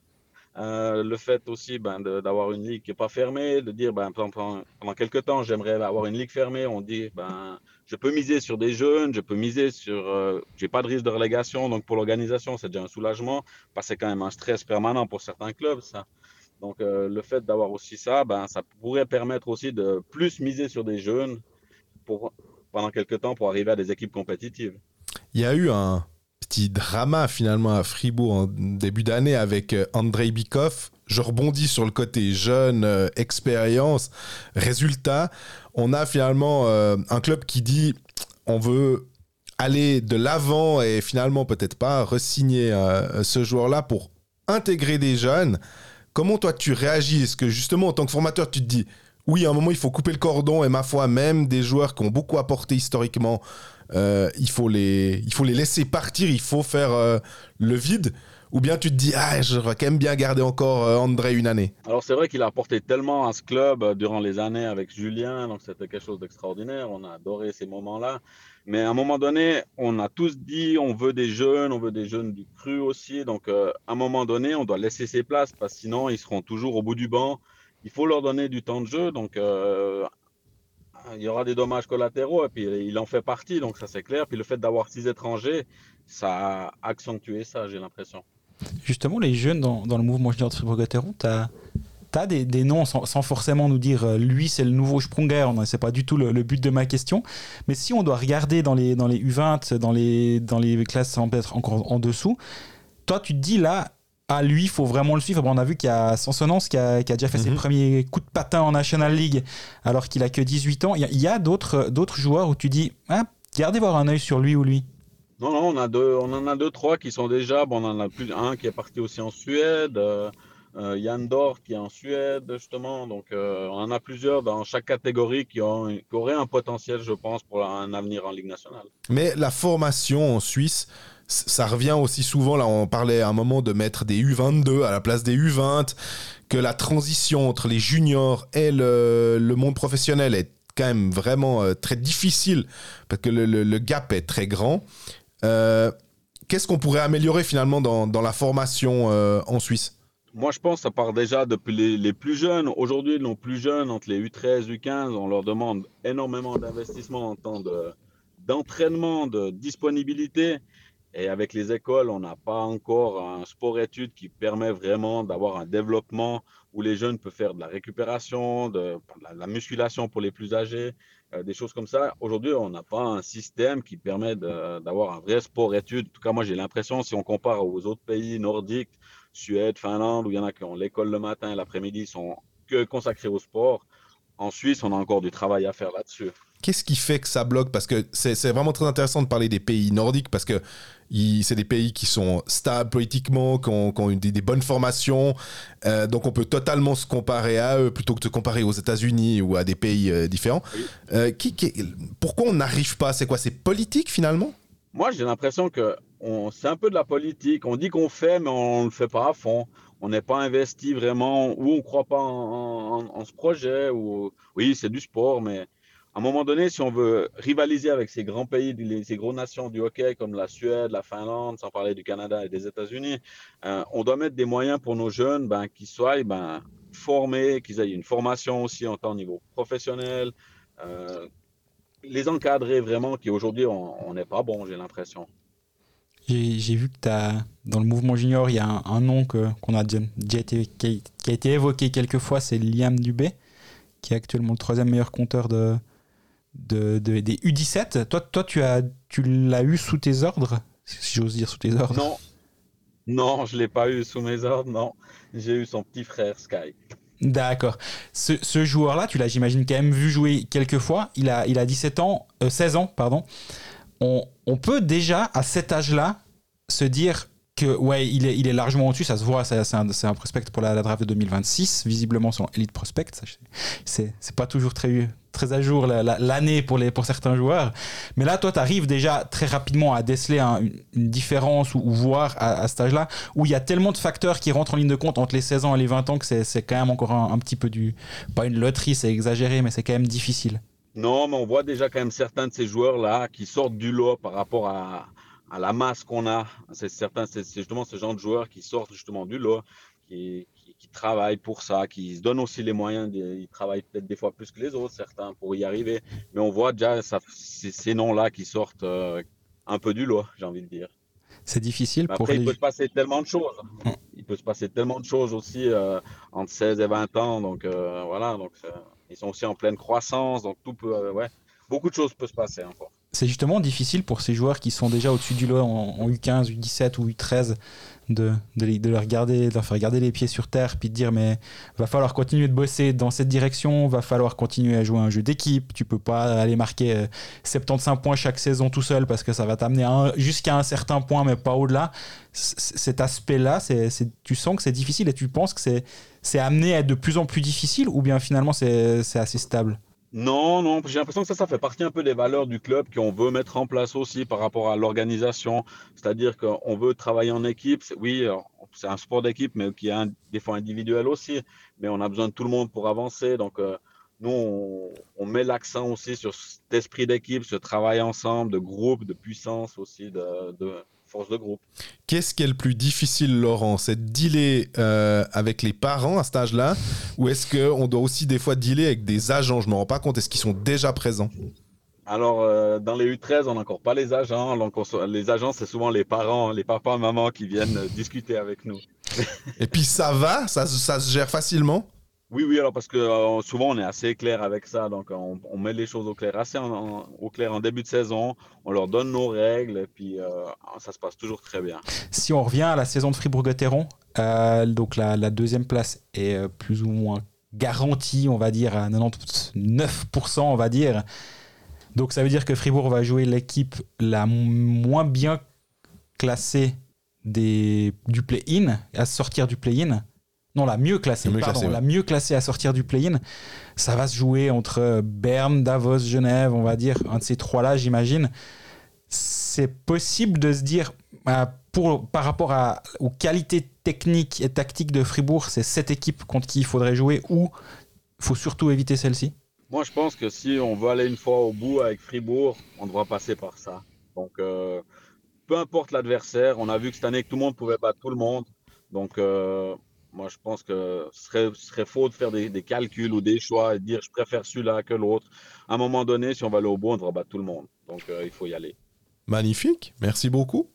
[0.58, 4.14] Euh, le fait aussi ben, d'avoir une ligue qui n'est pas fermée, de dire ben,
[4.14, 6.66] pendant, pendant quelques temps, j'aimerais avoir une ligue fermée.
[6.66, 10.08] On dit ben, je peux miser sur des jeunes, je peux miser sur.
[10.08, 13.44] Euh, j'ai pas de risque de relégation, donc pour l'organisation, c'est déjà un soulagement.
[13.74, 16.06] Parce que c'est quand même un stress permanent pour certains clubs, ça.
[16.62, 20.70] Donc euh, le fait d'avoir aussi ça, ben, ça pourrait permettre aussi de plus miser
[20.70, 21.40] sur des jeunes
[22.06, 22.34] pour,
[22.72, 24.74] pendant quelques temps pour arriver à des équipes compétitives.
[25.34, 26.06] Il y a eu un
[26.40, 30.90] petit drama finalement à Fribourg en début d'année avec euh, Andrei Bikov.
[31.08, 34.10] Je rebondis sur le côté jeune, euh, expérience,
[34.56, 35.30] résultat.
[35.76, 37.94] On a finalement euh, un club qui dit
[38.48, 39.08] on veut
[39.58, 42.72] aller de l'avant et finalement peut-être pas resigner
[43.24, 44.12] ce joueur-là pour
[44.48, 45.60] intégrer des jeunes.
[46.14, 47.24] Comment toi tu réagis?
[47.24, 48.86] Est-ce que justement en tant que formateur tu te dis
[49.28, 51.96] oui à un moment il faut couper le cordon et ma foi même des joueurs
[51.96, 53.42] qui ont beaucoup apporté historiquement
[53.94, 57.20] euh, il, faut les, laisser partir, il faut faire euh,
[57.60, 58.14] le vide
[58.52, 61.48] ou bien tu te dis, ah, j'aurais quand même bien garder encore euh, André une
[61.48, 64.94] année Alors c'est vrai qu'il a apporté tellement à ce club durant les années avec
[64.94, 68.20] Julien, donc c'était quelque chose d'extraordinaire, on a adoré ces moments-là.
[68.66, 71.92] Mais à un moment donné, on a tous dit, on veut des jeunes, on veut
[71.92, 75.52] des jeunes du cru aussi, donc à un moment donné, on doit laisser ses places,
[75.52, 77.40] parce que sinon, ils seront toujours au bout du banc.
[77.84, 79.38] Il faut leur donner du temps de jeu, donc
[81.14, 84.04] il y aura des dommages collatéraux et puis il en fait partie, donc ça c'est
[84.04, 84.26] clair.
[84.28, 85.68] Puis le fait d'avoir six étrangers,
[86.06, 88.24] ça a accentué ça, j'ai l'impression.
[88.84, 93.22] Justement, les jeunes dans, le mouvement junior de Fribourg-Gotteron, tu as, des, des, noms sans,
[93.22, 96.62] forcément nous dire euh, lui c'est le nouveau Sprunger, c'est pas du tout le, but
[96.62, 97.24] de ma question.
[97.68, 101.16] Mais si on doit regarder dans les, dans les U20, dans les, dans les classes
[101.30, 102.38] peut-être encore en dessous,
[103.06, 103.92] toi tu te dis là,
[104.28, 105.44] ah, lui, il faut vraiment le suivre.
[105.46, 107.58] on a vu qu'il y a Sansonance qui a, qui a déjà fait ses mhm.
[107.58, 109.44] premiers coups de patin en National League
[109.84, 110.96] alors qu'il a que 18 ans.
[110.96, 113.26] Il y a, d'autres, d'autres joueurs où tu dis, ah,
[113.56, 114.84] gardez voir un œil sur lui ou lui.
[115.40, 117.66] Non, non, on, a deux, on en a deux, trois qui sont déjà.
[117.66, 119.98] Bon, on en a plus un qui est parti aussi en Suède.
[119.98, 120.32] Euh,
[120.78, 123.08] euh Yann Dor qui est en Suède, justement.
[123.08, 127.02] Donc, euh, on en a plusieurs dans chaque catégorie qui, ont, qui auraient un potentiel,
[127.02, 128.86] je pense, pour un avenir en Ligue nationale.
[129.10, 130.88] Mais la formation en Suisse,
[131.28, 134.92] ça revient aussi souvent, là on parlait à un moment de mettre des U22 à
[134.92, 135.96] la place des U20,
[136.50, 141.74] que la transition entre les juniors et le, monde professionnel est quand même vraiment euh,
[141.74, 142.66] très difficile,
[143.08, 144.84] parce que le, gap est très grand.
[145.46, 145.92] Euh,
[146.48, 150.00] qu'est-ce qu'on pourrait améliorer finalement dans, la formation euh, en Suisse?
[150.34, 152.68] Moi, je pense que ça part déjà depuis les, plus jeunes.
[152.76, 157.64] Aujourd'hui, nos plus jeunes, entre les U13, U15, on leur demande énormément d'investissement en temps
[158.40, 160.58] d'entraînement, de disponibilité.
[161.14, 165.66] Et avec les écoles, on n'a pas encore un sport-études qui permet vraiment d'avoir un
[165.66, 166.44] développement
[166.74, 168.98] où les jeunes peuvent faire de la récupération, de,
[169.34, 170.92] la, musculation pour les plus âgés,
[171.44, 172.16] des choses comme ça.
[172.20, 176.08] Aujourd'hui, on n'a pas un système qui permet d'avoir un vrai sport-études.
[176.08, 179.00] En tout cas, moi, j'ai l'impression, si on compare aux autres pays nordiques,
[179.34, 182.38] Suède, Finlande, où il y en a qui ont l'école le matin et l'après-midi, sont
[182.68, 183.86] que consacrés au sport.
[184.38, 186.32] En Suisse, on a encore du travail à faire là-dessus.
[186.66, 187.70] Qu'est-ce qui fait que ça bloque?
[187.70, 190.64] Parce que c'est vraiment très intéressant de parler des pays nordiques parce que
[191.44, 195.36] c'est des pays qui sont stables politiquement, qui ont, des, bonnes formations.
[195.86, 198.72] Euh, donc on peut totalement se comparer à eux plutôt que de se comparer aux
[198.72, 200.64] États-Unis ou à des pays euh, différents.
[201.14, 201.32] Euh,
[202.20, 203.14] pourquoi on n'arrive pas?
[203.14, 203.38] C'est quoi?
[203.38, 204.52] C'est politique finalement?
[204.92, 205.96] Moi j'ai l'impression que
[206.52, 207.68] c'est un peu de la politique.
[207.68, 209.68] On dit qu'on fait, mais on ne le fait pas à fond.
[210.02, 213.92] On n'est pas investi vraiment, ou on ne croit pas en, en, ce projet.
[213.92, 215.68] Ou oui, c'est du sport, mais
[216.16, 218.74] à un moment donné, si on veut rivaliser avec ces grands pays,
[219.04, 222.48] ces grosses nations du hockey comme la Suède, la Finlande, sans parler du Canada et
[222.48, 223.18] des États-Unis,
[223.66, 226.62] euh, on doit mettre des moyens pour nos jeunes ben, qui soient ben,
[226.94, 230.32] formés, qu'ils aient une formation aussi en temps niveau professionnel,
[230.86, 231.28] euh,
[232.02, 235.28] les encadrer vraiment, qui aujourd'hui on n'est pas bon, j'ai l'impression.
[236.30, 239.84] J'ai vu que as, dans le mouvement junior, il y a un, nom qu'on a
[239.84, 243.34] déjà été, qui, a été évoqué quelques fois, c'est Liam Dubé,
[244.02, 245.76] qui est actuellement le troisième meilleur compteur de,
[246.56, 248.06] de, des U17.
[248.06, 251.74] Toi, toi tu, as, tu l'as eu sous tes ordres, si j'ose dire sous tes
[251.76, 252.18] ordres Non,
[253.08, 254.94] non, je ne l'ai pas eu sous mes ordres, non.
[255.34, 256.76] J'ai eu son petit frère Sky.
[257.22, 257.78] D'accord.
[258.14, 261.12] Ce, joueur-là, tu l'as, j'imagine, quand même vu jouer quelques fois.
[261.16, 263.24] Il a, il a 17 ans, 16 euh, ans, pardon.
[264.02, 266.20] On, on, peut déjà, à cet âge-là,
[266.70, 269.78] se dire que ouais, il est, il est largement au-dessus, ça se voit, c'est c'est
[269.78, 273.06] un, prospect pour la, la draft de 2026, visiblement son Elite Prospect,
[273.86, 277.72] c'est pas toujours très, très à jour la- la- l'année pour, les, pour certains joueurs,
[278.18, 282.34] mais là toi tu arrives déjà très rapidement à déceler un- une, différence ou, voir
[282.38, 284.88] à, à cet âge-là, où il y a tellement de facteurs qui rentrent en ligne
[284.88, 287.12] de compte entre les 16 ans et les 20 ans que c'est quand même encore
[287.12, 287.96] un, petit peu du,
[288.36, 290.62] pas une loterie, c'est exagéré, mais c'est quand même difficile.
[290.96, 294.16] Non, mais on voit déjà quand même certains de ces joueurs-là qui sortent du lot
[294.16, 295.08] par rapport à,
[295.52, 296.48] à la masse qu'on a.
[296.72, 299.62] C'est certains, c'est justement ce genre de joueurs qui sortent justement du lot,
[300.08, 300.48] qui
[300.96, 303.12] travaillent pour ça, qui se donnent aussi les moyens.
[303.12, 306.02] de- ils travaillent peut-être des fois plus que les autres, certains, pour y arriver.
[306.34, 309.22] Mais on voit déjà ça, ces, noms-là qui sortent euh,
[309.68, 310.88] un peu du lot, j'ai envie de dire.
[311.44, 312.46] C'est difficile Mais pour Après, il les...
[312.46, 313.58] peut se passer tellement de choses.
[313.84, 313.90] Mm.
[314.18, 316.00] Il peut se passer tellement de choses aussi euh,
[316.32, 317.42] entre 16 et 20 ans.
[317.42, 318.54] Donc euh, voilà, donc
[319.10, 320.42] ils sont aussi en pleine croissance.
[320.44, 321.30] Donc tout peut, ouais,
[321.70, 322.92] beaucoup de choses peuvent se passer encore.
[323.12, 326.50] c'est justement difficile pour ces joueurs qui sont déjà au-dessus du lot en, en U15,
[326.58, 327.56] U17 ou U13
[328.10, 331.12] de, de, de leur de leur faire garder les pieds sur terre puis de dire
[331.12, 331.40] mais
[331.78, 335.24] va falloir continuer de bosser dans cette direction, va falloir continuer à jouer un jeu
[335.24, 337.08] d'équipe, tu peux pas aller marquer euh,
[337.44, 339.86] 75 points chaque saison tout seul parce que ça va t'amener
[340.18, 341.92] jusqu'à un certain point mais pas au-delà.
[342.34, 343.60] Cet aspect-là,
[344.24, 347.18] tu sens que c'est difficile et tu penses que c'est, amené à être de plus
[347.18, 349.80] en plus difficile ou bien finalement c'est assez stable?
[350.18, 352.88] Non, non, j'ai l'impression que ça, ça fait partie un peu des valeurs du club
[352.94, 355.66] qu'on veut mettre en place aussi par rapport à l'organisation.
[355.96, 357.84] C'est-à-dire qu'on veut travailler en équipe.
[358.00, 358.38] Oui, euh,
[358.72, 361.42] c'est un sport d'équipe, mais qui est un- des fois individuel aussi.
[361.80, 363.36] Mais on a besoin de tout le monde pour avancer.
[363.36, 363.78] Donc, euh,
[364.22, 369.14] nous, on, met l'accent aussi sur cet esprit d'équipe, ce travail ensemble, de groupe, de
[369.14, 370.56] puissance aussi, de
[371.08, 371.60] force de groupe.
[372.08, 373.78] Qu'est-ce qui est le plus difficile, Laurent?
[373.78, 376.76] C'est de dealer euh, avec les parents à cet âge-là
[377.18, 379.62] Ou est-ce qu'on doit aussi des fois dealer avec des agents?
[379.62, 380.18] Je me rends pas compte.
[380.18, 381.30] Est-ce qu'ils sont déjà présents?
[382.08, 384.56] Alors, euh, dans les U13, on n'a encore pas les agents.
[384.58, 387.88] Donc, on se- les agents, c'est souvent les parents, les papas, mamans qui viennent euh,
[387.96, 388.80] discuter avec nous.
[389.60, 390.48] Et puis ça va?
[390.48, 391.88] Ça se gère facilement?
[392.32, 395.40] Oui, oui, alors parce que euh, souvent on est assez clair avec ça, donc on,
[395.44, 398.36] on met les choses au clair assez en, au clair en début de saison,
[398.66, 400.30] on leur donne nos règles et puis euh,
[400.80, 401.80] ça se passe toujours très bien.
[402.10, 403.88] Si on revient à la saison de Fribourg-Gotteron,
[404.20, 407.24] euh, donc la, deuxième place est euh, plus ou moins
[407.54, 411.04] garantie, on va dire, à 99%, on va dire.
[411.96, 415.40] Donc ça veut dire que Fribourg va jouer l'équipe la moins bien
[416.18, 416.76] classée
[417.24, 420.04] des, du play-in, à sortir du play-in.
[420.56, 421.74] Non, la mieux classée, mieux pardon, classée, ouais.
[421.74, 423.20] la mieux classée à sortir du play-in.
[423.76, 427.76] Ça va se jouer entre Berne, Davos, Genève, on va dire, un de ces trois-là,
[427.76, 428.30] j'imagine.
[429.10, 430.94] C'est possible de se dire,
[431.28, 436.24] euh, pour, par rapport à, aux qualités techniques et tactiques de Fribourg, c'est cette équipe
[436.24, 437.50] contre qui il faudrait jouer ou
[438.20, 439.34] il faut surtout éviter celle-ci?
[439.70, 442.86] Moi je pense que si on veut aller une fois au bout avec Fribourg, on
[442.86, 443.84] devra passer par ça.
[444.16, 444.82] Donc euh,
[445.48, 448.00] peu importe l'adversaire, on a vu que cette année que tout le monde pouvait battre
[448.00, 448.46] tout le monde,
[448.92, 449.76] donc euh,
[450.16, 453.22] moi je pense que ce serait, ce serait faux de faire des, des calculs ou
[453.22, 455.28] des choix et de dire je préfère celui-là que l'autre.
[455.68, 457.44] À un moment donné, si on va aller au bout, on devra battre tout le
[457.44, 458.76] monde, donc euh, il faut y aller.
[459.28, 459.94] Magnifique.
[460.02, 460.70] Merci beaucoup.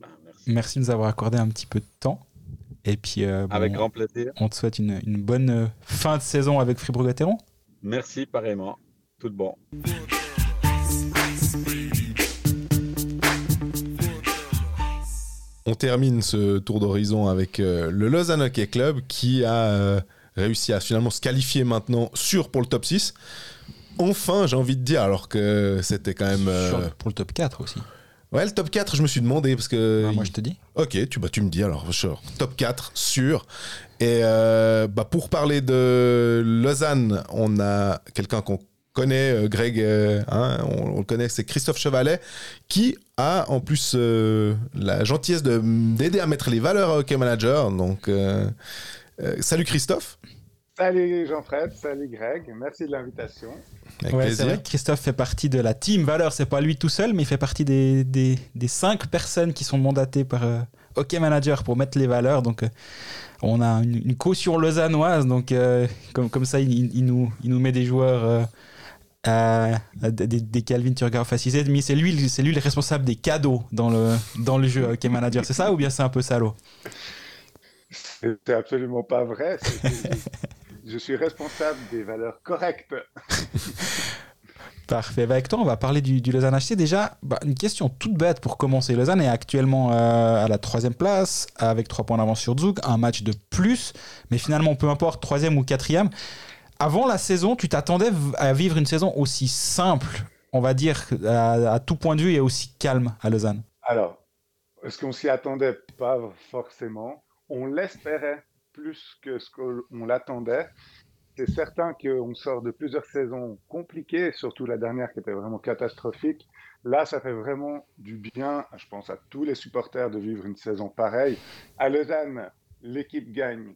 [0.00, 0.52] Ben, merci.
[0.52, 2.20] Merci de nous avoir accordé un petit peu de temps.
[2.84, 4.32] Et puis, euh, bon, Avec grand plaisir.
[4.40, 7.36] on te souhaite une, une bonne euh, fin de saison avec Fribourg-Gotteron.
[7.82, 8.78] Merci pareillement.
[9.18, 9.54] Tout bon.
[15.68, 20.00] On termine ce tour d'horizon avec euh, le Lausanne Hockey Club qui a euh,
[20.34, 23.12] réussi à finalement se qualifier maintenant sûr pour le top 6.
[23.98, 26.48] Enfin, j'ai envie de dire, alors que c'était quand même.
[26.48, 27.76] euh, pour le top 4 aussi.
[28.32, 30.06] Ouais, le top 4, je me suis demandé parce que.
[30.08, 30.56] Ah, moi, je te dis.
[30.74, 32.22] Ok, tu, bah, tu me dis alors, sure.
[32.38, 33.44] top 4, sûr.
[34.00, 38.58] Et euh, bah, pour parler de Lausanne, on a quelqu'un qu'on
[38.98, 42.20] connaît, euh, Greg, euh, hein, on, on le connaît, c'est Christophe Chevalet,
[42.68, 45.62] qui a en plus euh, la gentillesse de-
[45.98, 47.70] d'aider à mettre les valeurs à Hockey Manager.
[47.70, 48.48] Donc, euh,
[49.22, 50.18] euh, salut Christophe.
[50.76, 53.48] Salut Jean-Fred, salut Greg, merci de l'invitation.
[53.50, 54.46] Ouais, c'est plaisir.
[54.46, 56.32] vrai que Christophe fait partie de la team Valeur.
[56.32, 59.64] C'est pas lui tout seul, mais il fait partie des, des, des cinq personnes qui
[59.64, 60.60] sont mandatées par euh,
[60.94, 62.42] Hockey Manager pour mettre les valeurs.
[62.42, 62.68] Donc, euh,
[63.42, 65.26] on a une, une caution lausannoise.
[65.26, 68.46] Donc, euh, comme, comme ça, il, il nous, il nous met des joueurs.
[69.26, 73.64] Euh, des, des Calvin Turgar fascisés, mais c'est lui, c'est lui le responsable des cadeaux
[73.72, 75.44] dans le, dans le jeu Hockey Manager.
[75.44, 76.54] C'est ça ou bien c'est un peu salaud?
[77.90, 79.58] C'est absolument pas vrai.
[80.86, 82.94] je suis responsable des valeurs correctes.
[84.88, 85.26] Parfait.
[85.26, 86.74] Bah, avec toi, on va parler du, du Lausanne HC.
[86.74, 88.94] Déjà, bah, une question toute bête pour commencer.
[88.94, 92.96] Lausanne est actuellement euh, à la troisième place, avec trois points d'avance sur Zug, un
[92.96, 93.92] match de plus.
[94.30, 96.08] Mais finalement, peu importe, troisième ou quatrième.
[96.80, 100.22] Avant la saison, tu t'attendais à vivre une saison aussi simple,
[100.52, 103.62] on va dire, à tout point de vue, et aussi calme à Lausanne.
[103.82, 104.22] Alors,
[104.84, 106.18] est-ce qu'on s'y attendait Pas
[106.52, 107.24] forcément?
[107.48, 110.68] On l'espérait plus que ce qu'on l'attendait.
[111.36, 116.46] C'est certain qu'on sort de plusieurs saisons compliquées, surtout la dernière qui était vraiment catastrophique.
[116.84, 120.56] Là, ça fait vraiment du bien, je pense, à tous les supporters de vivre une
[120.56, 121.38] saison pareille.
[121.76, 122.52] À Lausanne,
[122.82, 123.74] l'équipe gagne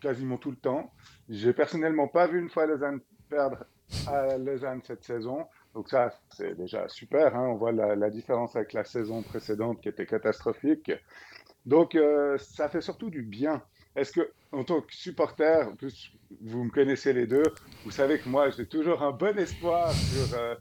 [0.00, 0.92] quasiment tout le temps.
[1.28, 3.64] J'ai personnellement pas vu une fois Lausanne perdre
[4.06, 5.46] à Lausanne cette saison.
[5.74, 7.36] Donc ça, c'est déjà super.
[7.36, 7.48] Hein.
[7.48, 10.90] On voit la, différence avec la saison précédente qui était catastrophique.
[11.64, 13.62] Donc euh, ça fait surtout du bien.
[13.94, 16.12] Est-ce que, en tant que supporter, plus
[16.42, 17.42] vous me connaissez les deux,
[17.84, 20.54] vous savez que moi j'ai toujours un bon espoir sur, euh,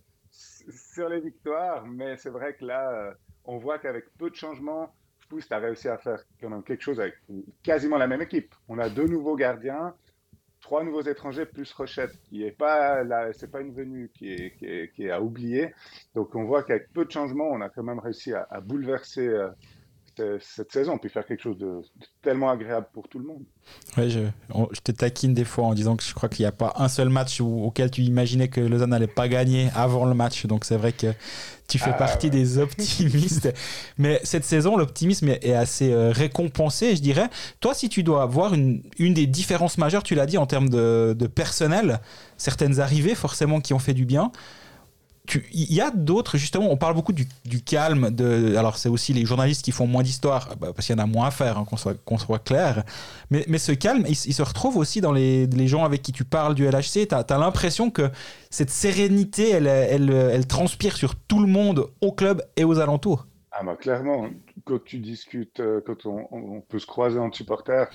[0.69, 3.13] sur les victoires, mais c'est vrai que là, euh,
[3.43, 4.93] on voit qu'avec peu de changements,
[5.35, 6.19] Spoost a réussi à faire
[6.65, 7.15] quelque chose avec
[7.63, 8.55] quasiment la même équipe.
[8.69, 9.93] On a deux nouveaux gardiens,
[10.61, 13.03] trois nouveaux étrangers plus Rochette, qui est pas
[13.33, 15.73] c'est pas une venue qui est, à oublier.
[16.13, 19.27] Donc on voit qu'avec peu de changements, on a quand même réussi à, à bouleverser
[19.27, 19.49] euh,
[20.39, 21.81] cette saison, puis faire quelque chose de,
[22.21, 23.43] tellement agréable pour tout le monde.
[23.97, 24.19] Ouais, je,
[24.49, 26.87] je, te taquine des fois en disant que je crois qu'il n'y a pas un
[26.87, 30.45] seul match auquel tu imaginais que Lausanne n'allait pas gagner avant le match.
[30.45, 31.07] Donc c'est vrai que
[31.67, 33.53] tu fais ah, partie des optimistes.
[33.97, 37.29] Mais cette saison, l'optimisme est assez euh, récompensé, je dirais.
[37.59, 40.69] Toi, si tu dois voir une, une des différences majeures, tu l'as dit, en termes
[40.69, 41.99] de, de personnel,
[42.37, 44.31] certaines arrivées forcément qui ont fait du bien
[45.51, 47.27] il y a d'autres, justement, on parle beaucoup du,
[47.63, 48.09] calme.
[48.11, 51.03] De, alors, c'est aussi les journalistes qui font moins d'histoire, bah, parce qu'il y en
[51.03, 52.83] a moins à faire, hein, qu'on soit, soit, clair.
[53.29, 56.65] Mais, ce calme, il, se retrouve aussi dans les, gens avec qui tu parles du
[56.65, 57.07] LHC.
[57.07, 58.09] Tu as, l'impression que
[58.49, 63.27] cette sérénité, elle, transpire sur tout le monde, au club et aux alentours.
[63.57, 64.27] Ah bah clairement,
[64.65, 67.89] quand tu discutes, euh, quand on, on peut se croiser en supporter,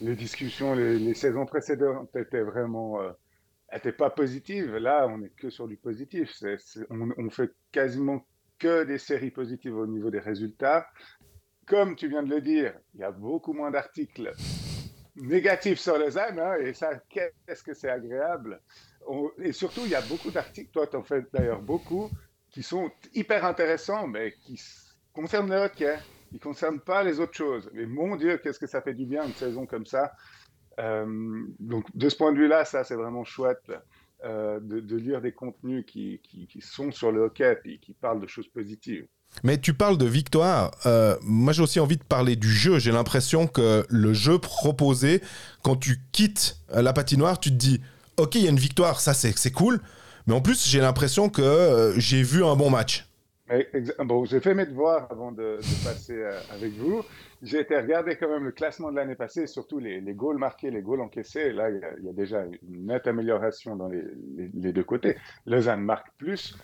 [0.00, 3.00] les discussions, les, saisons précédentes étaient vraiment...
[3.00, 3.10] Euh,
[3.74, 4.76] n'était pas positive.
[4.76, 6.42] Là, on est que sur du positif.
[6.90, 8.26] on, fait quasiment
[8.58, 10.86] que des séries positives au niveau des résultats.
[11.66, 14.32] Comme tu viens de le dire, il y a beaucoup moins d'articles
[15.16, 18.60] négatifs sur Lausanne, hein, et ça, qu'est-ce que c'est agréable?
[19.38, 22.10] et surtout, il y a beaucoup d'articles, toi, tu en fais d'ailleurs beaucoup,
[22.50, 24.58] qui sont hyper intéressants, mais qui
[25.12, 25.98] concernent le hockey.
[26.32, 27.70] Ils ne concernent pas les autres choses.
[27.74, 30.12] Mais mon Dieu, qu'est-ce que ça fait du bien une saison comme ça.
[30.78, 33.72] Euh, donc de ce point de vue-là, ça c'est vraiment chouette
[34.24, 38.26] euh, de, lire des contenus qui, qui, sont sur le hockey et qui parlent de
[38.26, 39.06] choses positives.
[39.42, 40.70] Mais tu parles de victoire.
[40.86, 42.78] Euh, moi, j'ai aussi envie de parler du jeu.
[42.78, 45.20] J'ai l'impression que le jeu proposé,
[45.62, 47.80] quand tu quittes la patinoire, tu te dis
[48.16, 49.80] Ok, il y a une victoire, ça c'est cool.
[50.26, 53.08] Mais en plus, j'ai l'impression que j'ai vu un bon match.
[54.04, 57.02] Bon, j'ai fait mes devoirs avant de, passer avec vous
[57.44, 60.70] j'ai été regarder quand même le classement de l'année passée, surtout les, les goals marqués,
[60.70, 61.52] les goals encaissés.
[61.52, 64.02] Là, il y, a, déjà une nette amélioration dans les,
[64.54, 65.16] les, deux côtés.
[65.46, 66.56] Lausanne marque plus.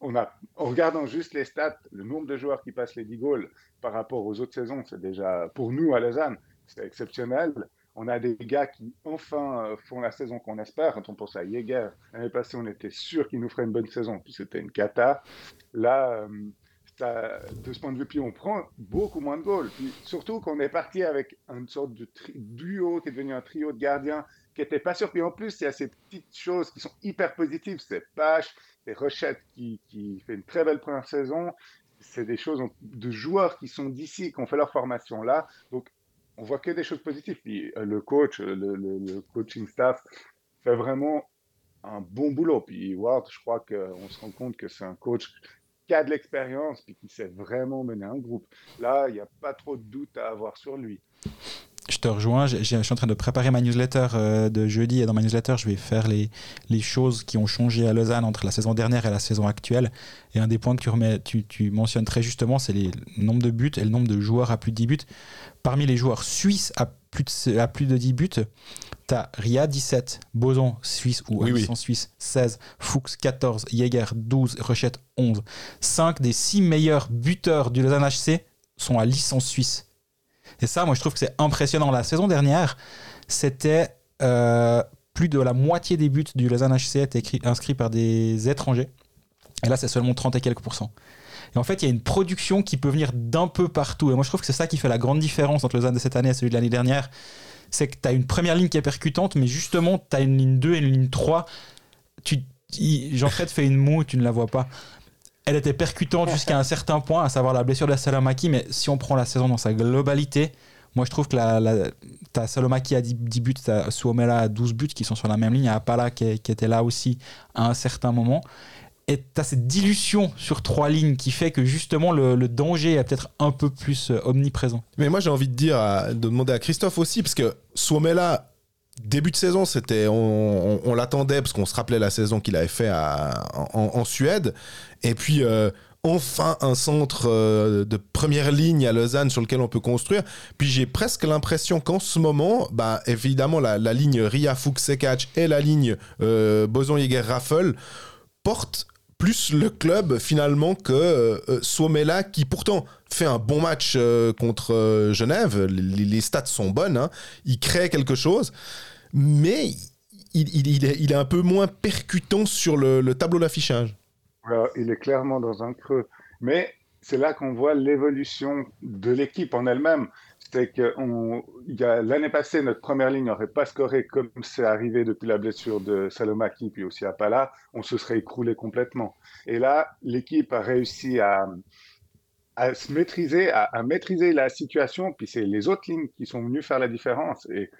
[0.00, 3.16] On a, en regardant juste les stats, le nombre de joueurs qui passent les 10
[3.16, 3.50] goals
[3.80, 6.36] par rapport aux autres saisons, c'est déjà, pour nous à Lausanne,
[6.66, 7.54] c'est exceptionnel.
[8.00, 10.94] On a des gars qui enfin euh, font la saison qu'on espère.
[10.94, 13.88] Quand on pense à Jäger, l'année passée, on était sûr qu'il nous ferait une bonne
[13.88, 15.20] saison, puis c'était une cata.
[15.72, 16.28] Là, euh,
[17.00, 19.70] de ce point de vue, puis on prend beaucoup moins de goals.
[19.70, 23.72] Puis surtout qu'on est parti avec une sorte de duo qui est devenu un trio
[23.72, 25.10] de gardiens qui n'était pas sûr.
[25.22, 27.80] En plus, il y a ces petites choses qui sont hyper positives.
[27.80, 28.54] C'est Pache,
[28.84, 31.52] c'est Rochette qui, qui, fait une très belle première saison.
[31.98, 35.48] C'est des choses de joueurs qui sont d'ici, qui ont fait leur formation là.
[35.72, 35.90] Donc
[36.38, 37.40] on voit que des choses positives.
[37.42, 40.02] Puis euh, le coach, le, le coaching staff
[40.62, 41.24] fait vraiment
[41.84, 42.60] un bon boulot.
[42.60, 45.30] Puis Ward, je crois qu'on se rend compte que c'est un coach
[45.86, 48.46] qui a de l'expérience puis qui sait vraiment mener un groupe.
[48.78, 51.00] Là, il n'y a pas trop de doute à avoir sur lui.
[51.88, 55.06] Je te rejoins, je, suis en train de préparer ma newsletter euh, de jeudi et
[55.06, 56.28] dans ma newsletter, je vais faire les,
[56.82, 59.90] choses qui ont changé à Lausanne entre la saison dernière et la saison actuelle.
[60.34, 63.50] Et un des points que tu, remets, tu mentionnes très justement, c'est le nombre de
[63.50, 64.98] buts et le nombre de joueurs à plus de 10 buts.
[65.68, 68.30] Parmi les joueurs suisses à plus de, à plus de 10 buts,
[69.06, 75.42] T'as Ria 17, Boson Suisse ou oui, Suisse 16, Fuchs 14, Jäger 12, Rochette 11.
[75.82, 78.46] 5 des 6 meilleurs buteurs du Lausanne HC
[78.78, 79.90] sont à licence suisse.
[80.62, 81.90] Et ça, moi, je trouve que c'est impressionnant.
[81.90, 82.78] La saison dernière,
[83.26, 84.82] c'était euh,
[85.12, 88.88] plus de la moitié des buts du Lausanne HC étaient inscrits par des étrangers.
[89.66, 90.92] Et là, c'est seulement 30 et quelques pourcents.
[91.54, 94.10] Et en fait, il y a une production qui peut venir d'un peu partout.
[94.10, 95.94] Et moi, je trouve que c'est ça qui fait la grande différence entre le Lausanne
[95.94, 97.08] de cette année et celui de l'année dernière
[97.70, 100.36] c'est que tu as une première ligne qui est percutante, mais justement, tu as une
[100.36, 101.46] ligne 2 et une ligne 3.
[102.24, 102.42] Tu,
[103.12, 104.68] Jean-Fred fait une moue, tu ne la vois pas.
[105.44, 108.66] Elle était percutante jusqu'à un certain point, à savoir la blessure de la Salomaki, mais
[108.70, 110.52] si on prend la saison dans sa globalité,
[110.94, 111.60] moi je trouve que la,
[112.36, 115.38] as Salomaki à 10, buts, tu as Suomela à 12 buts qui sont sur la
[115.38, 117.18] même ligne, Apala qui, qui était là aussi
[117.54, 118.42] à un certain moment.
[119.08, 123.04] Et tu as cette dilution sur trois lignes qui fait que justement le, danger est
[123.04, 124.84] peut-être un peu plus euh, omniprésent.
[124.98, 125.78] Mais moi j'ai envie de dire,
[126.08, 128.52] de demander à Christophe aussi, parce que Suomela,
[129.04, 132.90] début de saison, c'était, on, l'attendait parce qu'on se rappelait la saison qu'il avait fait
[132.92, 134.54] en, Suède,
[135.02, 135.70] et puis euh,
[136.02, 140.22] enfin un centre euh, de première ligne à Lausanne sur lequel on peut construire.
[140.56, 145.46] Puis j'ai presque l'impression qu'en ce moment, bah évidemment la, ligne Ria Fuchs Sekac et
[145.46, 147.74] la ligne euh, Boson Jäger Raffel
[148.42, 148.86] portent
[149.18, 154.32] plus le club finalement que euh, euh, Suomela qui pourtant fait un bon match euh,
[154.32, 157.10] contre Genève, les, stats sont bonnes, hein.
[157.44, 158.52] il crée quelque chose,
[159.12, 159.70] mais
[160.34, 163.96] il, est, un peu moins percutant sur le, le tableau d'affichage.
[164.76, 166.08] Il est clairement dans un creux.
[166.40, 170.08] Mais c'est là qu'on voit l'évolution de l'équipe en elle-même.
[170.50, 170.94] C'est que
[172.02, 176.08] l'année passée, notre première ligne n'aurait pas scoré comme c'est arrivé depuis la blessure de
[176.08, 177.52] Salomaki, puis aussi à Pala.
[177.74, 179.14] On se serait écroulé complètement.
[179.46, 181.46] Et là, l'équipe a réussi à,
[182.56, 185.12] à se maîtriser, à, maîtriser la situation.
[185.12, 187.46] Puis c'est les autres lignes qui sont venues faire la différence.
[187.50, 187.70] Et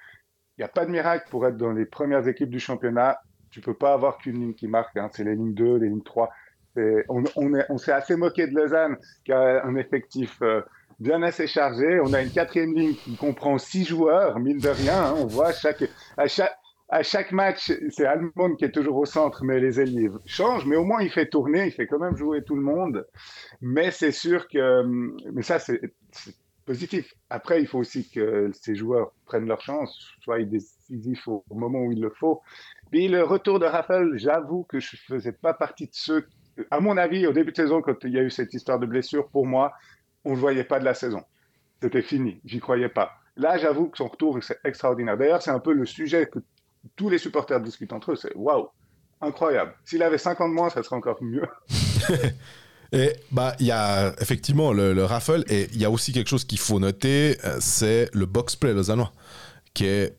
[0.56, 3.18] il n'y a pas de miracle pour être dans les premières équipes du championnat.
[3.50, 4.96] Tu peux pas avoir qu'une ligne qui marque.
[4.96, 5.08] hein.
[5.12, 6.30] C'est les lignes 2, les lignes 3.
[6.76, 10.60] C'est- on, on, est- on s'est assez moqué de Lausanne, qui a un effectif euh,
[10.98, 12.00] bien assez chargé.
[12.02, 15.04] On a une quatrième ligne qui comprend six joueurs, mine de rien.
[15.06, 15.14] hein.
[15.18, 15.84] on voit chaque,
[16.16, 16.56] à, chaque,
[16.88, 20.66] à chaque match, c'est Allemond qui est toujours au centre, mais les ailiers changent.
[20.66, 23.06] Mais au moins, il fait tourner, il fait quand même jouer tout le monde.
[23.60, 24.82] Mais c'est sûr que.
[25.32, 25.80] Mais ça, c'est
[26.66, 27.14] positif.
[27.30, 31.92] Après, il faut aussi que ces joueurs prennent leur chance, soient décisifs au moment où
[31.92, 32.42] il le faut.
[32.90, 36.26] Puis le retour de Raphaël, j'avoue que je ne faisais pas partie de ceux.
[36.70, 38.86] À mon avis, au début de saison, quand il y a eu cette histoire de
[38.86, 39.72] blessure, pour moi,
[40.28, 41.22] on ne le voyait pas de la saison.
[41.82, 43.12] C'était fini, j'y croyais pas.
[43.36, 45.16] Là, j'avoue que son retour, c'est extraordinaire.
[45.16, 46.40] D'ailleurs, c'est un peu le sujet que
[46.96, 48.16] tous les supporters discutent entre eux.
[48.16, 48.68] C'est waouh,
[49.22, 49.72] incroyable.
[49.86, 51.46] S'il avait 5 ans de moins, ça serait encore mieux.
[52.92, 56.30] Et bah il y a effectivement le, le raffle et il y a aussi quelque
[56.30, 59.12] chose qu'il faut noter, euh, c'est le box play lausannois,
[59.74, 60.16] qui est,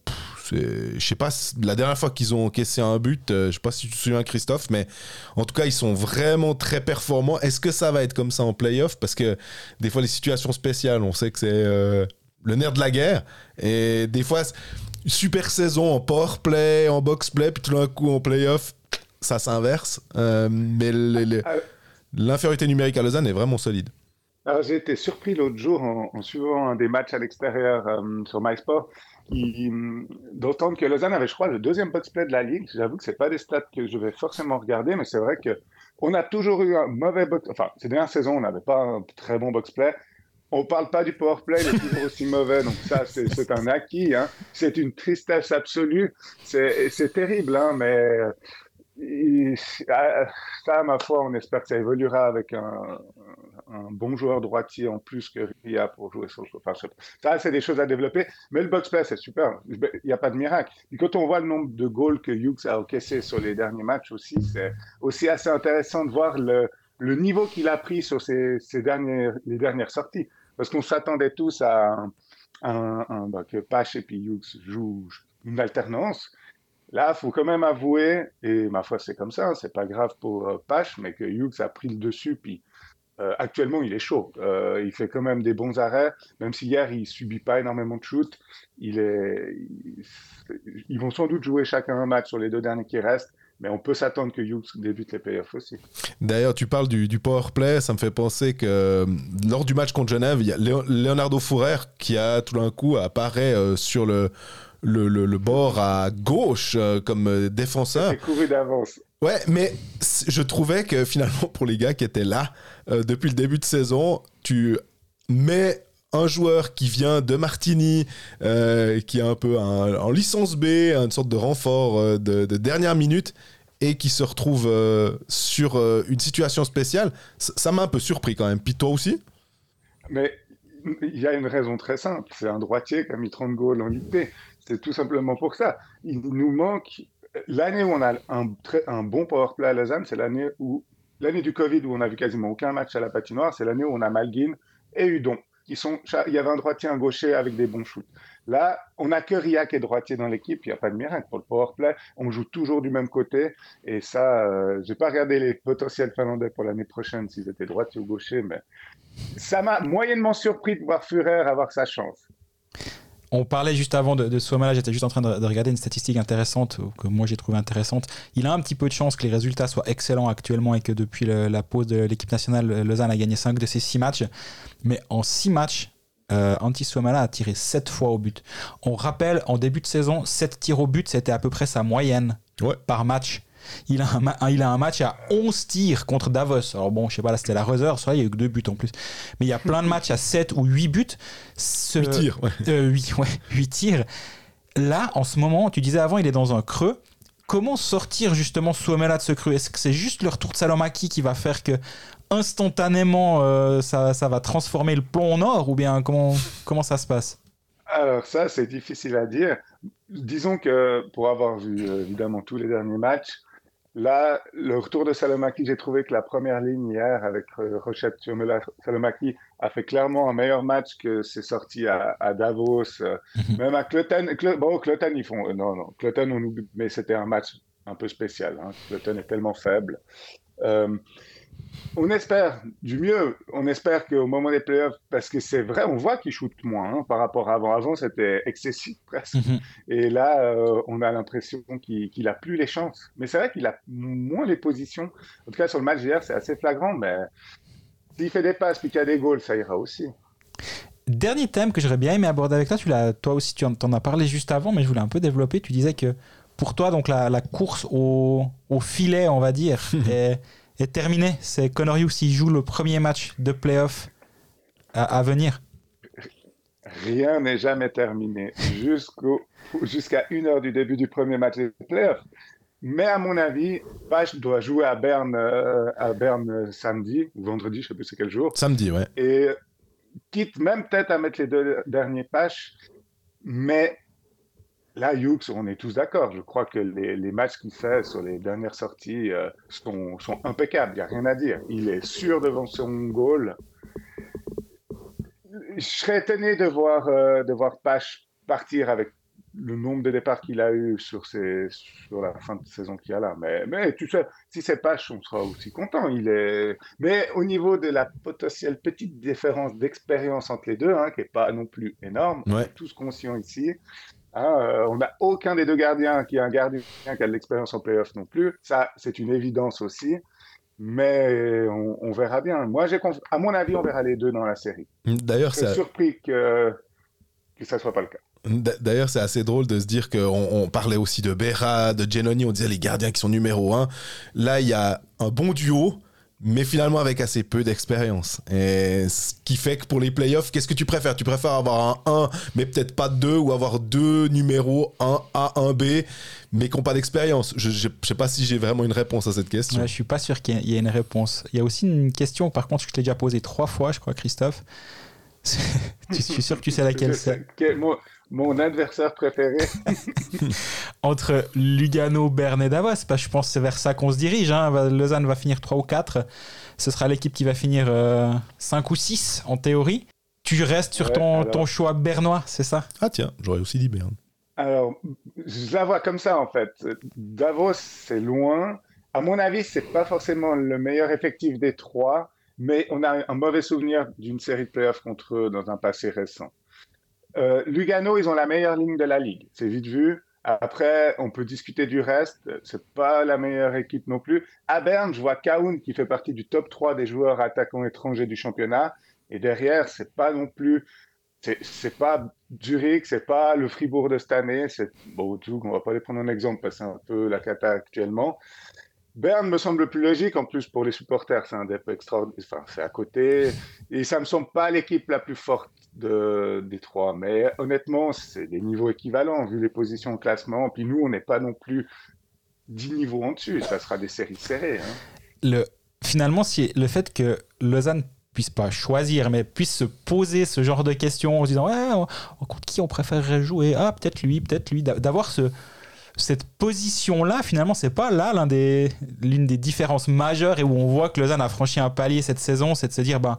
[0.52, 1.30] je sais pas,
[1.62, 3.98] la dernière fois qu'ils ont encaissé un but, euh, je sais pas si tu te
[3.98, 4.88] souviens Christophe, mais
[5.36, 7.40] en tout cas ils sont vraiment très performants.
[7.42, 8.96] Est-ce que ça va être comme ça en playoff?
[8.98, 9.38] Parce que
[9.80, 12.06] des fois les situations spéciales, on sait que c'est euh,
[12.44, 13.24] le nerf de la guerre
[13.62, 14.44] et des fois
[15.06, 18.74] super saison en power play, en box play, puis tout d'un coup en playoff,
[19.22, 20.02] ça s'inverse.
[20.16, 20.92] Euh, mais
[21.46, 21.56] Ah,
[22.14, 23.90] L'infériorité numérique à Lausanne est vraiment solide.
[24.46, 28.24] Alors, j'ai été surpris l'autre jour en, en suivant un des matchs à l'extérieur euh,
[28.26, 28.90] sur MySport,
[29.32, 32.68] d'entendre que Lausanne avait, je crois, le deuxième box-play de la Ligue.
[32.74, 35.60] J'avoue que c'est pas des stats que je vais forcément regarder, mais c'est vrai que
[36.00, 37.48] on a toujours eu un mauvais box...
[37.50, 39.94] Enfin, ces dernières saisons, on n'avait pas un très bon box-play.
[40.52, 44.16] On parle pas du powerplay, il est toujours aussi mauvais, donc ça, c'est un acquis.
[44.16, 44.28] Hein.
[44.52, 46.14] C'est une tristesse absolue.
[46.44, 48.32] C'est terrible, hein, mais
[49.90, 50.28] ah,
[50.66, 53.00] ça, ma foi, on espère que ça évoluera avec un,
[53.72, 56.74] un bon joueur droitier en plus que Ria pour jouer sur le enfin.
[57.22, 58.26] Ça, c'est des choses à développer.
[58.52, 59.60] Mais le box-play, c'est super.
[59.70, 60.72] Il n'y a pas de miracle.
[60.92, 63.84] Et quand on voit le nombre de goals que Hughes a encaissé sur les derniers
[63.84, 68.22] matchs aussi, c'est aussi assez intéressant de voir le, le niveau qu'il a pris sur
[68.22, 70.28] ces, ces dernières, les dernières sorties.
[70.58, 72.14] Parce qu'on s'attendait tous à un,
[72.64, 75.08] un- un- bah, que Pache et puis Hughes jouent
[75.46, 76.32] une alternance.
[76.92, 79.86] Là, il faut quand même avouer, et ma foi, c'est comme ça, hein, c'est pas
[79.86, 82.64] grave pour euh, Pache, mais que Hughes a pris le dessus, puis
[83.20, 84.32] euh, actuellement, il est chaud.
[84.38, 87.98] Euh, il fait quand même des bons arrêts, même si hier, il subit pas énormément
[87.98, 88.40] de shoots.
[88.78, 89.56] Il est,
[89.86, 90.04] il-
[90.90, 93.68] ils vont sans doute jouer chacun un match sur les deux derniers qui restent, mais
[93.70, 95.76] on peut s'attendre que Hughes débute les playoffs aussi.
[96.22, 99.06] D'ailleurs, tu parles du, du power play, ça me fait penser que euh,
[99.50, 102.96] lors du match contre Genève, il y a Leonardo Fourer qui a tout d'un coup
[102.98, 104.30] apparaît sur le,
[104.82, 108.12] le, le- le bord à gauche euh, comme défenseur.
[108.12, 109.02] C'est couru d'avance.
[109.22, 109.74] Ouais, mais
[110.28, 112.54] je trouvais que finalement, pour les gars qui étaient là
[112.90, 114.78] euh, depuis le début de saison, tu
[115.28, 115.84] mets
[116.14, 118.08] un joueur qui vient de Martigny,
[118.42, 120.66] euh, qui est un peu en licence B,
[120.96, 123.34] une sorte de renfort euh, de, de dernière minute,
[123.82, 124.70] et qui se retrouve
[125.30, 125.78] sur
[126.10, 128.60] une situation spéciale, ça m'a un peu surpris quand même.
[128.60, 129.22] Puis toi aussi?
[130.10, 130.34] Mais
[131.02, 132.30] il y a une raison très simple.
[132.38, 134.30] C'est un droitier qui a mis 30 goals en Ligue.
[134.68, 135.78] C'est tout simplement pour ça.
[136.04, 137.02] Il nous manque.
[137.48, 140.84] L'année où on a un, très, un bon powerplay à Lausanne, c'est l'année où.
[141.22, 143.84] L'année du Covid où on a vu quasiment aucun match à la patinoire, c'est l'année
[143.84, 144.54] où on a Malguin
[144.96, 145.38] et Udon.
[145.66, 148.08] Qui sont, il y avait un droitier, un gaucher avec des bons shoots.
[148.48, 150.96] Là, on n'a que Ria qui est droitier dans l'équipe, il n'y a pas de
[150.96, 151.28] miracle.
[151.30, 153.54] Pour le powerplay, on joue toujours du même côté.
[153.84, 158.02] Et ça, euh, j'ai pas regardé les potentiels finlandais pour l'année prochaine s'ils étaient droitiers
[158.02, 158.62] ou gauchers, mais
[159.38, 162.28] ça m'a moyennement surpris de voir Führer avoir sa chance.
[163.32, 164.40] On parlait juste avant de, de
[164.74, 168.08] j'étais juste en train de, de regarder une statistique intéressante que moi j'ai trouvé intéressante.
[168.36, 170.92] Il a un petit peu de chance que les résultats soient excellents actuellement et que
[170.92, 174.24] depuis le- la pause de l'équipe nationale, Lausanne a gagné 5 de ses 6 matchs.
[174.84, 175.92] Mais en 6 matchs,
[176.32, 178.44] euh, Antti Suomala a tiré 7 fois au but.
[178.84, 181.84] On rappelle, en début de saison, 7 tirs au but, c'était à peu près sa
[181.84, 182.76] moyenne Ouais.
[182.88, 183.44] par match.
[183.88, 186.76] Il a, un ma- il a un match à 11 tirs contre Davos.
[186.76, 188.38] Alors bon, je sais pas, là c'était la Ruther, soit il y a eu que
[188.38, 188.92] 2 buts en plus.
[189.40, 191.08] Mais il y a plein de matchs à 7 ou 8 buts.
[191.56, 192.00] Ce...
[192.00, 192.52] 8 tirs, ouais.
[192.68, 194.06] Euh, 8, ouais, 8 tirs.
[194.76, 197.02] Là, en ce moment, tu disais avant, il est dans un creux.
[197.48, 199.54] Comment sortir justement Suomela de ce creux?
[199.54, 201.74] Est-ce que c'est juste le retour de Salomaki qui va faire que
[202.30, 205.68] instantanément euh, ça, ça va transformer le plomb en or?
[205.70, 206.36] Ou bien comment,
[206.66, 207.40] comment ça se passe?
[207.88, 209.58] Alors ça, c'est difficile à dire.
[210.10, 213.32] Disons que pour avoir vu euh, évidemment tous les derniers matchs,
[213.96, 218.16] là, le retour de Salomaki, j'ai trouvé que la première ligne hier avec euh, Rochette
[218.20, 223.18] Suomela Salomaki a fait clairement un meilleur match que c'est sorti à, à Davos, euh,
[223.36, 223.58] Mhm.
[223.58, 224.26] même à Cloton.
[224.38, 225.50] Clo- bon, Cloton, ils font...
[225.50, 227.56] euh, non, non, Cloton, on oublie, mais c'était un match
[227.86, 228.60] un peu spécial.
[228.62, 228.76] Hein.
[228.88, 230.00] Cloton est tellement faible.
[230.62, 230.96] Euh,
[231.96, 233.38] on espère du mieux.
[233.54, 236.94] On espère qu'au moment des playoffs, parce que c'est vrai, on voit qu'il shoot moins
[236.94, 237.74] hein, par rapport à avant.
[237.74, 239.36] Avant, c'était excessif presque.
[239.36, 239.60] Mhm.
[239.88, 243.12] Et là, euh, on a l'impression qu'il a plus les chances.
[243.18, 245.12] Mais c'est vrai qu'il a moins les positions.
[245.48, 246.94] En tout cas, sur le match d'hier, c'est assez flagrant.
[246.94, 247.16] Mais
[248.18, 250.08] s'il fait des passes puis qu'il y a des goals, ça ira aussi.
[251.08, 253.94] Dernier thème que j'aurais bien aimé aborder avec toi, tu l'as, toi aussi tu en
[253.94, 255.60] as parlé juste avant, mais je voulais un peu développer.
[255.60, 256.14] Tu disais que
[256.56, 260.40] pour toi, donc la, la course au, au filet, on va dire, est,
[260.84, 261.34] est terminée.
[261.42, 264.10] C'est Connor Hughes qui joue le premier match de playoff
[264.94, 265.62] à, à venir.
[267.06, 269.42] Rien n'est jamais terminé jusqu'au,
[269.84, 272.24] jusqu'à une heure du début du premier match des playoffs.
[272.82, 277.82] Mais à mon avis, Pache doit jouer à Berne, euh, à Berne samedi ou vendredi,
[277.82, 278.52] je ne sais plus c'est quel jour.
[278.56, 279.06] Samedi, ouais.
[279.18, 279.50] Et
[280.32, 282.74] quitte même peut-être à mettre les deux derniers Paches,
[283.44, 283.98] mais
[284.96, 286.32] là, Hughes, on est tous d'accord.
[286.32, 290.40] Je crois que les, les matchs qu'il fait sur les dernières sorties euh, sont, sont
[290.44, 291.62] impeccables, il n'y a rien à dire.
[291.70, 293.56] Il est sûr devant son goal.
[295.78, 299.10] Je serais étonné de voir, euh, de voir Pache partir avec
[299.56, 303.12] le nombre de départs qu'il a eu sur, ses, sur la fin de saison qu'il
[303.14, 303.36] y a là.
[303.40, 306.08] Mais, mais tu sais, si c'est Pache, on sera aussi content.
[306.08, 306.78] Il est...
[307.00, 311.28] Mais au niveau de la potentielle petite différence d'expérience entre les deux, hein, qui n'est
[311.28, 312.64] pas non plus énorme, on Ouais.
[312.66, 313.74] est tous conscients ici.
[314.34, 317.32] Hein, euh, on n'a aucun des deux gardiens qui a un gardien qui a de
[317.32, 318.58] l'expérience en playoff non plus.
[318.64, 320.18] Ça, c'est une évidence aussi.
[320.82, 322.66] Mais on, on verra bien.
[322.66, 324.88] Moi, j'ai conf- à mon avis, on verra les deux dans la série.
[325.06, 326.74] D'ailleurs, Je suis c'est surpris que,
[327.58, 328.20] que ça soit pas le cas.
[328.80, 332.46] D'ailleurs, c'est assez drôle de se dire qu'on on parlait aussi de Berra, de Genoni,
[332.46, 333.90] on disait les gardiens qui sont numéro un.
[334.34, 335.96] Là, il y a un bon duo,
[336.42, 338.40] mais finalement avec assez peu d'expérience.
[338.50, 341.16] Et ce qui fait que pour les playoffs, qu'est-ce que tu préfères?
[341.16, 345.60] Tu préfères avoir un 1, mais peut-être pas deux, ou avoir deux numéros, un A,
[345.60, 345.84] un B,
[346.54, 347.54] mais qui n'ont pas d'expérience?
[347.58, 349.82] Je je sais pas si j'ai vraiment une réponse à cette question.
[349.82, 351.44] Ouais, je suis pas sûr qu'il y ait- il y ait une réponse.
[351.52, 353.92] Il y a aussi une question, par contre, que je t'ai déjà posée trois fois,
[353.92, 354.64] je crois, Christophe.
[356.10, 357.46] je suis sûr que tu sais laquelle c'est.
[358.32, 359.58] Mon, adversaire préféré.
[361.04, 364.18] Entre Lugano, Berne et Davos, parce que je pense que c'est vers ça qu'on se
[364.18, 364.52] dirige.
[364.52, 364.70] Hein.
[364.70, 366.26] Va- Lausanne va finir 3 ou 4.
[366.78, 367.92] Ce sera l'équipe qui va finir
[368.58, 370.08] 5 ou 6 en théorie.
[370.44, 372.86] Tu restes sur Ouais, ton, alors- ton choix bernois, c'est ça?
[373.02, 374.16] Ah tiens, j'aurais aussi dit Berne.
[374.58, 374.94] Alors,
[375.46, 376.70] je la vois comme ça en fait.
[377.16, 378.80] Davos, c'est loin.
[379.14, 383.34] À mon avis, c'est pas forcément le meilleur effectif des trois, mais on a un
[383.36, 386.52] mauvais souvenir d'une série de playoffs contre eux dans un passé récent.
[387.38, 390.24] Euh, Lugano, ils ont la meilleure ligne de la ligue, c'est vite vu.
[390.44, 392.50] Après, on peut discuter du reste.
[392.64, 394.48] C'est pas la meilleure équipe non plus.
[394.68, 398.26] À Berne, je vois Kaun qui fait partie du top 3 des joueurs attaquants étrangers
[398.26, 398.96] du championnat.
[399.30, 400.86] Et derrière, c'est pas non plus
[401.42, 405.94] c'est pas Zurich, c'est pas le Fribourg de cette année, c'est bon, on va pas
[405.94, 408.38] les prendre en exemple parce que c'est un peu la cata actuellement.
[409.16, 412.64] Berne me semble le plus logique, en plus pour les supporters, c'est un dépôt extraordinaire,
[412.68, 413.52] c'est à côté,
[413.92, 418.48] et ça me semble pas l'équipe la plus forte de, des trois, mais honnêtement, c'est
[418.48, 421.88] des niveaux équivalents vu les positions au classement, puis nous, on n'est pas non plus
[422.70, 424.78] 10 niveaux en dessus, ça sera des séries serrées.
[424.80, 424.94] hein.
[425.44, 425.66] le,
[426.02, 428.04] Finalement, si le fait que Lausanne
[428.34, 431.92] puisse pas choisir, mais puisse se poser ce genre de questions en se disant ouais,
[431.94, 432.08] on-
[432.40, 433.74] on- contre qui on préférerait jouer?
[433.76, 434.82] Ah, peut-être lui, peut-être lui.
[434.82, 435.52] D'a- D'avoir ce,
[436.18, 438.90] cette position-là, finalement, c'est pas là l'un des,
[439.22, 442.40] l'une des différences majeures et où on voit que Lausanne a franchi un palier cette
[442.40, 443.38] saison, c'est de se dire, ben,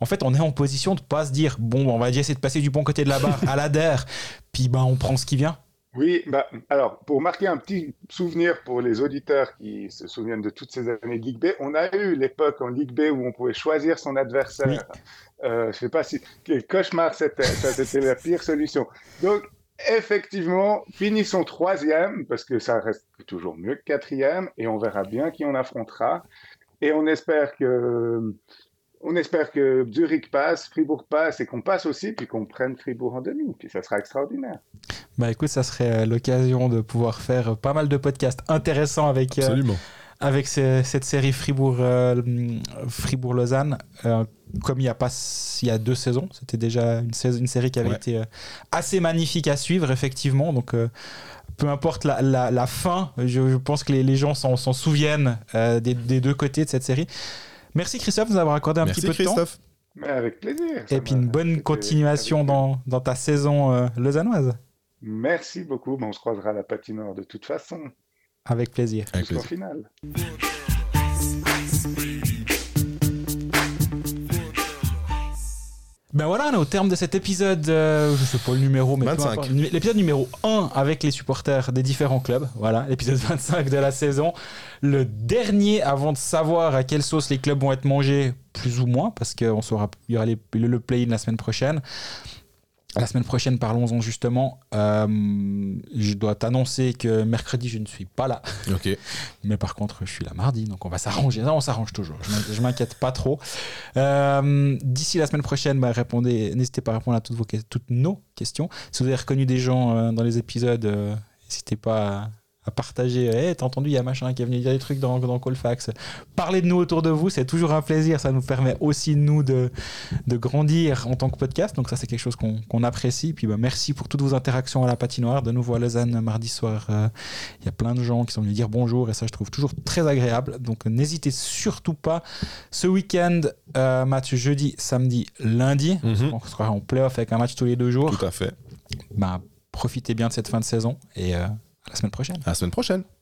[0.00, 2.40] en fait, on est en position de pas se dire, bon, on va essayer de
[2.40, 4.04] passer du bon côté de la barre à la der,
[4.52, 5.58] puis ben, on prend ce qui vient.
[5.94, 10.48] Oui, bah, alors, pour marquer un petit souvenir pour les auditeurs qui se souviennent de
[10.48, 13.32] toutes ces années de Ligue B, on a eu l'époque en Ligue B où on
[13.32, 14.68] pouvait choisir son adversaire.
[14.68, 14.78] Oui.
[15.44, 17.42] Euh, je sais pas si quel cauchemar c'était.
[17.42, 18.86] Ça, c'était la pire solution.
[19.22, 19.42] Donc,
[19.88, 25.30] effectivement, finissons troisième parce que ça reste toujours mieux que quatrième et on verra bien
[25.30, 26.24] qui on affrontera.
[26.80, 28.34] Et on espère que
[29.02, 33.14] on espère que Zurich passe, Fribourg passe et qu'on passe aussi, puis qu'on prenne Fribourg
[33.14, 33.54] en demi.
[33.58, 34.58] Puis ça sera extraordinaire.
[35.18, 39.38] Bah écoute, ça serait euh, l'occasion de pouvoir faire pas mal de podcasts intéressants avec,
[39.38, 39.76] euh, Absolument.
[40.22, 42.22] Avec ce- cette série Fribourg, euh,
[42.88, 43.78] Fribourg-Lausanne.
[44.04, 44.24] euh,
[44.62, 45.08] comme il y a pas
[45.62, 47.96] il y a deux saisons, c'était déjà une, saison, une série qui avait Ouais.
[47.96, 48.24] été euh,
[48.70, 50.52] assez magnifique à suivre effectivement.
[50.52, 50.88] Donc euh,
[51.56, 55.38] peu importe la, la- la fin, je, je pense que les, les gens s'en souviennent
[55.54, 57.06] euh, des, des deux côtés de cette série.
[57.74, 59.34] Merci Christophe de nous avoir accordé un Merci petit peu de temps.
[59.34, 59.58] Christophe.
[59.96, 60.84] Mais avec plaisir.
[60.90, 64.52] Et puis une bonne continuation dans, dans ta saison euh, lausannoise.
[65.00, 65.96] Merci beaucoup.
[65.98, 67.78] mais on se croisera à la patinoire de toute façon.
[68.44, 69.04] Avec plaisir.
[69.12, 69.46] Avec plaisir.
[69.46, 69.84] final.
[76.14, 78.98] Ben voilà, on est au terme de cet épisode, euh, je sais pas le numéro,
[78.98, 79.30] mais peu 25.
[79.30, 79.48] importe.
[79.50, 82.46] l'épisode numéro 1 avec les supporters des différents clubs.
[82.54, 84.34] Voilà, l'épisode 25 de la saison.
[84.82, 88.86] Le dernier avant de savoir à quelle sauce les clubs vont être mangés, plus ou
[88.86, 91.80] moins, parce qu'on saura, il y aura les- le, le play-in la semaine prochaine.
[92.96, 94.60] La semaine prochaine, parlons-en justement.
[94.74, 95.06] Euh,
[95.96, 98.42] je dois t'annoncer que mercredi, je ne suis pas là.
[99.44, 101.40] Mais par contre, je suis là mardi, donc on va s'arranger.
[101.42, 102.18] Non, on s'arrange toujours.
[102.22, 103.40] Je m'in- Je m'inquiète pas trop.
[103.96, 107.56] Euh, D'ici la semaine prochaine, bah, répondez, n'hésitez pas à répondre à toutes, vos, que-
[107.68, 108.68] toutes nos questions.
[108.90, 110.84] Si vous avez reconnu des gens euh, dans les épisodes,
[111.48, 112.30] n'hésitez pas à,
[112.64, 113.30] à partager.
[113.50, 115.38] Eh, t'as entendu, il y a machin qui est venu dire des trucs dans, dans
[115.38, 115.90] Colfax.
[116.36, 118.20] Parlez de nous autour de vous, c'est toujours un plaisir.
[118.20, 119.70] Ça nous permet aussi, nous, de,
[120.26, 121.74] de grandir en tant que podcast.
[121.76, 123.32] Donc ça, c'est quelque chose qu'on apprécie.
[123.32, 125.42] Puis bah, merci pour toutes vos interactions à la patinoire.
[125.42, 126.86] De nouveau à Lausanne, mardi soir.
[126.90, 127.08] euh,
[127.60, 129.50] il y a plein de gens qui sont venus dire bonjour et ça, je trouve
[129.50, 130.58] toujours très agréable.
[130.60, 132.22] Donc, n'hésitez surtout pas.
[132.70, 133.40] Ce week-end,
[133.76, 135.98] euh, match jeudi, samedi, lundi.
[136.02, 136.32] Mhm.
[136.32, 138.16] On sera en playoff avec un match tous les deux jours.
[138.16, 138.52] Tout à fait.
[139.16, 139.40] Ben,
[139.72, 141.46] profitez bien de cette fin de saison et euh,
[141.86, 142.40] à la semaine prochaine.
[142.44, 143.02] À la semaine prochaine.